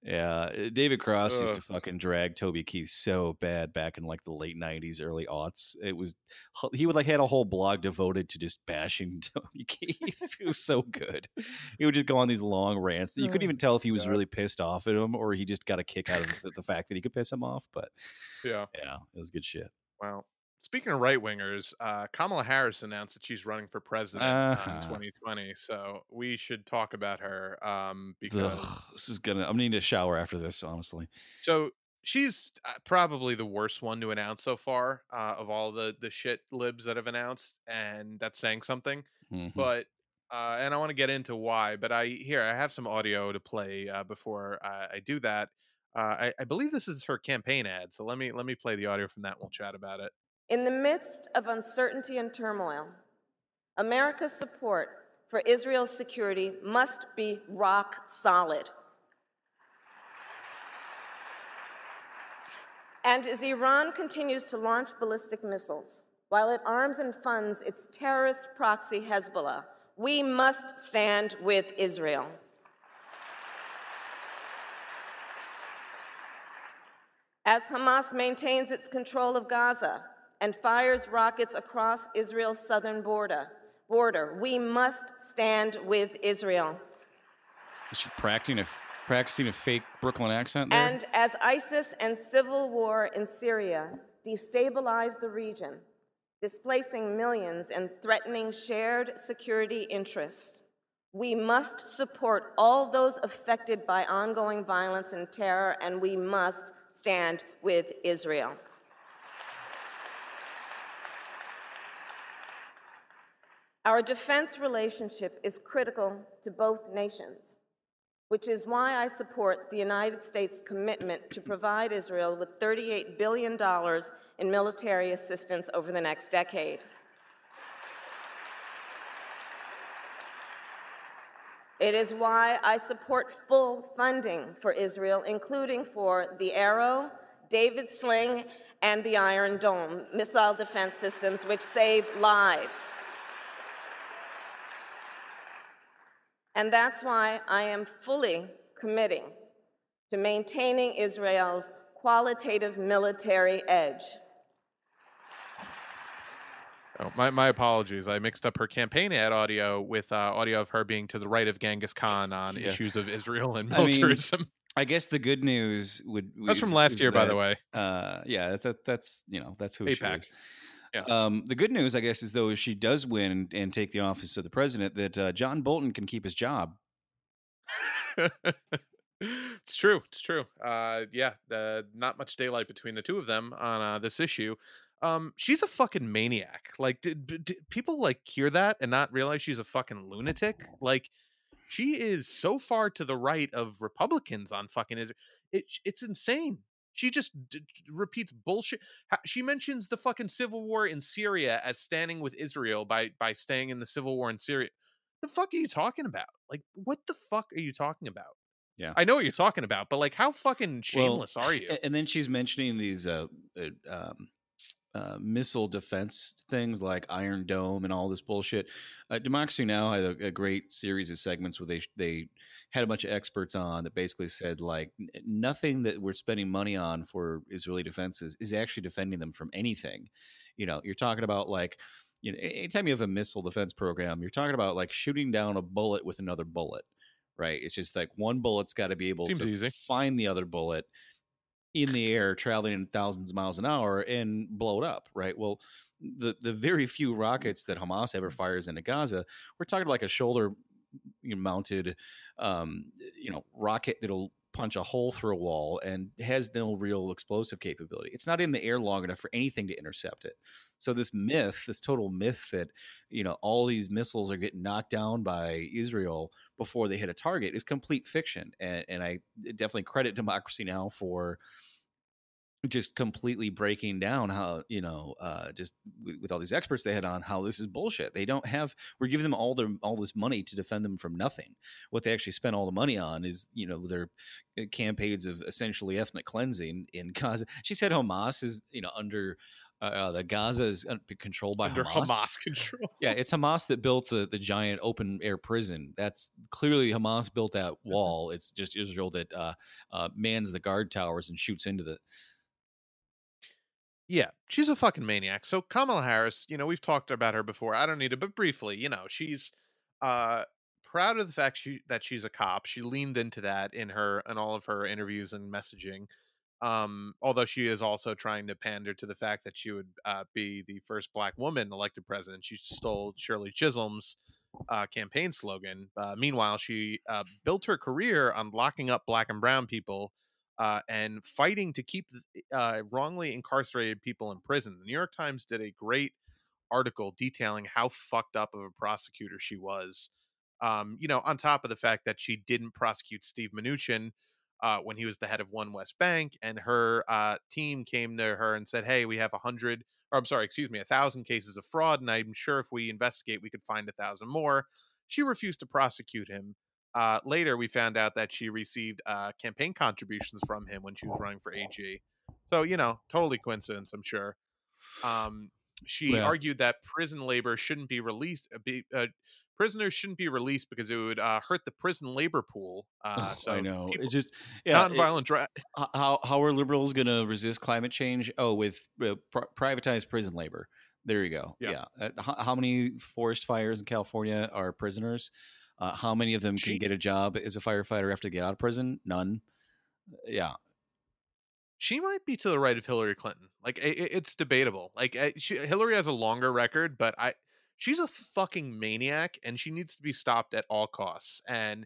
Yeah, 0.06 0.32
uh, 0.34 0.70
David 0.74 1.00
Cross 1.00 1.40
used 1.40 1.56
to 1.56 1.62
fucking 1.62 1.98
drag 1.98 2.36
Toby 2.36 2.62
Keith 2.64 2.90
so 2.90 3.38
bad 3.40 3.72
back 3.72 3.98
in 3.98 4.04
like 4.04 4.22
the 4.26 4.34
late 4.34 4.58
'90s, 4.60 5.02
early 5.02 5.26
aughts. 5.28 5.78
It 5.82 5.96
was 5.96 6.14
he 6.74 6.86
would 6.86 6.96
like 6.96 7.06
had 7.06 7.22
a 7.22 7.26
whole 7.26 7.46
blog 7.46 7.80
devoted 7.80 8.28
to 8.30 8.38
just 8.40 8.60
bashing 8.68 9.22
Toby 9.34 9.64
Keith. 9.66 9.98
it 10.42 10.46
was 10.46 10.58
so 10.58 10.82
good. 10.82 11.30
He 11.80 11.86
would 11.86 11.94
just 11.94 12.06
go 12.06 12.18
on 12.18 12.28
these 12.28 12.42
long 12.42 12.78
rants. 12.80 13.16
You 13.16 13.28
couldn't 13.30 13.44
Oh, 13.44 13.46
even 13.46 13.58
tell 13.58 13.76
if 13.78 13.84
he 13.84 13.92
was 13.92 14.04
God. 14.04 14.12
really 14.12 14.26
pissed 14.26 14.60
off 14.60 14.88
at 14.88 14.96
him 14.96 15.16
or 15.16 15.34
he 15.34 15.46
just 15.46 15.66
got 15.66 15.80
a 15.80 15.84
kick 15.86 16.10
out 16.10 16.20
of 16.20 16.28
the, 16.44 16.52
the 16.58 16.64
fact 16.64 16.90
that 16.90 16.96
he 16.96 17.02
could 17.02 17.14
piss 17.16 17.32
him 17.32 17.42
off. 17.44 17.64
But 17.74 17.88
yeah 18.44 18.66
yeah, 18.78 18.98
it 19.16 19.20
was 19.20 19.30
good 19.32 19.46
shit. 19.46 19.70
wow 20.02 20.26
speaking 20.64 20.92
of 20.92 21.00
right 21.00 21.20
wingers, 21.20 21.74
uh, 21.80 22.08
Kamala 22.14 22.44
Harris 22.44 22.82
announced 22.84 23.14
that 23.16 23.26
she's 23.26 23.46
running 23.46 23.68
for 23.68 23.80
president 23.80 24.32
Uh-huh. 24.32 24.72
in 24.72 24.82
2020. 24.82 25.54
So 25.56 26.04
we 26.10 26.38
should 26.38 26.66
talk 26.66 26.94
about 26.94 27.20
her 27.20 27.58
um, 27.68 28.16
because 28.20 28.60
Ugh, 28.64 28.84
this 28.94 29.10
is 29.10 29.20
gonna. 29.20 29.42
I'm 29.42 29.48
gonna 29.58 29.70
need 29.70 29.76
a 29.76 29.82
shower 29.82 30.18
after 30.18 30.38
this, 30.40 30.64
honestly. 30.64 31.08
so 31.42 31.70
she's 32.06 32.52
uh, 32.66 32.74
probably 32.86 33.36
the 33.36 33.46
worst 33.46 33.82
one 33.82 34.02
to 34.02 34.12
announce 34.12 34.44
so 34.44 34.58
far 34.58 35.04
uh, 35.14 35.36
of 35.38 35.50
all 35.50 35.72
the 35.72 35.96
the 36.02 36.10
shit 36.10 36.40
libs 36.52 36.86
that 36.86 36.98
have 36.98 37.08
announced, 37.08 37.60
and 37.68 38.20
that's 38.20 38.40
saying 38.40 38.62
something. 38.62 39.04
Mhm. 39.32 39.54
But 39.54 39.86
uh, 40.32 40.58
and 40.60 40.74
I 40.74 40.78
want 40.78 40.90
to 40.90 40.96
get 40.96 41.10
into 41.12 41.36
why. 41.36 41.76
But 41.76 41.92
I 41.92 42.08
here 42.08 42.42
I 42.42 42.56
have 42.56 42.72
some 42.72 42.88
audio 42.88 43.32
to 43.32 43.40
play 43.40 43.88
uh, 43.90 44.04
before 44.04 44.60
I, 44.66 44.96
I 44.96 45.00
do 45.06 45.20
that. 45.20 45.50
Uh, 45.96 46.00
I, 46.00 46.34
I 46.40 46.44
believe 46.46 46.72
this 46.72 46.88
is 46.88 47.04
her 47.06 47.20
campaign 47.20 47.68
ad, 47.68 47.94
so 47.94 48.04
let 48.04 48.18
me 48.18 48.32
let 48.32 48.46
me 48.48 48.56
play 48.56 48.76
the 48.76 48.88
audio 48.88 49.08
from 49.08 49.22
that. 49.24 49.34
and 49.34 49.42
We'll 49.42 49.50
chat 49.52 49.76
about 49.76 50.00
it. 50.00 50.12
In 50.54 50.66
the 50.66 50.70
midst 50.70 51.30
of 51.34 51.48
uncertainty 51.48 52.20
and 52.20 52.32
turmoil, 52.32 52.86
America's 53.78 54.32
support 54.32 54.90
for 55.28 55.40
Israel's 55.40 55.90
security 55.90 56.52
must 56.64 57.08
be 57.16 57.40
rock 57.50 58.08
solid. 58.08 58.70
And 63.04 63.26
as 63.28 63.42
Iran 63.42 63.94
continues 63.94 64.44
to 64.52 64.58
launch 64.58 64.90
ballistic 65.00 65.44
missiles, 65.44 66.04
while 66.30 66.52
it 66.52 66.62
arms 66.68 67.00
and 67.00 67.16
funds 67.16 67.64
its 67.64 67.88
terrorist 67.92 68.50
proxy 68.56 69.02
Hezbollah, 69.02 69.64
we 69.98 70.22
must 70.22 70.78
stand 70.78 71.36
with 71.42 71.74
Israel. 71.80 72.28
As 77.44 77.64
Hamas 77.64 78.14
maintains 78.14 78.70
its 78.70 78.88
control 78.88 79.36
of 79.36 79.50
Gaza 79.50 80.04
and 80.44 80.54
fires 80.58 81.08
rockets 81.10 81.56
across 81.56 82.02
Israel's 82.14 82.60
southern 82.68 83.02
border, 83.02 83.48
border, 83.88 84.38
we 84.42 84.60
must 84.60 85.14
stand 85.32 85.78
with 85.86 86.12
Israel. 86.22 86.78
Is 87.94 88.00
she 88.00 88.10
practicing 88.18 88.60
a 88.60 88.66
practicing 89.08 89.48
a 89.48 89.54
fake 89.54 89.84
Brooklyn 90.02 90.32
accent 90.32 90.70
there? 90.70 90.80
And 90.80 91.06
as 91.14 91.36
ISIS 91.42 91.96
and 92.02 92.18
civil 92.18 92.70
war 92.70 93.10
in 93.16 93.26
Syria 93.26 93.92
destabilize 94.28 95.14
the 95.22 95.30
region, 95.30 95.80
displacing 96.42 97.16
millions 97.16 97.68
and 97.74 97.90
threatening 98.02 98.52
shared 98.52 99.14
security 99.26 99.88
interests, 99.90 100.64
we 101.14 101.36
must 101.36 101.88
support 101.96 102.54
all 102.58 102.92
those 102.92 103.18
affected 103.24 103.88
by 103.88 104.04
ongoing 104.06 104.66
violence 104.66 105.14
and 105.14 105.32
terror, 105.32 105.78
and 105.82 106.02
we 106.02 106.18
must 106.18 106.74
stand 106.96 107.46
with 107.62 107.94
Israel. 108.04 108.58
Our 113.86 114.02
defense 114.02 114.60
relationship 114.60 115.42
is 115.44 115.58
critical 115.58 116.18
to 116.44 116.52
both 116.52 116.94
nations, 116.94 117.58
which 118.30 118.48
is 118.48 118.66
why 118.66 118.96
I 118.96 119.10
support 119.10 119.68
the 119.72 119.78
United 119.78 120.24
States' 120.24 120.62
commitment 120.66 121.30
to 121.32 121.42
provide 121.42 121.92
Israel 121.92 122.38
with 122.38 122.62
$38 122.62 123.18
billion 123.18 123.58
in 124.40 124.50
military 124.50 125.12
assistance 125.12 125.70
over 125.74 125.92
the 125.92 126.00
next 126.00 126.30
decade. 126.30 126.80
It 131.82 131.94
is 131.94 132.14
why 132.14 132.60
I 132.64 132.78
support 132.78 133.36
full 133.50 133.92
funding 133.98 134.56
for 134.62 134.72
Israel, 134.72 135.24
including 135.28 135.84
for 135.84 136.38
the 136.40 136.54
Arrow, 136.54 137.12
David 137.50 137.90
Sling, 137.90 138.46
and 138.82 139.04
the 139.04 139.18
Iron 139.18 139.58
Dome 139.58 140.04
missile 140.16 140.54
defense 140.54 140.96
systems, 140.96 141.44
which 141.44 141.60
save 141.60 142.08
lives. 142.22 142.96
And 146.56 146.72
that's 146.72 147.04
why 147.04 147.40
I 147.48 147.64
am 147.64 147.86
fully 148.02 148.46
committing 148.80 149.24
to 150.12 150.18
maintaining 150.18 150.94
Israel's 150.96 151.72
qualitative 151.96 152.78
military 152.78 153.64
edge. 153.68 154.04
Oh, 157.00 157.12
my, 157.18 157.32
my 157.32 157.48
apologies. 157.48 158.08
I 158.08 158.20
mixed 158.20 158.46
up 158.46 158.58
her 158.60 158.68
campaign 158.68 159.12
ad 159.12 159.32
audio 159.32 159.82
with 159.82 160.12
uh, 160.12 160.16
audio 160.16 160.62
of 160.62 160.70
her 160.70 160.84
being 160.84 161.08
to 161.08 161.18
the 161.18 161.28
right 161.28 161.48
of 161.48 161.58
Genghis 161.60 161.94
Khan 161.94 162.32
on 162.32 162.56
Yeah. 162.56 162.68
issues 162.68 162.96
of 162.96 163.10
Israel 163.10 163.56
and 163.58 163.74
I 163.74 163.78
mean, 163.78 163.88
militarism. 163.88 164.48
I 164.76 164.86
guess 164.86 165.08
the 165.08 165.20
good 165.20 165.44
news 165.44 166.02
would 166.06 166.32
That's 166.46 166.60
from 166.60 166.72
last 166.72 166.94
is 166.94 167.02
year, 167.02 167.12
by 167.12 167.26
the 167.26 167.36
way. 167.36 167.58
Uh, 167.74 168.22
yeah, 168.26 168.50
that's 168.50 168.64
that, 168.64 168.86
that's 168.86 169.24
you 169.28 169.40
know 169.40 169.56
that's 169.60 169.76
who 169.76 169.90
she 169.90 169.96
AIPAC. 170.04 170.20
is. 170.20 170.28
Yeah. 170.94 171.04
Um, 171.10 171.44
the 171.48 171.56
good 171.56 171.72
news, 171.72 171.96
I 171.96 172.02
guess, 172.02 172.22
is 172.22 172.34
though 172.34 172.50
if 172.50 172.60
she 172.60 172.76
does 172.76 173.06
win 173.06 173.32
and, 173.32 173.54
and 173.54 173.74
take 173.74 173.92
the 173.92 174.02
office 174.02 174.38
of 174.38 174.44
the 174.44 174.50
president, 174.50 174.96
that 174.96 175.18
uh, 175.18 175.32
John 175.32 175.62
Bolton 175.62 175.92
can 175.92 176.06
keep 176.06 176.24
his 176.24 176.36
job. 176.36 176.76
it's 178.18 179.76
true. 179.76 180.02
It's 180.10 180.22
true. 180.22 180.46
Uh, 180.64 181.02
yeah, 181.12 181.34
the, 181.48 181.88
not 181.96 182.18
much 182.18 182.36
daylight 182.36 182.68
between 182.68 182.96
the 182.96 183.02
two 183.02 183.18
of 183.18 183.26
them 183.26 183.54
on 183.58 183.82
uh, 183.82 184.00
this 184.00 184.20
issue. 184.20 184.56
Um, 185.02 185.34
she's 185.36 185.64
a 185.64 185.68
fucking 185.68 186.10
maniac. 186.10 186.70
Like, 186.80 187.02
did, 187.02 187.28
did- 187.28 187.58
people 187.70 188.00
like 188.00 188.20
hear 188.24 188.50
that 188.52 188.78
and 188.80 188.92
not 188.92 189.12
realize 189.12 189.42
she's 189.42 189.60
a 189.60 189.64
fucking 189.64 190.08
lunatic? 190.10 190.66
Like, 190.80 191.10
she 191.68 192.00
is 192.00 192.28
so 192.28 192.60
far 192.60 192.90
to 192.92 193.04
the 193.04 193.18
right 193.18 193.52
of 193.54 193.82
Republicans 193.82 194.52
on 194.52 194.68
fucking 194.68 194.98
Israel. 194.98 195.18
It, 195.52 195.66
it's 195.86 196.04
insane. 196.04 196.60
She 196.94 197.10
just 197.10 197.32
d- 197.50 197.62
repeats 197.90 198.32
bullshit. 198.32 198.80
She 199.26 199.42
mentions 199.42 199.88
the 199.88 199.98
fucking 199.98 200.30
civil 200.30 200.64
war 200.64 200.86
in 200.88 201.02
Syria 201.02 201.62
as 201.64 201.80
standing 201.80 202.20
with 202.20 202.36
Israel 202.36 202.86
by 202.86 203.12
by 203.20 203.34
staying 203.34 203.70
in 203.70 203.80
the 203.80 203.86
civil 203.86 204.16
war 204.16 204.30
in 204.30 204.40
Syria. 204.40 204.70
The 205.22 205.28
fuck 205.28 205.54
are 205.54 205.58
you 205.58 205.68
talking 205.68 206.06
about? 206.06 206.26
Like, 206.52 206.62
what 206.74 207.00
the 207.08 207.16
fuck 207.30 207.48
are 207.56 207.62
you 207.62 207.72
talking 207.72 208.08
about? 208.08 208.38
Yeah. 208.78 208.94
I 208.98 209.04
know 209.06 209.16
what 209.16 209.24
you're 209.24 209.32
talking 209.32 209.64
about, 209.64 209.90
but 209.90 209.98
like, 209.98 210.14
how 210.14 210.32
fucking 210.32 210.76
Well, 210.76 210.82
shameless 210.82 211.38
are 211.38 211.54
you? 211.54 211.78
And 211.84 211.94
then 211.94 212.06
she's 212.06 212.28
mentioning 212.28 212.78
these 212.78 213.06
uh, 213.08 213.28
uh, 213.58 213.70
um, 213.90 214.28
uh, 214.96 215.18
missile 215.20 215.68
defense 215.68 216.36
things 216.50 216.82
like 216.82 217.06
Iron 217.10 217.46
Dome 217.46 217.84
and 217.84 217.94
all 217.94 218.10
this 218.10 218.22
bullshit. 218.22 218.68
Uh, 219.10 219.20
Democracy 219.20 219.66
Now 219.66 219.92
had 219.92 220.04
a, 220.04 220.28
a 220.28 220.32
great 220.32 220.72
series 220.72 221.10
of 221.10 221.18
segments 221.20 221.60
where 221.60 221.68
they 221.68 221.82
they 221.96 222.28
had 222.74 222.84
a 222.84 222.88
bunch 222.88 223.04
of 223.04 223.12
experts 223.12 223.54
on 223.54 223.84
that 223.84 223.94
basically 223.94 224.28
said 224.28 224.60
like 224.60 224.92
nothing 225.26 225.84
that 225.84 226.02
we're 226.02 226.14
spending 226.14 226.50
money 226.50 226.76
on 226.76 227.06
for 227.06 227.44
Israeli 227.50 227.84
defenses 227.84 228.36
is 228.40 228.52
actually 228.52 228.82
defending 228.82 229.20
them 229.20 229.32
from 229.32 229.52
anything. 229.54 230.10
You 230.58 230.66
know, 230.66 230.82
you're 230.84 230.96
talking 230.96 231.24
about 231.24 231.50
like. 231.50 231.78
You 232.22 232.32
know, 232.32 232.38
anytime 232.42 232.88
you 232.88 232.94
have 232.94 233.02
a 233.02 233.08
missile 233.08 233.42
defense 233.42 233.74
program, 233.74 234.22
you're 234.22 234.30
talking 234.30 234.54
about 234.54 234.78
like 234.78 234.94
shooting 234.94 235.30
down 235.30 235.58
a 235.58 235.62
bullet 235.62 236.06
with 236.06 236.20
another 236.20 236.46
bullet, 236.46 236.86
right? 237.38 237.60
It's 237.62 237.76
just 237.76 237.98
like 237.98 238.08
one 238.16 238.40
bullet's 238.40 238.74
got 238.74 238.92
to 238.92 238.96
be 238.96 239.10
able 239.10 239.28
Seems 239.28 239.42
to 239.42 239.48
easy. 239.50 239.70
find 239.70 240.18
the 240.18 240.28
other 240.28 240.46
bullet 240.46 240.86
in 241.74 241.92
the 241.92 242.14
air 242.14 242.36
traveling 242.36 242.74
in 242.74 242.86
thousands 242.88 243.30
of 243.30 243.36
miles 243.36 243.60
an 243.60 243.66
hour 243.66 244.02
and 244.02 244.48
blow 244.50 244.82
it 244.82 244.86
up 244.86 245.08
right 245.16 245.38
well 245.38 245.60
the 246.00 246.36
the 246.42 246.54
very 246.54 246.86
few 246.86 247.14
mm. 247.14 247.20
rockets 247.20 247.64
that 247.64 247.78
hamas 247.80 248.16
ever 248.16 248.30
mm. 248.30 248.34
fires 248.34 248.68
into 248.68 248.82
gaza 248.82 249.26
we're 249.60 249.66
talking 249.66 249.88
like 249.88 250.04
a 250.04 250.08
shoulder 250.08 250.52
you 251.22 251.36
know, 251.36 251.42
mounted 251.42 251.96
um, 252.40 252.86
you 253.20 253.32
know 253.32 253.44
rocket 253.54 253.98
that'll 254.02 254.32
punch 254.54 254.76
a 254.76 254.84
hole 254.84 255.12
through 255.12 255.34
a 255.34 255.40
wall 255.40 255.82
and 255.84 256.10
has 256.20 256.52
no 256.54 256.76
real 256.76 257.12
explosive 257.12 257.60
capability. 257.60 258.12
It's 258.14 258.28
not 258.28 258.40
in 258.40 258.52
the 258.52 258.64
air 258.64 258.80
long 258.80 259.04
enough 259.04 259.20
for 259.20 259.32
anything 259.34 259.68
to 259.68 259.78
intercept 259.78 260.26
it. 260.26 260.34
So 260.78 260.94
this 260.94 261.12
myth 261.14 261.64
this 261.68 261.80
total 261.80 262.10
myth 262.10 262.50
that 262.52 262.70
you 263.10 263.24
know 263.24 263.38
all 263.42 263.66
these 263.66 263.90
missiles 263.90 264.32
are 264.32 264.38
getting 264.38 264.62
knocked 264.62 264.92
down 264.92 265.24
by 265.24 265.68
israel 265.76 266.32
before 266.58 266.88
they 266.88 266.98
hit 266.98 267.10
a 267.10 267.14
target 267.14 267.56
is 267.56 267.64
complete 267.64 268.08
fiction. 268.08 268.52
And, 268.60 268.86
and 268.90 269.04
i 269.04 269.20
definitely 269.56 269.84
credit 269.84 270.16
democracy 270.24 270.64
now! 270.64 270.90
for 270.90 271.40
just 272.70 272.96
completely 272.96 273.50
breaking 273.50 274.00
down 274.00 274.30
how 274.30 274.64
you 274.70 274.82
know 274.82 275.14
uh 275.20 275.52
just 275.52 275.74
with, 276.04 276.16
with 276.22 276.32
all 276.32 276.40
these 276.40 276.54
experts 276.54 276.84
they 276.84 276.94
had 276.94 277.04
on 277.04 277.22
how 277.22 277.42
this 277.42 277.60
is 277.60 277.68
bullshit 277.68 278.14
they 278.14 278.26
don't 278.26 278.46
have 278.46 278.74
we're 279.00 279.08
giving 279.08 279.24
them 279.24 279.34
all 279.34 279.54
their 279.54 279.70
all 279.82 279.98
this 279.98 280.16
money 280.16 280.42
to 280.42 280.56
defend 280.56 280.84
them 280.84 280.98
from 280.98 281.16
nothing 281.16 281.56
what 281.90 282.04
they 282.04 282.14
actually 282.14 282.32
spent 282.32 282.56
all 282.56 282.66
the 282.66 282.72
money 282.72 282.98
on 282.98 283.26
is 283.26 283.50
you 283.54 283.68
know 283.68 283.86
their 283.88 284.10
uh, 284.58 284.64
campaigns 284.72 285.26
of 285.26 285.42
essentially 285.46 285.98
ethnic 285.98 286.26
cleansing 286.26 286.88
in 286.94 287.12
gaza 287.12 287.46
she 287.64 287.76
said 287.76 287.92
hamas 287.92 288.44
is 288.44 288.62
you 288.72 288.82
know 288.82 288.92
under 288.96 289.38
uh, 289.84 290.14
the 290.14 290.24
Gaza 290.24 290.64
is 290.64 290.86
uh, 290.90 290.96
controlled 291.20 291.58
by 291.58 291.68
Under 291.68 291.84
Hamas. 291.84 292.08
Hamas 292.08 292.40
control. 292.42 292.90
Yeah, 293.02 293.12
it's 293.12 293.32
Hamas 293.32 293.68
that 293.68 293.82
built 293.82 294.08
the, 294.08 294.26
the 294.32 294.40
giant 294.40 294.80
open 294.82 295.20
air 295.22 295.38
prison. 295.38 295.94
That's 295.98 296.32
clearly 296.52 296.92
Hamas 296.92 297.32
built 297.34 297.52
that 297.52 297.74
wall. 297.84 298.32
It's 298.32 298.52
just 298.52 298.78
Israel 298.78 299.12
that 299.12 299.34
uh, 299.34 299.54
uh, 299.92 300.08
mans 300.16 300.54
the 300.54 300.62
guard 300.62 300.90
towers 300.90 301.30
and 301.30 301.38
shoots 301.38 301.66
into 301.66 301.84
the. 301.84 301.98
Yeah, 304.14 304.30
she's 304.48 304.70
a 304.70 304.76
fucking 304.76 305.08
maniac. 305.08 305.44
So 305.44 305.64
Kamala 305.64 306.04
Harris, 306.04 306.46
you 306.48 306.56
know, 306.56 306.68
we've 306.68 306.80
talked 306.80 307.10
about 307.10 307.34
her 307.34 307.42
before. 307.42 307.74
I 307.74 307.88
don't 307.88 307.98
need 307.98 308.12
to, 308.12 308.18
but 308.18 308.36
briefly, 308.36 308.78
you 308.78 308.88
know, 308.88 309.06
she's 309.08 309.52
uh 310.04 310.44
proud 310.84 311.18
of 311.18 311.26
the 311.26 311.34
fact 311.34 311.58
she 311.58 311.80
that 311.88 312.04
she's 312.04 312.24
a 312.24 312.30
cop. 312.30 312.68
She 312.68 312.84
leaned 312.84 313.18
into 313.18 313.42
that 313.42 313.74
in 313.74 313.90
her 313.90 314.22
in 314.30 314.38
all 314.38 314.54
of 314.54 314.66
her 314.66 314.86
interviews 314.86 315.34
and 315.34 315.52
messaging. 315.52 316.06
Um, 316.62 317.16
although 317.24 317.46
she 317.46 317.68
is 317.68 317.82
also 317.82 318.14
trying 318.14 318.46
to 318.48 318.56
pander 318.56 318.94
to 318.94 319.08
the 319.08 319.16
fact 319.16 319.46
that 319.46 319.58
she 319.58 319.72
would 319.72 319.90
uh, 320.06 320.26
be 320.36 320.64
the 320.68 320.80
first 320.88 321.12
black 321.12 321.34
woman 321.36 321.74
elected 321.74 322.06
president. 322.06 322.46
She 322.46 322.58
stole 322.58 323.16
Shirley 323.18 323.50
Chisholm's 323.50 324.18
uh, 324.70 324.86
campaign 324.86 325.32
slogan. 325.32 325.90
Uh, 325.98 326.14
meanwhile, 326.16 326.60
she 326.60 327.00
uh, 327.10 327.24
built 327.44 327.66
her 327.66 327.80
career 327.80 328.32
on 328.32 328.52
locking 328.52 328.92
up 328.92 329.08
black 329.08 329.30
and 329.30 329.42
brown 329.42 329.66
people 329.66 330.12
uh, 330.60 330.82
and 330.88 331.24
fighting 331.26 331.74
to 331.74 331.84
keep 331.84 332.06
uh, 332.54 332.82
wrongly 332.92 333.34
incarcerated 333.34 334.02
people 334.02 334.32
in 334.32 334.40
prison. 334.40 334.78
The 334.80 334.86
New 334.86 334.94
York 334.94 335.14
Times 335.16 335.46
did 335.46 335.62
a 335.62 335.74
great 335.78 336.14
article 336.72 337.14
detailing 337.18 337.66
how 337.66 337.90
fucked 337.90 338.36
up 338.36 338.50
of 338.54 338.62
a 338.62 338.70
prosecutor 338.78 339.38
she 339.40 339.58
was. 339.58 340.10
Um, 340.62 340.98
you 341.00 341.08
know, 341.08 341.22
on 341.26 341.38
top 341.38 341.64
of 341.64 341.70
the 341.70 341.76
fact 341.76 342.06
that 342.06 342.20
she 342.20 342.44
didn't 342.48 342.74
prosecute 342.74 343.24
Steve 343.24 343.52
Mnuchin 343.52 344.12
uh, 344.62 344.78
when 344.78 344.96
he 344.96 345.06
was 345.06 345.18
the 345.18 345.28
head 345.28 345.42
of 345.42 345.50
OneWest 345.50 345.98
Bank, 346.00 346.38
and 346.42 346.58
her 346.60 347.04
uh, 347.10 347.36
team 347.52 347.84
came 347.84 348.18
to 348.18 348.36
her 348.36 348.56
and 348.56 348.68
said, 348.68 348.86
"Hey, 348.86 349.06
we 349.06 349.18
have 349.18 349.34
a 349.34 349.40
hundred, 349.40 349.84
or 350.12 350.20
I'm 350.20 350.26
sorry, 350.26 350.46
excuse 350.46 350.70
me, 350.70 350.80
a 350.80 350.86
thousand 350.86 351.26
cases 351.26 351.58
of 351.58 351.66
fraud, 351.66 352.00
and 352.00 352.10
I'm 352.10 352.32
sure 352.34 352.60
if 352.60 352.68
we 352.72 352.90
investigate, 352.90 353.42
we 353.42 353.50
could 353.50 353.64
find 353.66 353.90
a 353.90 353.94
thousand 353.94 354.30
more." 354.30 354.66
She 355.08 355.22
refused 355.22 355.60
to 355.60 355.66
prosecute 355.66 356.30
him. 356.30 356.56
Uh, 356.96 357.20
later, 357.26 357.58
we 357.58 357.68
found 357.68 357.98
out 357.98 358.16
that 358.16 358.32
she 358.32 358.50
received 358.50 359.02
uh, 359.06 359.32
campaign 359.42 359.74
contributions 359.74 360.42
from 360.46 360.68
him 360.68 360.82
when 360.84 360.96
she 360.96 361.08
was 361.08 361.18
running 361.20 361.40
for 361.40 361.54
AG. 361.54 362.02
So, 362.52 362.64
you 362.64 362.78
know, 362.78 363.00
totally 363.12 363.38
coincidence, 363.40 363.94
I'm 363.94 364.04
sure. 364.04 364.36
Um, 365.04 365.50
she 365.86 366.14
Well- 366.14 366.26
argued 366.26 366.60
that 366.60 366.76
prison 366.86 367.22
labor 367.22 367.58
shouldn't 367.58 367.90
be 367.90 368.00
released. 368.00 368.48
Uh, 368.54 368.60
be, 368.64 368.84
uh, 368.96 369.08
prisoners 369.58 369.94
shouldn't 369.94 370.18
be 370.18 370.28
released 370.30 370.70
because 370.70 370.90
it 370.90 370.96
would 370.96 371.20
uh, 371.20 371.40
hurt 371.48 371.62
the 371.66 371.72
prison 371.72 372.14
labor 372.14 372.42
pool. 372.44 372.86
Uh, 373.06 373.36
so 373.36 373.52
I 373.52 373.60
know. 373.60 373.88
people- 373.92 374.06
It's 374.06 374.14
just 374.14 374.34
yeah. 374.66 374.88
nonviolent 374.88 375.26
dra- 375.26 375.48
how 375.94 376.20
how 376.24 376.42
are 376.42 376.54
liberals 376.54 376.94
going 376.94 377.08
to 377.08 377.26
resist 377.26 377.60
climate 377.60 377.92
change? 377.92 378.32
Oh, 378.38 378.54
with 378.54 378.88
uh, 379.02 379.16
pri- 379.32 379.44
privatized 379.60 380.08
prison 380.10 380.34
labor. 380.34 380.70
There 381.06 381.22
you 381.24 381.30
go. 381.30 381.58
Yeah. 381.60 381.84
Yeah. 382.00 382.08
Uh, 382.18 382.22
how, 382.22 382.36
how 382.40 382.56
many 382.56 382.92
forest 382.98 383.44
fires 383.46 383.80
in 383.82 383.86
California 383.86 384.50
are 384.54 384.72
prisoners? 384.72 385.32
Uh, 385.80 385.96
how 385.96 386.14
many 386.16 386.34
of 386.34 386.42
them 386.42 386.58
can 386.58 386.78
get 386.78 386.92
a 386.92 386.98
job 386.98 387.36
as 387.38 387.56
a 387.56 387.60
firefighter 387.60 388.12
after 388.12 388.28
they 388.30 388.34
get 388.34 388.44
out 388.44 388.54
of 388.54 388.60
prison? 388.60 389.00
None. 389.06 389.42
Yeah. 390.28 390.54
she 391.78 392.00
might 392.00 392.26
be 392.26 392.38
to 392.38 392.50
the 392.50 392.60
right 392.60 392.78
of 392.78 392.86
Hillary 392.86 393.16
Clinton. 393.16 393.50
Like 393.64 393.80
i 393.84 393.88
i- 393.88 394.10
it's 394.12 394.36
debatable. 394.36 394.92
Like 394.96 395.16
I, 395.16 395.34
she, 395.38 395.58
Hillary 395.58 395.96
has 395.96 396.08
a 396.08 396.12
longer 396.12 396.52
record, 396.54 396.98
but 396.98 397.16
I 397.18 397.34
she's 397.78 398.00
a 398.00 398.08
fucking 398.08 398.78
maniac 398.80 399.38
and 399.44 399.60
she 399.60 399.72
needs 399.72 399.96
to 399.96 400.02
be 400.02 400.14
stopped 400.14 400.54
at 400.54 400.66
all 400.70 400.88
costs. 400.88 401.42
And 401.48 401.86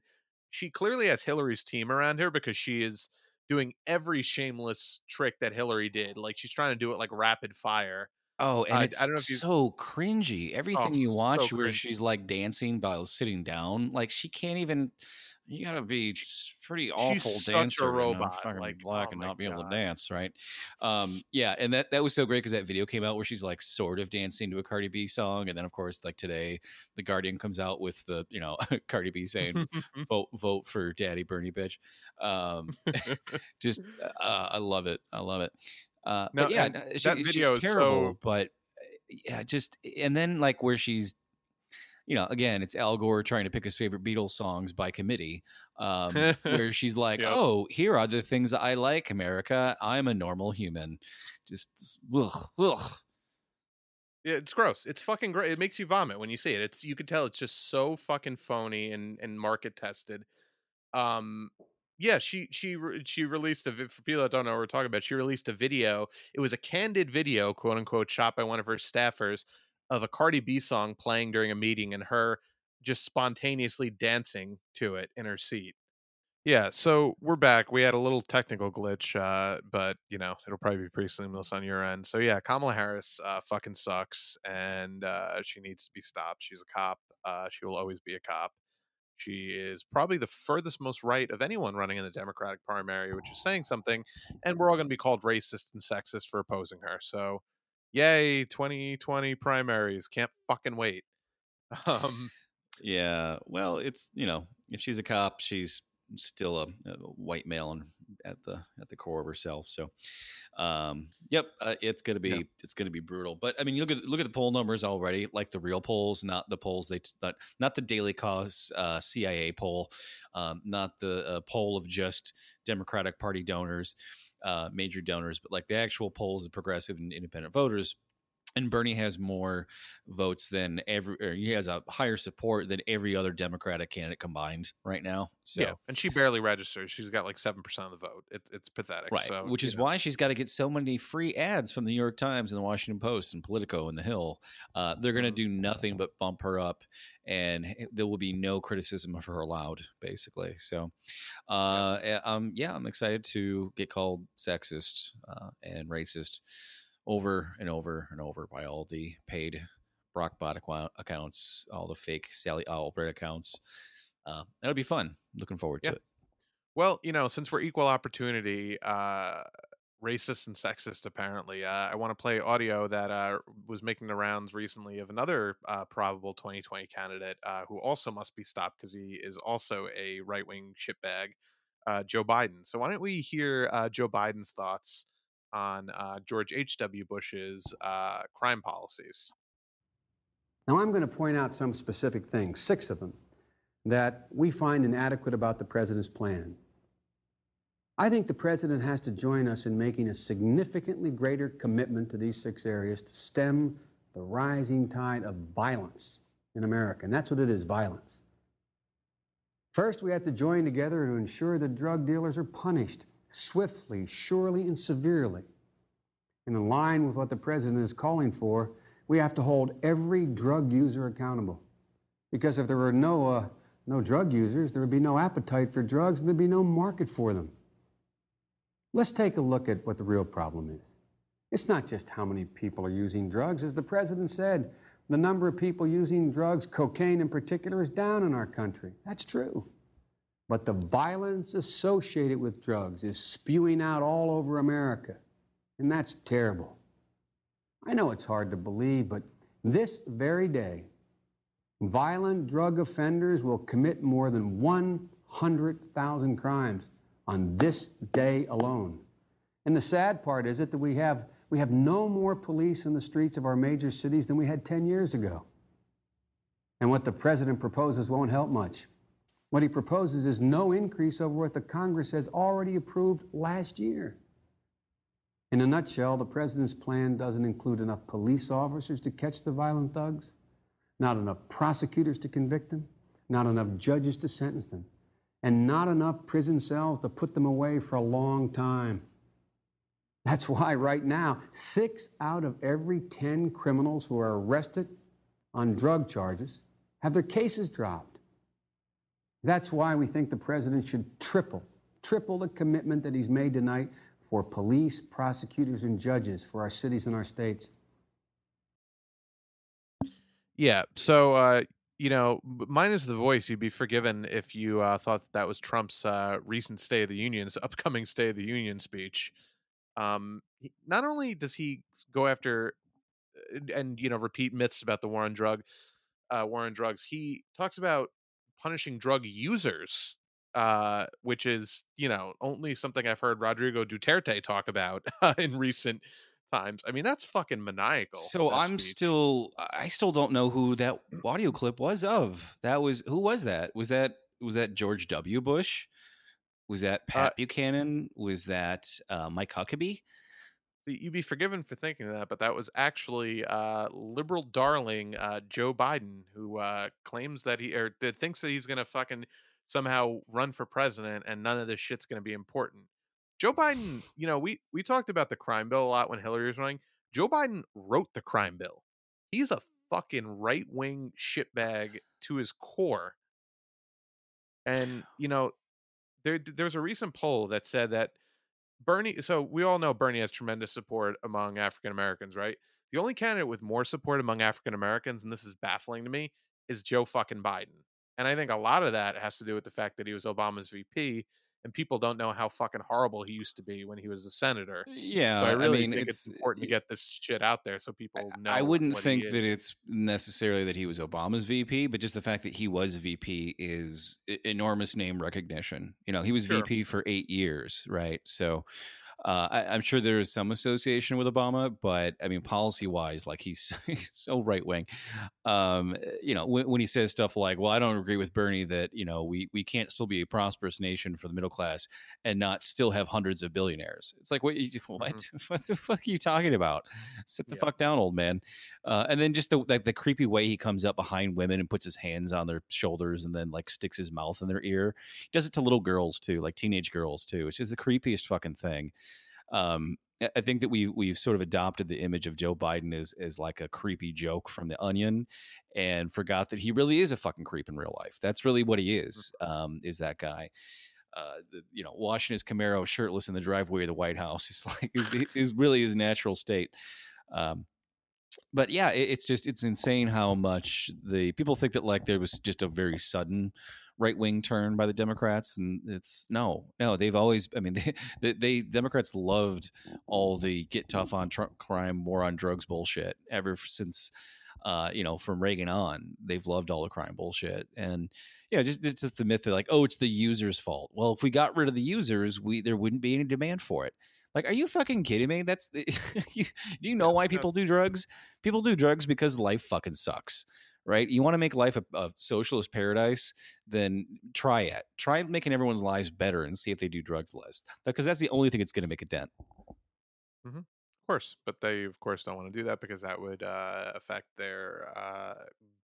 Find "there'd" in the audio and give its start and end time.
226.27-226.37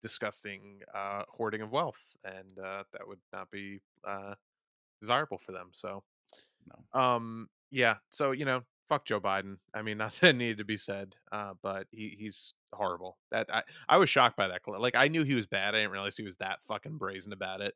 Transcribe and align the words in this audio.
disgusting 0.02 0.80
uh, 0.94 1.22
hoarding 1.28 1.62
of 1.62 1.72
wealth, 1.72 2.14
and 2.24 2.58
uh, 2.62 2.84
that 2.92 3.06
would 3.06 3.20
not 3.32 3.50
be 3.50 3.80
uh, 4.06 4.34
desirable 5.00 5.38
for 5.38 5.52
them. 5.52 5.70
So, 5.72 6.02
no. 6.66 7.00
Um, 7.00 7.48
yeah. 7.70 7.96
So 8.10 8.32
you 8.32 8.44
know, 8.44 8.62
fuck 8.88 9.04
Joe 9.04 9.20
Biden. 9.20 9.58
I 9.74 9.82
mean, 9.82 9.98
nothing 9.98 10.38
needed 10.38 10.58
to 10.58 10.64
be 10.64 10.76
said. 10.76 11.14
Uh, 11.32 11.54
but 11.62 11.86
he 11.90 12.16
he's 12.18 12.54
horrible. 12.72 13.18
That 13.30 13.48
I 13.52 13.62
I 13.88 13.96
was 13.98 14.10
shocked 14.10 14.36
by 14.36 14.48
that. 14.48 14.62
Like 14.66 14.96
I 14.96 15.08
knew 15.08 15.24
he 15.24 15.34
was 15.34 15.46
bad. 15.46 15.74
I 15.74 15.78
didn't 15.78 15.92
realize 15.92 16.16
he 16.16 16.22
was 16.22 16.36
that 16.36 16.58
fucking 16.66 16.98
brazen 16.98 17.32
about 17.32 17.60
it. 17.60 17.74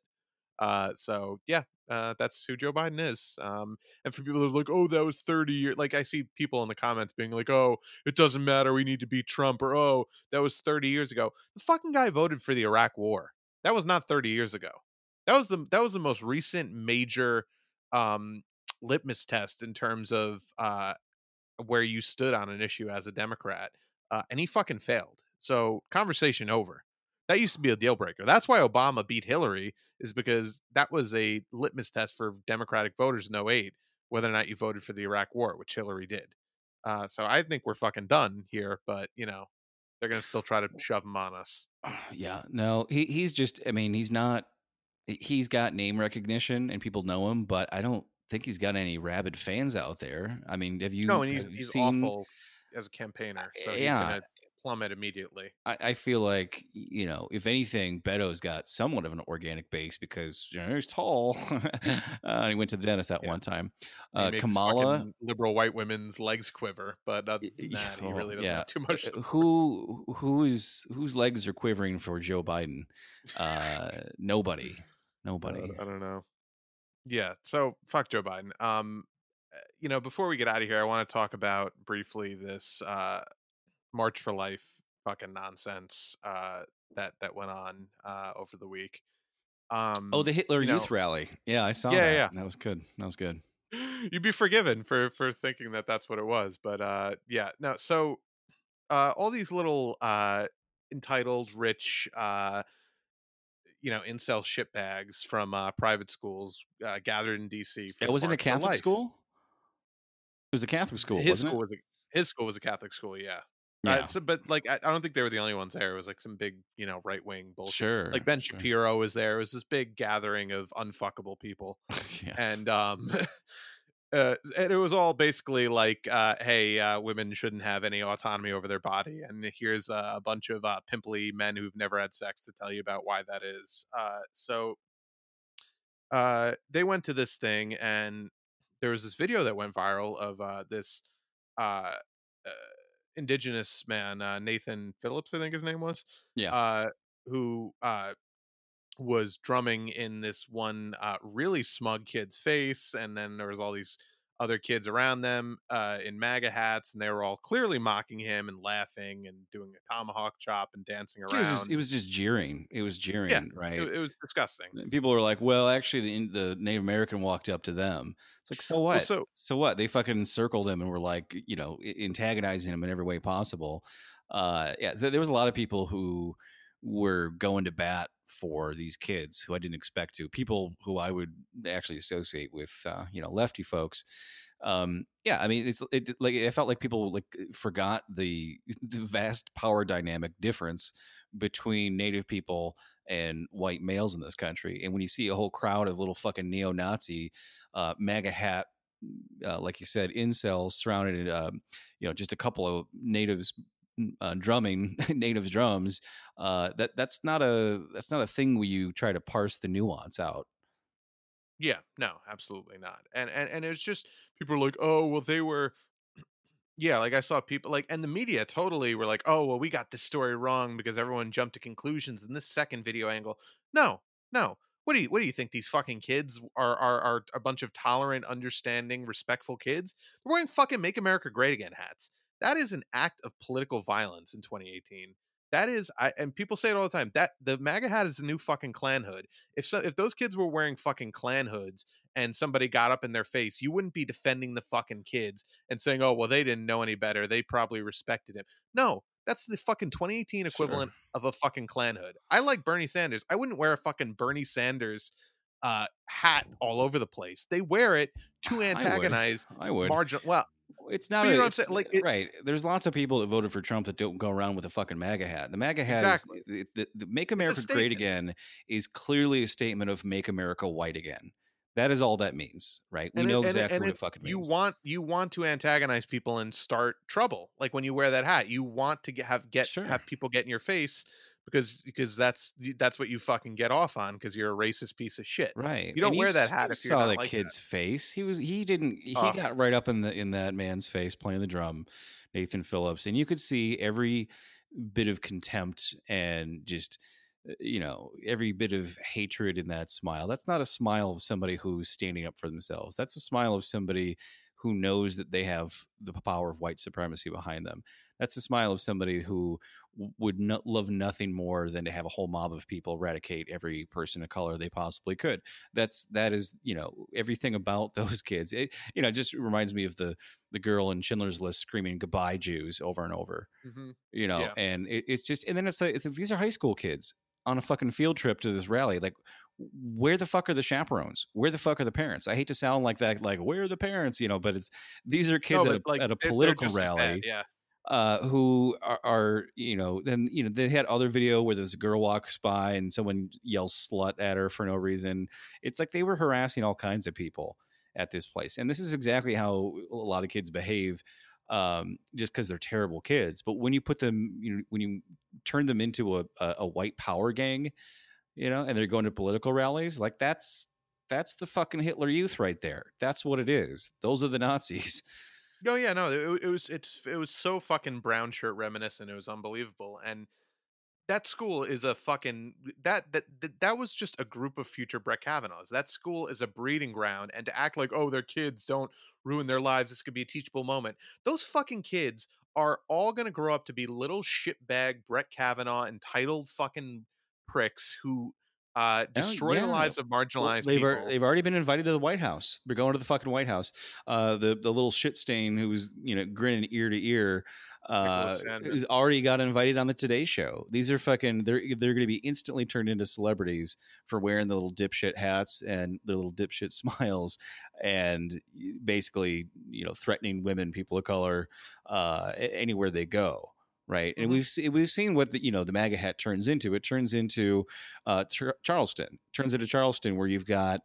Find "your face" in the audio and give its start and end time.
280.49-281.05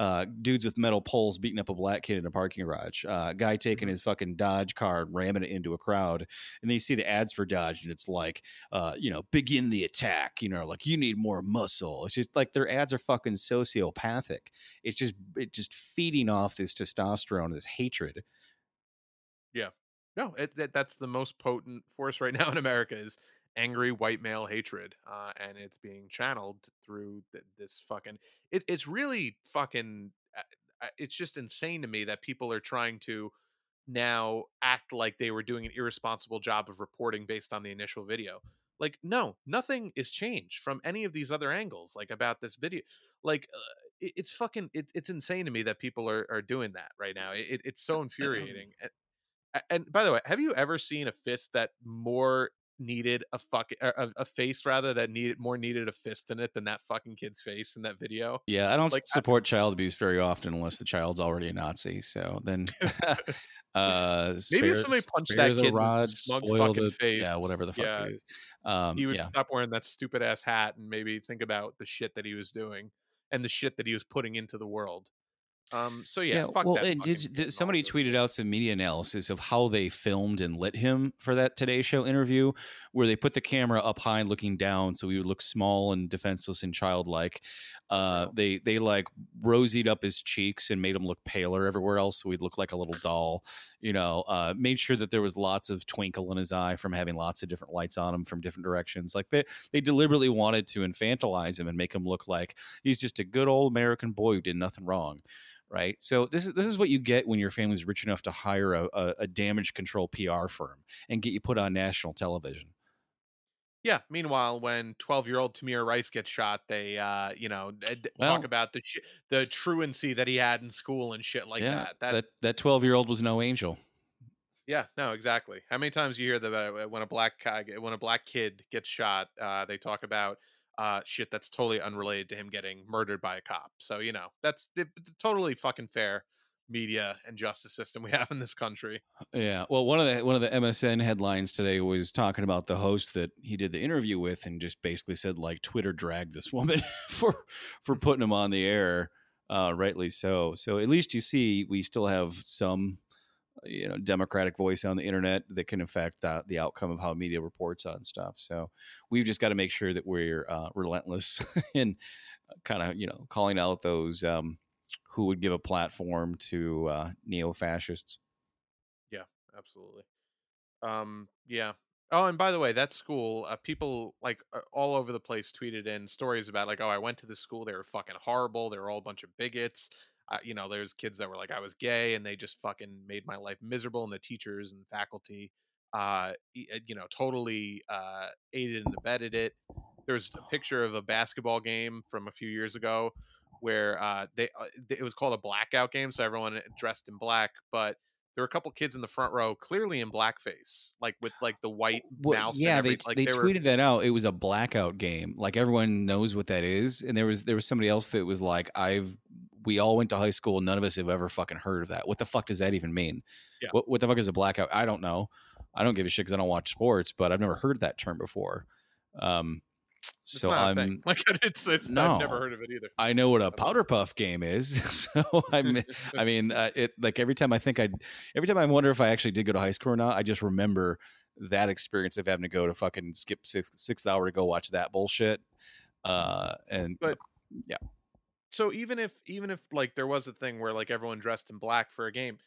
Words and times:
uh, 0.00 0.26
dudes 0.42 0.64
with 0.64 0.78
metal 0.78 1.00
poles 1.02 1.38
beating 1.38 1.58
up 1.60 1.68
a 1.68 1.74
black 1.74 2.02
kid 2.02 2.18
in 2.18 2.26
a 2.26 2.30
parking 2.32 2.64
garage. 2.64 3.04
Uh, 3.04 3.32
guy 3.32 3.56
taking 3.56 3.88
Mhm. 3.88 3.90
his 3.90 4.02
fucking 4.02 4.36
Dodge 4.36 4.74
car 4.76 5.02
and 5.02 5.14
ramming 5.14 5.42
it 5.44 5.50
into 5.50 5.72
a 5.74 5.78
crowd, 5.78 6.22
and 6.62 6.70
then 6.70 6.74
you 6.74 6.80
see 6.80 6.94
the 6.96 7.08
ads 7.08 7.32
for 7.32 7.44
Dodge, 7.46 7.82
and 7.84 7.92
it's 7.92 8.08
like, 8.08 8.42
uh, 8.72 8.94
you 8.98 9.10
know, 9.10 9.24
begin 9.32 9.70
the 9.70 9.84
attack. 9.84 10.42
You 10.42 10.48
know, 10.50 10.66
like 10.66 10.86
you 10.86 10.96
need 10.96 11.16
more 11.18 11.42
muscle. 11.42 12.06
It's 12.06 12.14
just 12.16 12.34
like 12.36 12.52
their 12.54 12.68
ads 12.70 12.92
are 12.92 12.98
fucking 12.98 13.34
sociopathic. 13.34 14.48
It's 14.84 14.96
just 14.98 15.14
it 15.36 15.52
just 15.52 15.74
feeding 15.74 16.28
off 16.28 16.56
this 16.56 16.74
testosterone, 16.74 17.52
this 17.52 17.66
hatred. 17.66 18.24
No, 20.18 20.34
it, 20.36 20.54
that, 20.56 20.72
that's 20.74 20.96
the 20.96 21.06
most 21.06 21.38
potent 21.38 21.84
force 21.96 22.20
right 22.20 22.34
now 22.38 22.50
in 22.50 22.58
America 22.58 22.98
is 22.98 23.18
angry 23.56 23.92
white 23.92 24.20
male 24.20 24.46
hatred, 24.46 24.94
uh, 25.10 25.32
and 25.40 25.56
it's 25.56 25.78
being 25.78 26.08
channeled 26.10 26.56
through 26.84 27.22
th- 27.32 27.44
this 27.58 27.82
fucking. 27.88 28.18
It, 28.52 28.64
it's 28.68 28.86
really 28.86 29.36
fucking. 29.52 30.10
uh, 30.36 30.42
uh, 30.84 30.88
It's 30.98 31.14
just 31.14 31.36
insane 31.36 31.82
to 31.82 31.88
me 31.88 32.04
that 32.04 32.20
people 32.20 32.52
are 32.52 32.60
trying 32.60 32.98
to 33.00 33.30
now 33.86 34.44
act 34.60 34.92
like 34.92 35.16
they 35.18 35.30
were 35.30 35.42
doing 35.42 35.64
an 35.64 35.72
irresponsible 35.74 36.40
job 36.40 36.68
of 36.68 36.80
reporting 36.80 37.24
based 37.24 37.52
on 37.52 37.62
the 37.62 37.70
initial 37.70 38.04
video. 38.04 38.42
Like, 38.80 38.98
no, 39.02 39.36
nothing 39.46 39.92
is 39.96 40.10
changed 40.10 40.62
from 40.62 40.80
any 40.84 41.04
of 41.04 41.12
these 41.12 41.32
other 41.32 41.50
angles. 41.52 41.94
Like 41.96 42.10
about 42.10 42.40
this 42.40 42.56
video, 42.56 42.82
like. 43.22 43.48
Uh, 43.54 43.58
it- 44.00 44.12
it's 44.14 44.30
fucking 44.30 44.70
it, 44.74 44.92
it's 44.94 45.10
insane 45.10 45.44
to 45.46 45.50
me 45.50 45.64
that 45.64 45.80
people 45.80 46.08
are, 46.08 46.24
are 46.30 46.40
doing 46.40 46.70
that 46.74 46.92
right 47.00 47.16
now 47.16 47.32
it, 47.32 47.46
it- 47.50 47.60
it's 47.64 47.82
so 47.82 48.00
infuriating 48.02 48.68
and, 49.70 49.90
by 49.90 50.04
the 50.04 50.12
way, 50.12 50.20
have 50.24 50.40
you 50.40 50.52
ever 50.54 50.78
seen 50.78 51.08
a 51.08 51.12
fist 51.12 51.52
that 51.54 51.70
more 51.84 52.50
needed 52.80 53.24
a 53.32 53.38
fuck 53.40 53.70
a, 53.82 54.08
a 54.16 54.24
face 54.24 54.64
rather 54.64 54.94
that 54.94 55.10
needed 55.10 55.36
more 55.40 55.58
needed 55.58 55.88
a 55.88 55.92
fist 55.92 56.30
in 56.30 56.38
it 56.38 56.54
than 56.54 56.62
that 56.62 56.80
fucking 56.86 57.16
kid's 57.16 57.40
face 57.40 57.74
in 57.76 57.82
that 57.82 57.98
video? 57.98 58.40
Yeah, 58.46 58.72
I 58.72 58.76
don't 58.76 58.92
Like, 58.92 59.02
I- 59.02 59.18
support 59.18 59.44
child 59.44 59.72
abuse 59.72 59.94
very 59.96 60.20
often 60.20 60.54
unless 60.54 60.78
the 60.78 60.84
child's 60.84 61.18
already 61.20 61.48
a 61.48 61.52
Nazi. 61.52 62.00
So 62.00 62.40
then, 62.44 62.68
uh, 63.74 64.34
Maybe 64.52 64.68
if 64.68 64.78
somebody 64.78 65.02
punched 65.14 65.36
that 65.36 65.48
kid 65.48 65.58
in 65.58 65.64
the 65.66 65.72
rod, 65.72 66.10
smug 66.10 66.44
fucking 66.48 66.84
the- 66.84 66.90
face, 66.92 67.22
yeah, 67.22 67.36
whatever 67.36 67.66
the 67.66 67.72
fuck 67.72 67.84
yeah, 67.84 68.04
it 68.04 68.14
is. 68.14 68.24
Um, 68.64 68.96
he 68.96 69.06
would 69.06 69.16
yeah, 69.16 69.28
stop 69.28 69.48
wearing 69.52 69.70
that 69.70 69.84
stupid 69.84 70.22
ass 70.22 70.42
hat 70.44 70.76
and 70.76 70.88
maybe 70.88 71.18
think 71.20 71.42
about 71.42 71.74
the 71.78 71.86
shit 71.86 72.14
that 72.14 72.24
he 72.24 72.34
was 72.34 72.50
doing 72.52 72.90
and 73.32 73.44
the 73.44 73.48
shit 73.48 73.76
that 73.76 73.86
he 73.86 73.92
was 73.92 74.04
putting 74.04 74.36
into 74.36 74.56
the 74.58 74.66
world. 74.66 75.08
Um. 75.72 76.02
So 76.06 76.20
yeah, 76.22 76.46
fuck 76.46 76.64
well, 76.64 76.74
that 76.76 76.84
and 76.84 77.00
did, 77.02 77.34
th- 77.34 77.52
somebody 77.52 77.82
tweeted 77.82 78.14
out 78.14 78.30
some 78.32 78.48
media 78.48 78.72
analysis 78.72 79.30
of 79.30 79.38
how 79.38 79.68
they 79.68 79.88
filmed 79.88 80.40
and 80.40 80.56
lit 80.56 80.76
him 80.76 81.12
for 81.18 81.34
that 81.34 81.56
Today 81.56 81.82
Show 81.82 82.06
interview, 82.06 82.52
where 82.92 83.06
they 83.06 83.16
put 83.16 83.34
the 83.34 83.40
camera 83.40 83.80
up 83.80 83.98
high 83.98 84.20
and 84.20 84.28
looking 84.28 84.56
down, 84.56 84.94
so 84.94 85.08
he 85.08 85.16
would 85.18 85.26
look 85.26 85.42
small 85.42 85.92
and 85.92 86.08
defenseless 86.08 86.62
and 86.62 86.74
childlike. 86.74 87.42
Uh, 87.90 88.26
Wow. 88.28 88.32
they 88.34 88.58
they 88.58 88.78
like 88.78 89.06
rosied 89.40 89.86
up 89.88 90.02
his 90.02 90.20
cheeks 90.20 90.70
and 90.70 90.80
made 90.82 90.94
him 90.96 91.04
look 91.06 91.22
paler 91.24 91.66
everywhere 91.66 91.98
else, 91.98 92.20
so 92.22 92.30
he'd 92.30 92.42
look 92.42 92.58
like 92.58 92.72
a 92.72 92.76
little 92.76 92.96
doll. 93.02 93.44
You 93.80 93.92
know, 93.92 94.24
uh, 94.26 94.54
made 94.56 94.78
sure 94.78 94.96
that 94.96 95.10
there 95.10 95.22
was 95.22 95.36
lots 95.36 95.70
of 95.70 95.86
twinkle 95.86 96.32
in 96.32 96.38
his 96.38 96.52
eye 96.52 96.76
from 96.76 96.92
having 96.92 97.14
lots 97.14 97.42
of 97.42 97.48
different 97.48 97.72
lights 97.74 97.96
on 97.98 98.14
him 98.14 98.24
from 98.24 98.40
different 98.40 98.64
directions. 98.64 99.14
Like 99.14 99.28
they 99.30 99.44
they 99.72 99.80
deliberately 99.80 100.28
wanted 100.28 100.66
to 100.68 100.80
infantilize 100.80 101.58
him 101.58 101.68
and 101.68 101.76
make 101.76 101.94
him 101.94 102.04
look 102.04 102.28
like 102.28 102.56
he's 102.82 102.98
just 102.98 103.18
a 103.18 103.24
good 103.24 103.48
old 103.48 103.72
American 103.72 104.12
boy 104.12 104.34
who 104.34 104.40
did 104.40 104.56
nothing 104.56 104.84
wrong 104.84 105.20
right? 105.70 105.96
So 106.00 106.26
this 106.26 106.46
is 106.46 106.54
this 106.54 106.66
is 106.66 106.78
what 106.78 106.88
you 106.88 106.98
get 106.98 107.28
when 107.28 107.38
your 107.38 107.50
family's 107.50 107.86
rich 107.86 108.04
enough 108.04 108.22
to 108.22 108.30
hire 108.30 108.74
a, 108.74 108.88
a, 108.92 109.14
a 109.20 109.26
damage 109.26 109.74
control 109.74 110.08
PR 110.08 110.48
firm 110.48 110.82
and 111.08 111.22
get 111.22 111.32
you 111.32 111.40
put 111.40 111.58
on 111.58 111.72
national 111.72 112.14
television. 112.14 112.70
Yeah. 113.84 114.00
Meanwhile, 114.10 114.60
when 114.60 114.94
twelve-year-old 114.98 115.54
Tamir 115.54 115.86
Rice 115.86 116.10
gets 116.10 116.28
shot, 116.28 116.62
they, 116.68 116.98
uh, 116.98 117.30
you 117.36 117.48
know, 117.48 117.70
d- 117.70 117.96
Well- 118.18 118.36
talk 118.36 118.44
about 118.44 118.72
the 118.72 118.80
sh- 118.84 118.98
the 119.30 119.46
truancy 119.46 120.14
that 120.14 120.26
he 120.28 120.36
had 120.36 120.62
in 120.62 120.70
school 120.70 121.12
and 121.12 121.24
shit 121.24 121.46
like 121.48 121.62
yeah, 121.62 121.74
that. 121.74 121.96
That, 122.00 122.12
that 122.12 122.24
that 122.42 122.56
twelve 122.56 122.84
year 122.84 122.94
old 122.94 123.08
was 123.08 123.22
no 123.22 123.40
angel. 123.40 123.78
yeah, 124.66 124.86
no, 124.96 125.12
exactly. 125.12 125.60
How 125.70 125.78
many 125.78 125.90
times 125.90 126.18
you 126.18 126.26
hear 126.28 126.38
that 126.38 126.52
uh, 126.54 126.88
when 126.88 127.02
a 127.02 127.06
black 127.06 127.34
guy, 127.42 127.64
when 127.78 127.92
a 127.92 127.98
black 127.98 128.26
kid 128.26 128.64
gets 128.70 128.88
shot, 128.88 129.28
uh, 129.40 129.64
they 129.64 129.78
talk 129.78 130.02
about 130.02 130.38
uh, 130.76 131.00
shit 131.04 131.30
that's 131.30 131.48
totally 131.48 131.80
unrelated 131.80 132.28
to 132.30 132.36
him 132.36 132.48
getting 132.50 132.84
murdered 132.88 133.20
by 133.20 133.36
a 133.36 133.40
cop. 133.40 133.70
So 133.78 134.00
you 134.00 134.12
know, 134.12 134.28
that's 134.42 134.68
it, 134.76 134.88
totally 135.22 135.54
fucking 135.54 135.88
fair 135.94 136.24
media 136.68 137.16
and 137.26 137.36
justice 137.36 137.72
system 137.72 138.02
we 138.02 138.10
have 138.12 138.30
in 138.30 138.38
this 138.38 138.54
country. 138.54 139.02
Yeah. 139.32 139.64
Well, 139.68 139.86
one 139.86 140.00
of 140.00 140.06
the 140.06 140.24
one 140.24 140.34
of 140.34 140.40
the 140.40 140.48
MSN 140.48 141.02
headlines 141.02 141.52
today 141.52 141.80
was 141.80 142.12
talking 142.12 142.44
about 142.44 142.66
the 142.66 142.76
host 142.76 143.14
that 143.14 143.30
he 143.40 143.56
did 143.56 143.72
the 143.72 143.80
interview 143.80 144.18
with, 144.18 144.46
and 144.46 144.60
just 144.60 144.80
basically 144.82 145.16
said 145.16 145.38
like 145.38 145.62
Twitter 145.62 145.92
dragged 145.92 146.34
this 146.34 146.52
woman 146.52 146.82
for 147.08 147.44
for 147.82 147.96
putting 148.00 148.22
him 148.22 148.32
on 148.32 148.50
the 148.50 148.64
air. 148.64 149.10
Uh, 149.50 149.72
rightly 149.74 150.10
so. 150.10 150.54
So 150.54 150.78
at 150.78 150.90
least 150.90 151.14
you 151.14 151.22
see 151.22 151.64
we 151.68 151.82
still 151.82 152.06
have 152.06 152.34
some 152.34 152.98
you 153.64 153.88
know 153.88 153.96
democratic 153.96 154.56
voice 154.56 154.84
on 154.84 154.96
the 154.96 155.02
internet 155.02 155.42
that 155.50 155.66
can 155.66 155.80
affect 155.80 156.24
uh, 156.24 156.42
the 156.46 156.58
outcome 156.58 156.90
of 156.90 157.00
how 157.00 157.14
media 157.14 157.40
reports 157.40 157.86
on 157.86 158.04
stuff. 158.04 158.34
So 158.36 158.70
we've 159.10 159.24
just 159.24 159.40
got 159.40 159.48
to 159.48 159.54
make 159.54 159.70
sure 159.70 159.94
that 159.94 160.06
we're 160.06 160.46
uh, 160.48 160.68
relentless 160.74 161.42
in 161.74 161.96
kind 162.64 162.82
of 162.82 162.96
you 162.96 163.06
know 163.06 163.26
calling 163.28 163.58
out 163.58 163.82
those 163.82 164.22
um, 164.22 164.58
who 165.18 165.24
would 165.24 165.40
give 165.40 165.52
a 165.52 165.58
platform 165.58 166.36
to 166.36 166.86
uh, 166.86 167.10
neo 167.26 167.52
fascists. 167.52 168.20
Yeah, 169.10 169.24
absolutely. 169.58 170.04
Um, 170.80 171.26
yeah. 171.48 171.72
Oh, 172.12 172.26
and 172.26 172.38
by 172.38 172.52
the 172.52 172.60
way, 172.60 172.70
that 172.70 172.92
school, 172.92 173.44
uh, 173.50 173.56
people 173.56 174.14
like 174.22 174.38
all 174.72 174.94
over 174.94 175.10
the 175.10 175.18
place 175.18 175.52
tweeted 175.52 175.88
in 175.88 176.06
stories 176.06 176.48
about 176.48 176.68
like, 176.68 176.80
oh, 176.80 176.88
I 176.88 176.98
went 176.98 177.18
to 177.18 177.26
this 177.26 177.40
school, 177.40 177.64
they 177.64 177.72
were 177.72 177.82
fucking 177.82 178.14
horrible, 178.22 178.70
they 178.70 178.78
were 178.78 178.90
all 178.90 178.98
a 178.98 179.02
bunch 179.02 179.24
of 179.24 179.30
bigots. 179.36 179.90
Uh, 180.30 180.38
you 180.44 180.54
know, 180.54 180.68
there's 180.68 180.92
kids 180.92 181.18
that 181.18 181.28
were 181.28 181.36
like, 181.36 181.50
I 181.50 181.58
was 181.58 181.74
gay, 181.74 182.14
and 182.14 182.24
they 182.24 182.36
just 182.36 182.60
fucking 182.60 183.00
made 183.08 183.26
my 183.26 183.36
life 183.36 183.58
miserable, 183.60 184.04
and 184.04 184.12
the 184.12 184.20
teachers 184.20 184.70
and 184.70 184.86
faculty, 184.86 185.50
uh, 185.94 185.96
uh, 185.98 186.32
you 186.86 186.94
know, 186.94 187.06
totally 187.10 187.82
uh, 187.88 188.26
aided 188.52 188.86
and 188.86 188.94
abetted 188.96 189.34
it. 189.34 189.54
There's 190.06 190.30
a 190.38 190.48
picture 190.48 190.84
of 190.84 190.94
a 190.94 191.02
basketball 191.02 191.58
game 191.58 192.04
from 192.08 192.28
a 192.28 192.30
few 192.30 192.48
years 192.48 192.76
ago 192.76 193.12
where 193.60 194.02
uh, 194.02 194.26
they 194.36 194.48
uh, 194.60 194.64
it 194.90 195.02
was 195.02 195.14
called 195.14 195.34
a 195.34 195.38
blackout 195.38 195.92
game, 195.92 196.12
so 196.12 196.24
everyone 196.24 196.60
dressed 196.78 197.08
in 197.08 197.16
black, 197.16 197.52
but 197.72 197.96
there 198.34 198.42
were 198.42 198.46
a 198.46 198.50
couple 198.50 198.70
kids 198.70 198.94
in 198.94 199.00
the 199.00 199.08
front 199.08 199.32
row 199.32 199.56
clearly 199.56 200.00
in 200.00 200.12
blackface 200.12 200.92
like 201.00 201.16
with 201.20 201.32
like 201.42 201.56
the 201.60 201.68
white 201.68 202.04
well, 202.22 202.38
mouth 202.38 202.54
yeah 202.56 202.76
every, 202.76 202.90
they, 202.90 202.96
like 203.04 203.16
they, 203.16 203.24
they 203.24 203.32
tweeted 203.32 203.54
were, 203.54 203.60
that 203.64 203.80
out 203.80 204.04
it 204.04 204.10
was 204.10 204.22
a 204.22 204.30
blackout 204.30 204.96
game 204.96 205.34
like 205.36 205.56
everyone 205.56 206.06
knows 206.06 206.36
what 206.36 206.46
that 206.46 206.62
is 206.62 207.02
and 207.02 207.16
there 207.16 207.26
was 207.26 207.42
there 207.42 207.56
was 207.56 207.66
somebody 207.66 207.88
else 207.88 208.06
that 208.06 208.24
was 208.24 208.40
like 208.40 208.70
i've 208.76 209.16
we 209.68 209.78
all 209.78 209.98
went 209.98 210.08
to 210.10 210.16
high 210.16 210.30
school 210.30 210.60
none 210.60 210.78
of 210.78 210.84
us 210.84 210.96
have 210.96 211.10
ever 211.10 211.28
fucking 211.28 211.58
heard 211.58 211.82
of 211.82 211.88
that. 211.88 212.08
What 212.08 212.16
the 212.16 212.24
fuck 212.24 212.46
does 212.46 212.60
that 212.60 212.74
even 212.74 212.94
mean? 212.94 213.22
Yeah. 213.60 213.68
what, 213.72 213.86
what 213.86 214.00
the 214.00 214.06
fuck 214.06 214.18
is 214.18 214.28
a 214.28 214.32
blackout? 214.32 214.70
I 214.72 214.86
don't 214.86 215.02
know. 215.02 215.28
I 215.74 215.84
don't 215.84 215.94
give 215.94 216.06
a 216.06 216.08
shit 216.08 216.24
because 216.24 216.32
i 216.32 216.36
don't 216.36 216.48
watch 216.48 216.70
sports 216.70 217.12
but 217.12 217.30
i've 217.30 217.40
never 217.40 217.54
heard 217.54 217.80
that 217.80 217.98
term 217.98 218.18
before. 218.18 218.66
Um 219.20 219.62
it's 220.32 220.40
so 220.40 220.50
I'm 220.50 221.02
like 221.06 221.22
it's, 221.42 221.66
it's 221.66 221.88
No. 221.88 222.14
I've 222.14 222.20
never 222.20 222.38
heard 222.38 222.52
of 222.52 222.60
it 222.60 222.70
either. 222.70 222.88
I 222.98 223.12
know 223.12 223.30
what 223.30 223.42
a 223.42 223.50
powder 223.50 223.84
puff 223.84 224.14
game 224.14 224.42
is. 224.42 224.82
So 225.14 225.42
I'm, 225.52 225.82
I 226.16 226.24
mean, 226.24 226.52
uh, 226.52 226.70
it 226.74 226.92
like 227.00 227.18
every 227.18 227.34
time 227.34 227.52
I 227.52 227.58
think 227.58 227.80
I, 227.80 227.88
every 228.36 228.46
time 228.46 228.58
I 228.58 228.66
wonder 228.66 228.90
if 228.90 229.00
I 229.00 229.08
actually 229.08 229.30
did 229.30 229.46
go 229.46 229.52
to 229.52 229.58
high 229.58 229.70
school 229.70 229.92
or 229.92 229.96
not, 229.96 230.16
I 230.16 230.22
just 230.22 230.42
remember 230.42 230.98
that 231.50 231.68
experience 231.68 232.18
of 232.18 232.26
having 232.26 232.42
to 232.42 232.48
go 232.48 232.66
to 232.66 232.74
fucking 232.74 233.14
skip 233.14 233.46
six 233.46 233.70
six 233.76 234.06
hour 234.06 234.26
to 234.26 234.32
go 234.32 234.44
watch 234.44 234.70
that 234.70 234.92
bullshit. 234.92 235.40
Uh, 236.04 236.54
and 236.70 236.98
But- 237.00 237.18
yeah. 237.66 237.78
So 238.50 238.72
even 238.72 238.98
if 238.98 239.12
even 239.26 239.50
if 239.50 239.60
like 239.72 239.94
there 239.94 240.06
was 240.06 240.26
a 240.26 240.32
thing 240.32 240.58
where 240.58 240.72
like 240.72 240.90
everyone 240.90 241.18
dressed 241.18 241.50
in 241.50 241.58
black 241.58 241.90
for 241.92 242.06
a 242.06 242.12
game, 242.12 242.38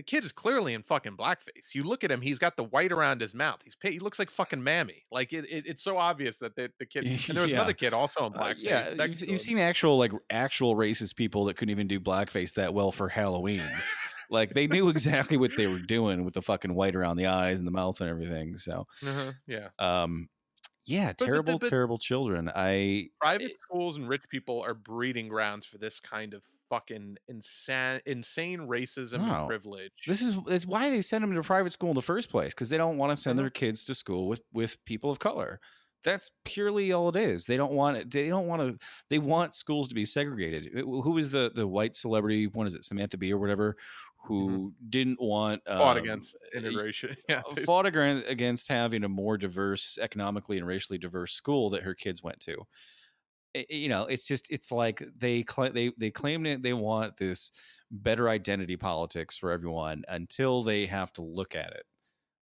the 0.00 0.04
kid 0.04 0.24
is 0.24 0.32
clearly 0.32 0.72
in 0.72 0.82
fucking 0.82 1.14
blackface. 1.14 1.74
You 1.74 1.82
look 1.82 2.04
at 2.04 2.10
him; 2.10 2.22
he's 2.22 2.38
got 2.38 2.56
the 2.56 2.64
white 2.64 2.90
around 2.90 3.20
his 3.20 3.34
mouth. 3.34 3.60
He's 3.62 3.76
he 3.82 3.98
looks 3.98 4.18
like 4.18 4.30
fucking 4.30 4.62
Mammy. 4.64 5.04
Like 5.12 5.34
it, 5.34 5.44
it 5.50 5.66
it's 5.66 5.82
so 5.82 5.98
obvious 5.98 6.38
that 6.38 6.56
the, 6.56 6.70
the 6.78 6.86
kid. 6.86 7.04
And 7.04 7.18
there 7.36 7.42
was 7.42 7.50
Yeah. 7.52 7.58
another 7.58 7.74
kid 7.74 7.92
also 7.92 8.24
in 8.24 8.34
Uh, 8.34 8.38
blackface. 8.38 8.62
yeah, 8.62 8.94
next 8.96 9.20
you've, 9.20 9.30
you've 9.32 9.40
seen 9.42 9.58
actual 9.58 9.98
like 9.98 10.12
actual 10.30 10.74
racist 10.74 11.16
people 11.16 11.44
that 11.44 11.56
couldn't 11.58 11.70
even 11.72 11.86
do 11.86 12.00
blackface 12.00 12.54
that 12.54 12.72
well 12.72 12.90
for 12.92 13.08
Halloween. 13.10 13.62
like 14.30 14.54
they 14.54 14.66
knew 14.66 14.88
exactly 14.88 15.36
what 15.36 15.50
they 15.56 15.66
were 15.66 15.78
doing 15.80 16.24
with 16.24 16.32
the 16.32 16.40
fucking 16.42 16.72
white 16.74 16.96
around 16.96 17.18
the 17.18 17.26
eyes 17.26 17.58
and 17.58 17.66
the 17.66 17.72
mouth 17.72 18.00
and 18.00 18.08
everything. 18.08 18.56
So, 18.56 18.86
Uh-huh, 19.06 19.32
Yeah, 19.46 19.68
um, 19.78 20.28
yeah, 20.86 21.12
but- 21.18 21.26
terrible, 21.26 21.58
but- 21.58 21.68
terrible 21.68 21.98
children. 21.98 22.48
I 22.54 23.10
private 23.20 23.52
schools 23.64 23.96
and 23.98 24.08
rich 24.08 24.22
people 24.30 24.62
are 24.62 24.72
breeding 24.72 25.28
grounds 25.28 25.66
for 25.66 25.76
this 25.78 26.00
kind 26.00 26.32
of 26.32 26.42
fucking 26.70 27.16
insane, 27.28 28.00
insane 28.06 28.60
racism 28.60 29.18
No. 29.26 29.34
and 29.40 29.48
privilege. 29.48 29.92
This 30.06 30.22
is 30.22 30.36
this 30.46 30.62
is 30.62 30.66
why 30.66 30.88
they 30.88 31.02
send 31.02 31.22
them 31.22 31.34
to 31.34 31.42
private 31.42 31.72
school 31.72 31.90
in 31.90 31.94
the 31.96 32.00
first 32.02 32.30
place 32.30 32.54
because 32.54 32.70
they 32.70 32.78
don't 32.78 32.96
want 32.96 33.10
to 33.10 33.16
send 33.16 33.38
their 33.38 33.50
kids 33.50 33.84
to 33.84 33.94
school 33.94 34.28
with 34.28 34.40
with 34.52 34.82
people 34.86 35.10
of 35.10 35.18
color. 35.18 35.60
That's 36.02 36.30
purely 36.46 36.92
all 36.92 37.10
it 37.10 37.16
is. 37.16 37.44
They 37.44 37.58
don't 37.58 37.72
want 37.72 37.98
it. 37.98 38.10
They 38.10 38.28
don't 38.28 38.46
want 38.46 38.62
to. 38.62 38.78
They 39.10 39.18
want 39.18 39.52
schools 39.54 39.86
to 39.88 39.94
be 39.94 40.06
segregated. 40.06 40.70
It- 40.74 40.84
Who 40.86 41.10
was 41.10 41.30
the 41.30 41.52
the 41.54 41.66
white 41.68 41.94
celebrity? 41.94 42.46
What 42.46 42.66
is 42.66 42.74
it? 42.74 42.84
Samantha 42.84 43.18
Bee 43.18 43.34
or 43.34 43.38
whatever, 43.38 43.76
who 44.24 44.72
didn't 44.88 45.20
want 45.20 45.62
Mm-hmm. 45.64 45.76
fought 45.78 45.98
um, 45.98 46.02
against 46.04 46.36
uh, 46.54 46.58
integration. 46.58 47.16
Yeah, 47.28 47.42
fought 47.66 47.84
against 47.84 48.68
having 48.68 49.04
a 49.04 49.08
more 49.10 49.36
diverse, 49.36 49.98
economically 50.00 50.56
and 50.56 50.66
racially 50.66 50.98
diverse 50.98 51.34
school 51.34 51.68
that 51.70 51.82
her 51.82 51.94
kids 51.94 52.22
went 52.22 52.40
to. 52.40 52.66
I- 53.56 53.66
I- 53.70 53.74
you 53.74 53.88
know, 53.88 54.04
it's 54.04 54.24
just 54.26 54.50
it's 54.50 54.70
like 54.70 55.02
they 55.16 55.44
cl- 55.48 55.72
they 55.72 55.92
they 55.98 56.10
claim 56.10 56.42
that 56.44 56.62
they 56.62 56.72
want 56.72 57.16
this 57.16 57.50
better 57.90 58.28
identity 58.28 58.76
politics 58.76 59.36
for 59.36 59.50
everyone 59.50 60.04
until 60.08 60.62
they 60.62 60.86
have 60.86 61.12
to 61.14 61.22
look 61.22 61.54
at 61.56 61.72
it, 61.72 61.84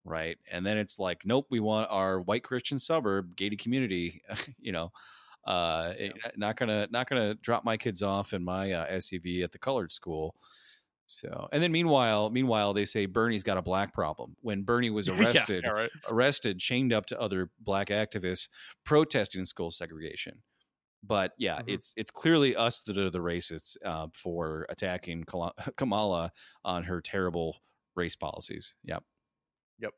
right? 0.04 0.38
And 0.50 0.64
then 0.64 0.78
it's 0.78 0.98
like, 0.98 1.26
nope, 1.26 1.46
we 1.50 1.60
want 1.60 1.90
our 1.90 2.20
white 2.20 2.42
Christian 2.44 2.78
suburb 2.78 3.36
gated 3.36 3.58
community. 3.58 4.22
you 4.58 4.72
know, 4.72 4.92
uh, 5.46 5.92
Yeah. 5.98 6.04
it- 6.24 6.38
not 6.38 6.56
gonna 6.56 6.88
not 6.90 7.08
gonna 7.08 7.34
drop 7.34 7.64
my 7.64 7.76
kids 7.76 8.02
off 8.02 8.32
in 8.32 8.42
my 8.44 8.72
uh, 8.72 8.86
SUV 8.96 9.42
at 9.44 9.52
the 9.52 9.58
colored 9.58 9.92
school. 9.92 10.34
So, 11.06 11.48
and 11.52 11.62
then 11.62 11.70
meanwhile, 11.70 12.30
meanwhile, 12.30 12.72
they 12.72 12.86
say 12.86 13.04
Bernie's 13.04 13.42
got 13.42 13.58
a 13.58 13.62
black 13.62 13.92
problem. 13.92 14.36
When 14.40 14.62
Bernie 14.62 14.88
was 14.88 15.06
arrested, 15.10 15.64
yeah, 15.64 15.70
right. 15.70 15.90
arrested, 16.08 16.58
chained 16.58 16.94
up 16.94 17.04
to 17.06 17.20
other 17.20 17.50
black 17.60 17.88
activists 17.88 18.48
protesting 18.84 19.44
school 19.44 19.70
segregation. 19.70 20.42
But 21.06 21.32
yeah, 21.38 21.58
Mhm. 21.60 21.64
it's 21.74 21.92
it's 21.96 22.10
clearly 22.10 22.56
us 22.56 22.82
that 22.82 22.96
are 22.96 23.10
the 23.10 23.18
racists 23.18 23.76
uh, 23.84 24.08
for 24.14 24.66
attacking 24.68 25.24
Kamala 25.76 26.32
on 26.64 26.84
her 26.84 27.00
terrible 27.00 27.58
race 27.94 28.16
policies. 28.16 28.74
Yep. 28.84 29.04
Yep. 29.80 29.92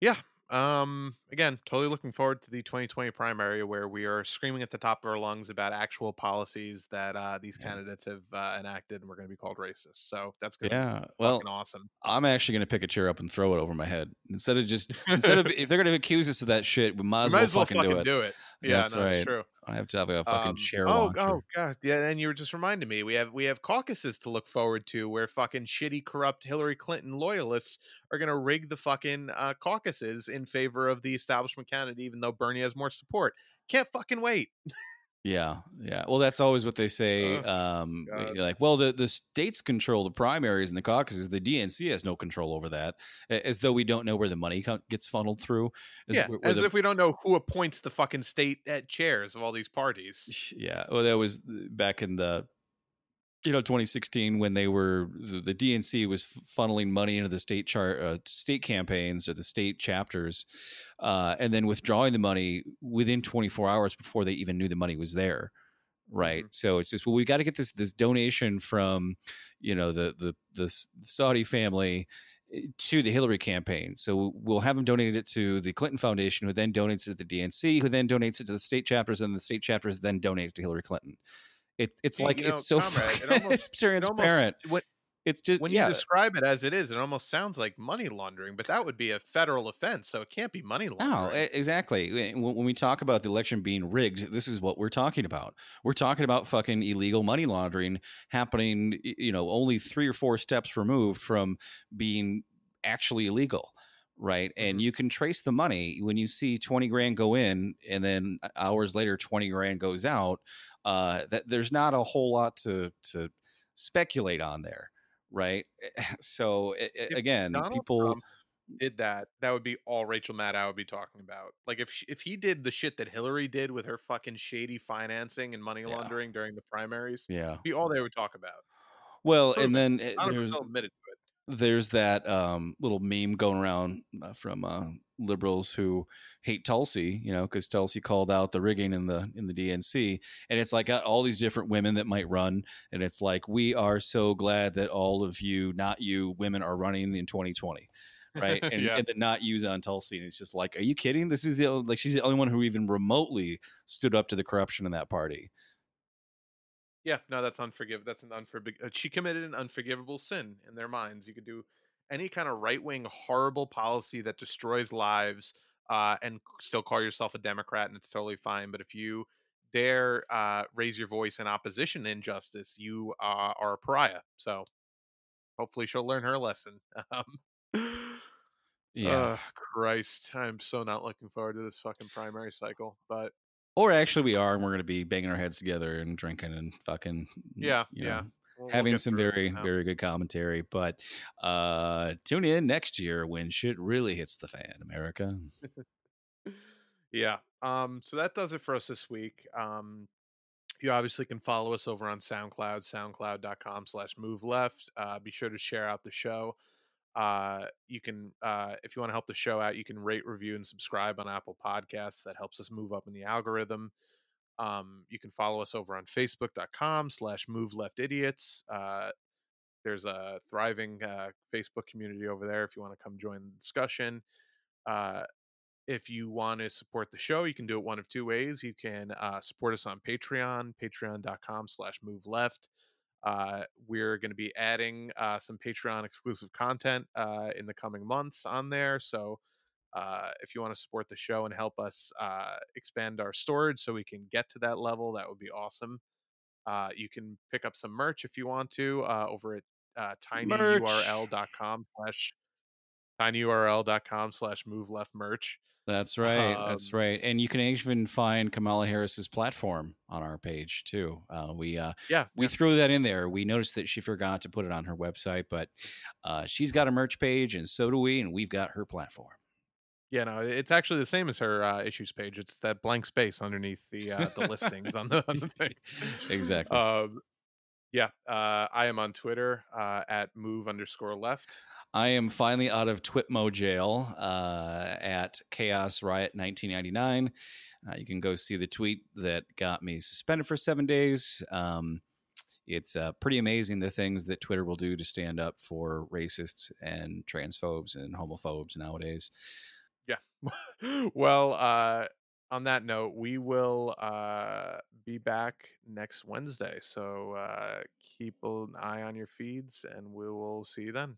Yeah. 0.00 0.16
Um. 0.48 1.16
Again, 1.32 1.58
totally 1.66 1.88
looking 1.88 2.12
forward 2.12 2.40
to 2.42 2.50
the 2.52 2.62
2020 2.62 3.10
primary 3.10 3.64
where 3.64 3.88
we 3.88 4.04
are 4.04 4.22
screaming 4.22 4.62
at 4.62 4.70
the 4.70 4.78
top 4.78 5.02
of 5.02 5.10
our 5.10 5.18
lungs 5.18 5.50
about 5.50 5.72
actual 5.72 6.12
policies 6.12 6.86
that 6.92 7.16
uh, 7.16 7.38
these 7.42 7.58
Yeah. 7.60 7.66
candidates 7.66 8.04
have 8.04 8.22
uh, 8.32 8.56
enacted, 8.60 9.00
and 9.00 9.08
we're 9.10 9.16
going 9.16 9.26
to 9.26 9.32
be 9.32 9.36
called 9.36 9.56
racist. 9.56 9.96
So 10.08 10.36
that's 10.40 10.56
going 10.56 10.70
to 10.70 10.76
Yeah. 10.76 11.00
be 11.00 11.06
Well, 11.18 11.42
awesome. 11.48 11.90
I'm 12.04 12.24
actually 12.24 12.52
going 12.52 12.60
to 12.60 12.66
pick 12.68 12.84
a 12.84 12.86
chair 12.86 13.08
up 13.08 13.18
and 13.18 13.28
throw 13.30 13.56
it 13.56 13.58
over 13.58 13.74
my 13.74 13.86
head 13.86 14.12
instead 14.30 14.56
of 14.56 14.66
just 14.66 14.92
instead 15.08 15.38
of 15.38 15.46
if 15.48 15.68
they're 15.68 15.78
going 15.78 15.86
to 15.86 15.94
accuse 15.94 16.28
us 16.28 16.40
of 16.42 16.46
that 16.46 16.64
shit, 16.64 16.96
we 16.96 17.02
might 17.02 17.22
We 17.22 17.26
as, 17.26 17.32
might 17.32 17.38
well, 17.38 17.44
as 17.44 17.54
well 17.54 17.64
fucking, 17.66 17.76
fucking 17.78 17.90
do 17.90 17.98
it. 17.98 18.04
do 18.04 18.20
it. 18.20 18.34
Yeah, 18.62 18.82
That's 18.82 18.94
no, 18.94 19.04
right. 19.04 19.26
true. 19.26 19.42
I 19.66 19.74
have 19.74 19.88
to 19.88 19.98
have 19.98 20.08
a 20.10 20.24
fucking 20.24 20.54
Um, 20.54 20.56
chair 20.56 20.86
oh, 20.86 20.92
launcher. 20.94 21.28
oh 21.28 21.42
god, 21.54 21.76
yeah, 21.82 22.08
and 22.08 22.20
you 22.20 22.28
were 22.28 22.34
just 22.34 22.52
reminding 22.52 22.88
me. 22.88 23.02
We 23.02 23.14
have 23.14 23.32
we 23.32 23.44
have 23.44 23.62
caucuses 23.62 24.18
to 24.20 24.30
look 24.30 24.46
forward 24.46 24.86
to 24.88 25.08
where 25.08 25.26
fucking 25.28 25.66
shitty, 25.66 26.04
corrupt 26.04 26.44
Hillary 26.44 26.76
Clinton 26.76 27.12
loyalists 27.12 27.78
are 28.12 28.18
going 28.18 28.28
to 28.28 28.36
rig 28.36 28.68
the 28.68 28.76
fucking 28.76 29.30
uh, 29.34 29.54
caucuses 29.54 30.28
in 30.28 30.46
favor 30.46 30.88
of 30.88 31.02
the 31.02 31.14
establishment 31.14 31.68
candidate, 31.70 32.00
even 32.04 32.20
though 32.20 32.32
Bernie 32.32 32.60
has 32.60 32.76
more 32.76 32.90
support. 32.90 33.34
Can't 33.68 33.88
fucking 33.92 34.20
wait. 34.20 34.50
Yeah, 35.26 35.56
yeah. 35.82 36.04
Well, 36.06 36.18
that's 36.18 36.38
always 36.38 36.64
what 36.64 36.76
they 36.76 36.86
say. 36.86 37.36
Ugh, 37.38 37.46
um, 37.46 38.06
eh, 38.16 38.30
you're 38.34 38.44
like, 38.44 38.60
well, 38.60 38.76
the 38.76 38.92
the 38.92 39.08
states 39.08 39.60
control 39.60 40.04
the 40.04 40.10
primaries 40.12 40.70
and 40.70 40.76
the 40.76 40.82
caucuses. 40.82 41.28
The 41.28 41.40
DNC 41.40 41.90
has 41.90 42.04
no 42.04 42.14
control 42.14 42.54
over 42.54 42.68
that, 42.68 42.94
as 43.28 43.58
though 43.58 43.72
we 43.72 43.82
don't 43.82 44.06
know 44.06 44.14
where 44.14 44.28
the 44.28 44.36
money 44.36 44.62
co- 44.62 44.78
gets 44.88 45.06
funneled 45.06 45.40
through. 45.40 45.72
As 46.08 46.14
yeah, 46.16 46.28
where- 46.28 46.38
where 46.38 46.50
as 46.50 46.58
the- 46.58 46.64
if 46.66 46.72
we 46.74 46.80
don't 46.82 46.96
know 46.96 47.18
who 47.24 47.34
appoints 47.34 47.80
the 47.80 47.90
fucking 47.90 48.22
state 48.22 48.58
at 48.68 48.88
chairs 48.88 49.34
of 49.34 49.42
all 49.42 49.50
these 49.50 49.68
parties. 49.68 50.52
yeah. 50.56 50.84
Well, 50.92 51.02
that 51.02 51.18
was 51.18 51.38
eh, 51.38 51.66
back 51.70 52.02
in 52.02 52.14
the 52.14 52.46
you 53.46 53.52
know 53.52 53.60
2016 53.62 54.38
when 54.38 54.54
they 54.54 54.68
were 54.68 55.08
the, 55.14 55.40
the 55.40 55.54
DNC 55.54 56.06
was 56.08 56.26
funneling 56.46 56.90
money 56.90 57.18
into 57.18 57.28
the 57.28 57.40
state 57.40 57.66
chart 57.66 58.00
uh, 58.00 58.18
state 58.26 58.62
campaigns 58.62 59.28
or 59.28 59.34
the 59.34 59.44
state 59.44 59.78
chapters, 59.78 60.46
uh, 61.00 61.36
and 61.38 61.52
then 61.54 61.66
withdrawing 61.66 62.12
the 62.12 62.18
money 62.18 62.64
within 62.82 63.22
24 63.22 63.68
hours 63.68 63.94
before 63.96 64.24
they 64.24 64.32
even 64.32 64.58
knew 64.58 64.68
the 64.68 64.76
money 64.76 64.96
was 64.96 65.14
there. 65.14 65.52
Right. 66.10 66.44
Mhm. 66.44 66.54
So 66.54 66.78
it's 66.78 66.90
just 66.90 67.06
well, 67.06 67.14
we've 67.14 67.26
got 67.26 67.38
to 67.38 67.44
get 67.44 67.56
this 67.56 67.72
this 67.72 67.92
donation 67.92 68.60
from 68.60 69.16
you 69.60 69.74
know 69.74 69.92
the 69.92 70.14
the 70.18 70.36
the 70.54 70.70
Saudi 71.02 71.44
family 71.44 72.06
eh, 72.52 72.62
to 72.78 73.02
the 73.02 73.10
Hillary 73.10 73.38
campaign. 73.38 73.96
So 73.96 74.32
we'll 74.36 74.60
have 74.60 74.76
them 74.76 74.84
donate 74.84 75.16
it 75.16 75.26
to 75.28 75.60
the 75.60 75.72
Clinton 75.72 75.98
Foundation, 75.98 76.46
who 76.46 76.52
then 76.52 76.72
donates 76.72 77.02
it 77.08 77.10
to 77.10 77.14
the 77.14 77.24
DNC, 77.24 77.80
who 77.80 77.88
then 77.88 78.08
donates 78.08 78.40
it 78.40 78.46
to 78.48 78.52
the 78.52 78.58
state 78.60 78.86
chapters, 78.86 79.20
and 79.20 79.34
the 79.34 79.40
state 79.40 79.62
chapters 79.62 80.00
then 80.00 80.20
donates 80.20 80.52
to 80.54 80.62
Hillary 80.62 80.82
Clinton. 80.82 81.16
It, 81.78 81.92
it's 82.02 82.18
You- 82.18 82.24
like 82.26 82.38
you 82.38 82.44
know, 82.44 82.50
it's 82.50 82.66
so 82.66 82.80
comrade, 82.80 83.20
it 83.22 83.30
almost- 83.44 83.72
It 83.74 83.78
transparent. 83.78 84.54
almost- 84.62 84.70
when, 84.72 84.82
it's 85.24 85.40
just 85.40 85.60
when 85.60 85.72
yeah, 85.72 85.88
you 85.88 85.92
describe 85.92 86.36
it 86.36 86.44
as 86.44 86.62
it 86.62 86.72
is, 86.72 86.92
it 86.92 86.96
almost 86.98 87.28
sounds 87.28 87.58
like 87.58 87.76
money 87.76 88.08
laundering, 88.08 88.54
but 88.54 88.68
that 88.68 88.84
would 88.86 88.96
be 88.96 89.10
a 89.10 89.18
federal 89.18 89.68
offense, 89.68 90.08
so 90.08 90.22
it 90.22 90.30
can't 90.30 90.52
be 90.52 90.62
money 90.62 90.88
laundering. 90.88 91.42
e- 91.44 91.48
exactly. 91.52 92.32
When 92.32 92.64
we 92.64 92.72
talk 92.72 93.02
about 93.02 93.24
the 93.24 93.28
election 93.28 93.60
being 93.60 93.90
rigged, 93.90 94.30
this 94.32 94.46
is 94.46 94.60
what 94.60 94.78
we're 94.78 94.88
talking 94.88 95.24
about. 95.24 95.56
We're 95.82 95.94
talking 95.94 96.24
about 96.24 96.46
fucking 96.46 96.80
illegal 96.84 97.24
money 97.24 97.44
laundering 97.44 97.98
happening, 98.28 99.00
you 99.02 99.32
know, 99.32 99.50
only 99.50 99.80
three 99.80 100.06
or 100.06 100.12
four 100.12 100.38
steps 100.38 100.76
removed 100.76 101.20
from 101.20 101.56
being 101.96 102.44
actually 102.84 103.26
illegal. 103.26 103.72
Right. 104.18 104.52
And 104.56 104.78
Mhm. 104.78 104.82
you 104.82 104.92
can 104.92 105.08
trace 105.10 105.42
the 105.42 105.52
money 105.52 105.98
when 106.00 106.16
you 106.16 106.26
see 106.28 106.56
20 106.56 106.86
grand 106.88 107.16
go 107.18 107.34
in 107.34 107.74
and 107.90 108.02
then 108.02 108.38
hours 108.56 108.94
later 108.94 109.16
20 109.18 109.48
grand 109.50 109.78
goes 109.80 110.04
out. 110.06 110.40
Uh, 110.86 111.22
that 111.30 111.42
there's 111.48 111.72
not 111.72 111.92
a 111.94 112.02
whole 112.02 112.32
lot 112.32 112.56
to, 112.56 112.90
to 113.02 113.28
speculate 113.74 114.40
on 114.40 114.62
there. 114.62 114.88
right? 115.30 115.66
So 116.20 116.74
i- 116.80 116.90
i- 116.98 117.08
again, 117.16 117.52
Donald 117.52 117.72
people. 117.74 118.00
Trump 118.00 118.22
did 118.80 118.98
that, 118.98 119.28
that 119.42 119.50
would 119.52 119.62
be 119.62 119.76
all 119.86 120.06
Rachel 120.06 120.34
Maddow 120.34 120.66
would 120.68 120.74
be 120.76 120.84
talking 120.84 121.20
about. 121.20 121.52
Like 121.68 121.78
if 121.80 121.90
if 122.08 122.20
he 122.20 122.36
did 122.36 122.64
the 122.64 122.70
shit 122.72 122.96
that 122.96 123.08
Hillary 123.08 123.46
did 123.48 123.70
with 123.70 123.84
her 123.86 123.98
fucking 124.08 124.36
shady 124.36 124.78
financing 124.78 125.54
and 125.54 125.62
money 125.62 125.82
Yeah. 125.82 125.96
laundering 125.96 126.32
during 126.32 126.54
the 126.56 126.62
primaries, 126.70 127.26
Yeah. 127.28 127.58
be 127.62 127.72
all 127.72 127.88
they 127.88 128.00
would 128.00 128.12
talk 128.14 128.34
about. 128.34 128.62
Well, 129.24 129.54
and 129.54 129.74
then 129.74 130.00
uh, 130.00 130.12
Donald 130.18 130.34
there's 130.36 130.54
admitted 130.54 130.90
it. 130.90 131.05
There's 131.48 131.88
that 131.90 132.28
um, 132.28 132.74
little 132.80 132.98
meme 132.98 133.34
going 133.34 133.56
around 133.58 134.02
uh, 134.22 134.32
from 134.32 134.64
uh, 134.64 134.86
liberals 135.18 135.72
who 135.72 136.06
hate 136.42 136.64
Tulsi, 136.64 137.20
you 137.24 137.32
know, 137.32 137.42
because 137.42 137.68
Tulsi 137.68 138.00
called 138.00 138.30
out 138.30 138.52
the 138.52 138.60
rigging 138.60 138.92
in 138.92 139.06
the 139.06 139.30
in 139.36 139.46
the 139.46 139.54
DNC, 139.54 140.18
and 140.50 140.58
it's 140.58 140.72
like 140.72 140.86
got 140.86 141.04
all 141.04 141.22
these 141.22 141.38
different 141.38 141.68
women 141.68 141.94
that 141.94 142.06
might 142.06 142.28
run, 142.28 142.62
and 142.92 143.02
it's 143.02 143.20
like 143.20 143.48
we 143.48 143.74
are 143.74 144.00
so 144.00 144.34
glad 144.34 144.74
that 144.74 144.88
all 144.90 145.24
of 145.24 145.40
you, 145.40 145.72
not 145.74 146.00
you, 146.00 146.34
women 146.38 146.62
are 146.62 146.76
running 146.76 147.14
in 147.14 147.26
2020. 147.26 147.88
Right, 148.34 148.62
and, 148.70 148.82
Yeah. 148.82 148.96
and 148.98 149.06
the 149.06 149.14
not 149.14 149.42
use 149.42 149.64
on 149.64 149.80
Tulsi, 149.80 150.18
and 150.18 150.26
it's 150.26 150.38
just 150.38 150.54
like, 150.54 150.76
are 150.76 150.82
you 150.82 150.94
kidding? 150.94 151.28
This 151.28 151.44
is 151.44 151.56
the 151.58 151.68
like 151.68 151.98
she's 151.98 152.14
the 152.14 152.22
only 152.22 152.38
one 152.38 152.48
who 152.48 152.62
even 152.62 152.86
remotely 152.86 153.60
stood 153.86 154.14
up 154.14 154.28
to 154.28 154.36
the 154.36 154.44
corruption 154.44 154.84
in 154.84 154.92
that 154.92 155.08
party. 155.08 155.50
Yeah, 157.06 157.18
no, 157.30 157.40
that's 157.40 157.60
unforgive. 157.60 158.04
That's 158.04 158.24
an 158.24 158.32
unforgivable. 158.32 158.90
She 158.92 159.10
committed 159.10 159.44
an 159.44 159.54
unforgivable 159.54 160.18
sin 160.18 160.56
in 160.68 160.74
their 160.74 160.88
minds. 160.88 161.28
You 161.28 161.34
could 161.34 161.46
do 161.46 161.64
any 162.10 162.28
kind 162.28 162.48
of 162.48 162.58
right 162.58 162.82
wing 162.82 163.06
horrible 163.10 163.66
policy 163.68 164.22
that 164.22 164.38
destroys 164.38 164.92
lives, 164.92 165.54
uh, 165.88 166.16
and 166.22 166.40
still 166.60 166.82
call 166.82 167.00
yourself 167.00 167.34
a 167.36 167.38
Democrat, 167.38 167.88
and 167.88 167.96
it's 167.96 168.10
totally 168.10 168.36
fine. 168.36 168.72
But 168.72 168.82
if 168.82 168.94
you 168.94 169.26
dare 169.72 170.24
uh, 170.30 170.64
raise 170.74 170.98
your 170.98 171.08
voice 171.08 171.38
in 171.38 171.46
opposition 171.46 172.04
to 172.04 172.10
injustice, 172.10 172.76
you 172.78 173.14
uh, 173.22 173.54
are 173.60 173.74
a 173.74 173.78
pariah. 173.78 174.22
So 174.36 174.66
hopefully, 175.58 175.86
she'll 175.86 176.06
learn 176.06 176.24
her 176.24 176.38
lesson. 176.38 176.80
Um, 177.12 177.38
Yeah, 178.94 179.38
Christ, 179.54 180.34
I'm 180.34 180.58
so 180.60 180.82
not 180.82 181.04
looking 181.04 181.28
forward 181.28 181.54
to 181.54 181.62
this 181.62 181.78
fucking 181.80 182.08
primary 182.14 182.50
cycle. 182.52 182.98
But 183.08 183.32
or 183.76 183.92
actually, 183.92 184.24
we 184.24 184.36
are, 184.36 184.54
and 184.54 184.62
we're 184.62 184.70
going 184.70 184.78
to 184.78 184.84
be 184.84 185.04
banging 185.04 185.30
our 185.30 185.36
heads 185.36 185.58
together 185.58 186.00
and 186.00 186.16
drinking 186.18 186.54
and 186.54 186.74
fucking 186.86 187.28
yeah, 187.54 187.84
you 187.92 188.04
yeah. 188.06 188.08
know, 188.08 188.22
we'll- 188.22 188.32
we'll 188.58 188.70
having 188.70 188.96
some 188.98 189.14
very 189.16 189.50
very 189.50 189.84
good 189.84 189.98
commentary. 189.98 190.62
But 190.62 190.98
uh 191.42 192.14
tune 192.24 192.44
in 192.44 192.66
next 192.66 192.98
year 192.98 193.26
when 193.26 193.50
shit 193.50 193.78
really 193.78 194.14
hits 194.14 194.38
the 194.38 194.48
fan 194.48 194.78
america. 194.82 195.38
Yeah 197.12 197.38
um 197.62 198.00
so 198.02 198.16
that 198.16 198.34
does 198.34 198.52
it 198.52 198.62
for 198.62 198.74
us 198.74 198.86
this 198.86 199.08
week. 199.08 199.46
Um 199.56 200.08
you 200.82 200.90
obviously 200.90 201.24
can 201.24 201.40
follow 201.40 201.72
us 201.72 201.86
over 201.88 202.06
on 202.08 202.18
soundcloud 202.18 202.80
soundcloud.com 202.90 203.86
slash 203.86 204.14
move 204.18 204.42
left. 204.42 204.90
Uh 204.96 205.18
be 205.18 205.30
sure 205.30 205.48
to 205.48 205.58
share 205.58 205.88
out 205.88 206.02
the 206.02 206.10
show 206.10 206.56
uh 207.16 207.64
you 207.88 208.00
can 208.00 208.30
uh 208.42 208.74
if 208.84 208.94
you 208.94 209.00
want 209.00 209.08
to 209.08 209.14
help 209.14 209.26
the 209.26 209.34
show 209.34 209.58
out 209.60 209.74
you 209.76 209.84
can 209.84 209.98
rate 209.98 210.26
review 210.26 210.54
and 210.54 210.66
subscribe 210.66 211.18
on 211.18 211.28
apple 211.28 211.56
podcasts. 211.64 212.22
That 212.24 212.36
helps 212.36 212.60
us 212.60 212.70
move 212.70 212.92
up 212.92 213.04
in 213.06 213.14
the 213.14 213.24
algorithm. 213.24 213.90
Um 214.58 215.04
you 215.08 215.18
can 215.18 215.30
follow 215.30 215.60
us 215.60 215.74
over 215.74 215.96
on 215.96 216.04
facebook.com 216.04 217.10
slash 217.10 217.46
move 217.48 217.72
left 217.72 218.00
idiots. 218.00 218.64
Uh 218.72 219.10
there's 219.82 220.04
a 220.04 220.40
thriving 220.50 221.00
uh, 221.02 221.28
facebook 221.54 221.86
community 221.88 222.26
over 222.26 222.44
there 222.44 222.64
if 222.64 222.74
you 222.74 222.82
want 222.82 222.92
to 222.92 223.02
come 223.02 223.16
join 223.18 223.40
the 223.44 223.58
discussion. 223.58 224.22
Uh 224.86 225.22
if 225.86 226.10
you 226.10 226.28
want 226.28 226.60
to 226.60 226.68
support 226.68 227.08
the 227.12 227.18
show 227.18 227.44
you 227.44 227.54
can 227.54 227.66
do 227.66 227.78
it 227.78 227.84
one 227.84 227.98
of 227.98 228.06
two 228.08 228.26
ways. 228.26 228.62
You 228.62 228.74
can 228.74 229.10
uh, 229.12 229.40
support 229.40 229.72
us 229.72 229.86
on 229.86 230.00
patreon 230.06 230.74
patreon.com 230.82 231.68
slash 231.68 231.98
move 232.04 232.26
left 232.26 232.68
uh, 233.24 233.62
we're 233.88 234.18
going 234.18 234.30
to 234.30 234.36
be 234.36 234.52
adding 234.56 235.10
uh, 235.16 235.38
some 235.38 235.58
patreon 235.64 236.04
exclusive 236.04 236.52
content 236.52 237.06
uh, 237.16 237.48
in 237.58 237.66
the 237.66 237.74
coming 237.74 238.06
months 238.06 238.44
on 238.44 238.70
there 238.70 239.00
so 239.00 239.38
uh, 239.96 240.30
if 240.42 240.54
you 240.54 240.60
want 240.60 240.74
to 240.74 240.80
support 240.80 241.08
the 241.08 241.16
show 241.16 241.46
and 241.46 241.54
help 241.54 241.78
us 241.78 242.12
uh, 242.20 242.56
expand 242.76 243.18
our 243.18 243.32
storage 243.32 243.80
so 243.80 243.94
we 243.94 244.04
can 244.04 244.26
get 244.30 244.48
to 244.50 244.58
that 244.58 244.78
level 244.78 245.12
that 245.12 245.26
would 245.26 245.38
be 245.38 245.50
awesome. 245.50 245.98
Uh, 246.66 246.88
you 246.94 247.08
can 247.08 247.38
pick 247.50 247.64
up 247.64 247.76
some 247.76 247.90
merch 247.90 248.24
if 248.24 248.36
you 248.36 248.46
want 248.46 248.70
to 248.70 249.02
uh, 249.04 249.26
over 249.28 249.56
at 249.56 249.62
uh, 249.96 250.14
tinyurl.com 250.20 251.86
slash 251.96 252.32
tinyurl.com 253.18 254.32
slash 254.32 254.64
move 254.66 254.90
left 254.90 255.10
merch 255.14 255.58
that's 255.86 256.18
right 256.18 256.58
that's 256.64 256.92
Um, 256.92 256.92
right 256.92 257.20
and 257.22 257.40
you 257.40 257.48
can 257.48 257.60
even 257.60 258.06
find 258.06 258.50
kamala 258.50 258.86
harris's 258.86 259.28
platform 259.28 259.94
on 260.08 260.22
our 260.22 260.36
page 260.38 260.84
too 260.84 261.22
uh, 261.30 261.52
we 261.54 261.78
uh 261.78 261.92
yeah 262.08 262.26
we 262.34 262.46
yeah. 262.46 262.48
threw 262.48 262.76
that 262.76 262.90
in 262.90 263.02
there 263.02 263.28
we 263.28 263.44
noticed 263.44 263.74
that 263.76 263.88
she 263.88 264.00
forgot 264.00 264.40
to 264.42 264.48
put 264.48 264.64
it 264.64 264.72
on 264.72 264.84
her 264.84 264.96
website 264.96 265.44
but 265.48 265.68
uh 266.24 266.44
she's 266.46 266.72
got 266.72 266.88
a 266.88 266.90
merch 266.90 267.18
page 267.18 267.54
and 267.54 267.68
so 267.68 267.90
do 267.90 267.98
we 267.98 268.20
and 268.20 268.32
we've 268.32 268.48
got 268.50 268.70
her 268.72 268.84
platform 268.84 269.30
Yeah, 270.10 270.24
no, 270.24 270.38
it's 270.40 270.70
actually 270.70 271.00
the 271.00 271.06
same 271.06 271.28
as 271.28 271.38
her 271.40 271.64
uh, 271.64 271.82
issues 271.82 272.12
page. 272.12 272.38
It's 272.38 272.56
that 272.56 272.80
blank 272.80 273.06
space 273.06 273.42
underneath 273.42 273.82
the 273.90 274.12
uh, 274.12 274.28
the 274.34 274.42
listings 274.42 274.94
on 274.94 275.08
the 275.08 275.24
on 275.28 275.40
the 275.40 275.48
thing. 275.48 275.74
Exactly. 276.28 276.78
Um, 276.78 277.20
yeah, 277.92 278.10
uh, 278.28 278.68
I 278.72 278.86
am 278.86 278.98
on 278.98 279.12
Twitter 279.14 279.64
uh, 279.76 280.04
at 280.08 280.30
move 280.36 280.68
underscore 280.68 281.16
left. 281.16 281.58
I 281.96 282.08
am 282.08 282.28
finally 282.28 282.68
out 282.70 282.88
of 282.88 283.00
Twitmo 283.00 283.50
jail 283.50 284.14
uh, 284.18 284.96
at 285.00 285.40
Chaos 285.50 286.02
Riot 286.02 286.32
1999. 286.34 287.32
Uh, 287.88 287.94
you 287.96 288.04
can 288.04 288.20
go 288.20 288.34
see 288.36 288.56
the 288.56 288.66
tweet 288.66 289.00
that 289.14 289.44
got 289.56 289.82
me 289.82 290.00
suspended 290.00 290.46
for 290.46 290.58
seven 290.58 290.84
days. 290.84 291.42
Um, 291.50 292.02
it's 292.66 292.96
uh, 292.96 293.12
pretty 293.12 293.38
amazing 293.38 293.78
the 293.78 293.90
things 293.90 294.26
that 294.26 294.42
Twitter 294.42 294.66
will 294.66 294.76
do 294.76 294.94
to 294.94 295.04
stand 295.04 295.40
up 295.40 295.54
for 295.58 296.06
racists 296.12 296.70
and 296.82 297.24
transphobes 297.24 297.96
and 297.96 298.14
homophobes 298.14 298.76
nowadays. 298.76 299.30
Yeah. 300.06 300.16
well, 301.14 301.54
uh, 301.54 302.08
on 302.50 302.64
that 302.64 302.84
note, 302.84 303.14
we 303.16 303.38
will 303.38 303.94
uh, 303.98 304.80
be 305.06 305.16
back 305.16 305.54
next 305.88 306.26
Wednesday. 306.26 306.76
So 306.82 307.32
uh, 307.32 307.78
keep 308.18 308.34
an 308.42 308.74
eye 308.78 309.00
on 309.00 309.16
your 309.16 309.28
feeds, 309.28 309.86
and 309.96 310.12
we 310.12 310.28
will 310.28 310.66
see 310.66 310.82
you 310.82 310.92
then. 310.92 311.16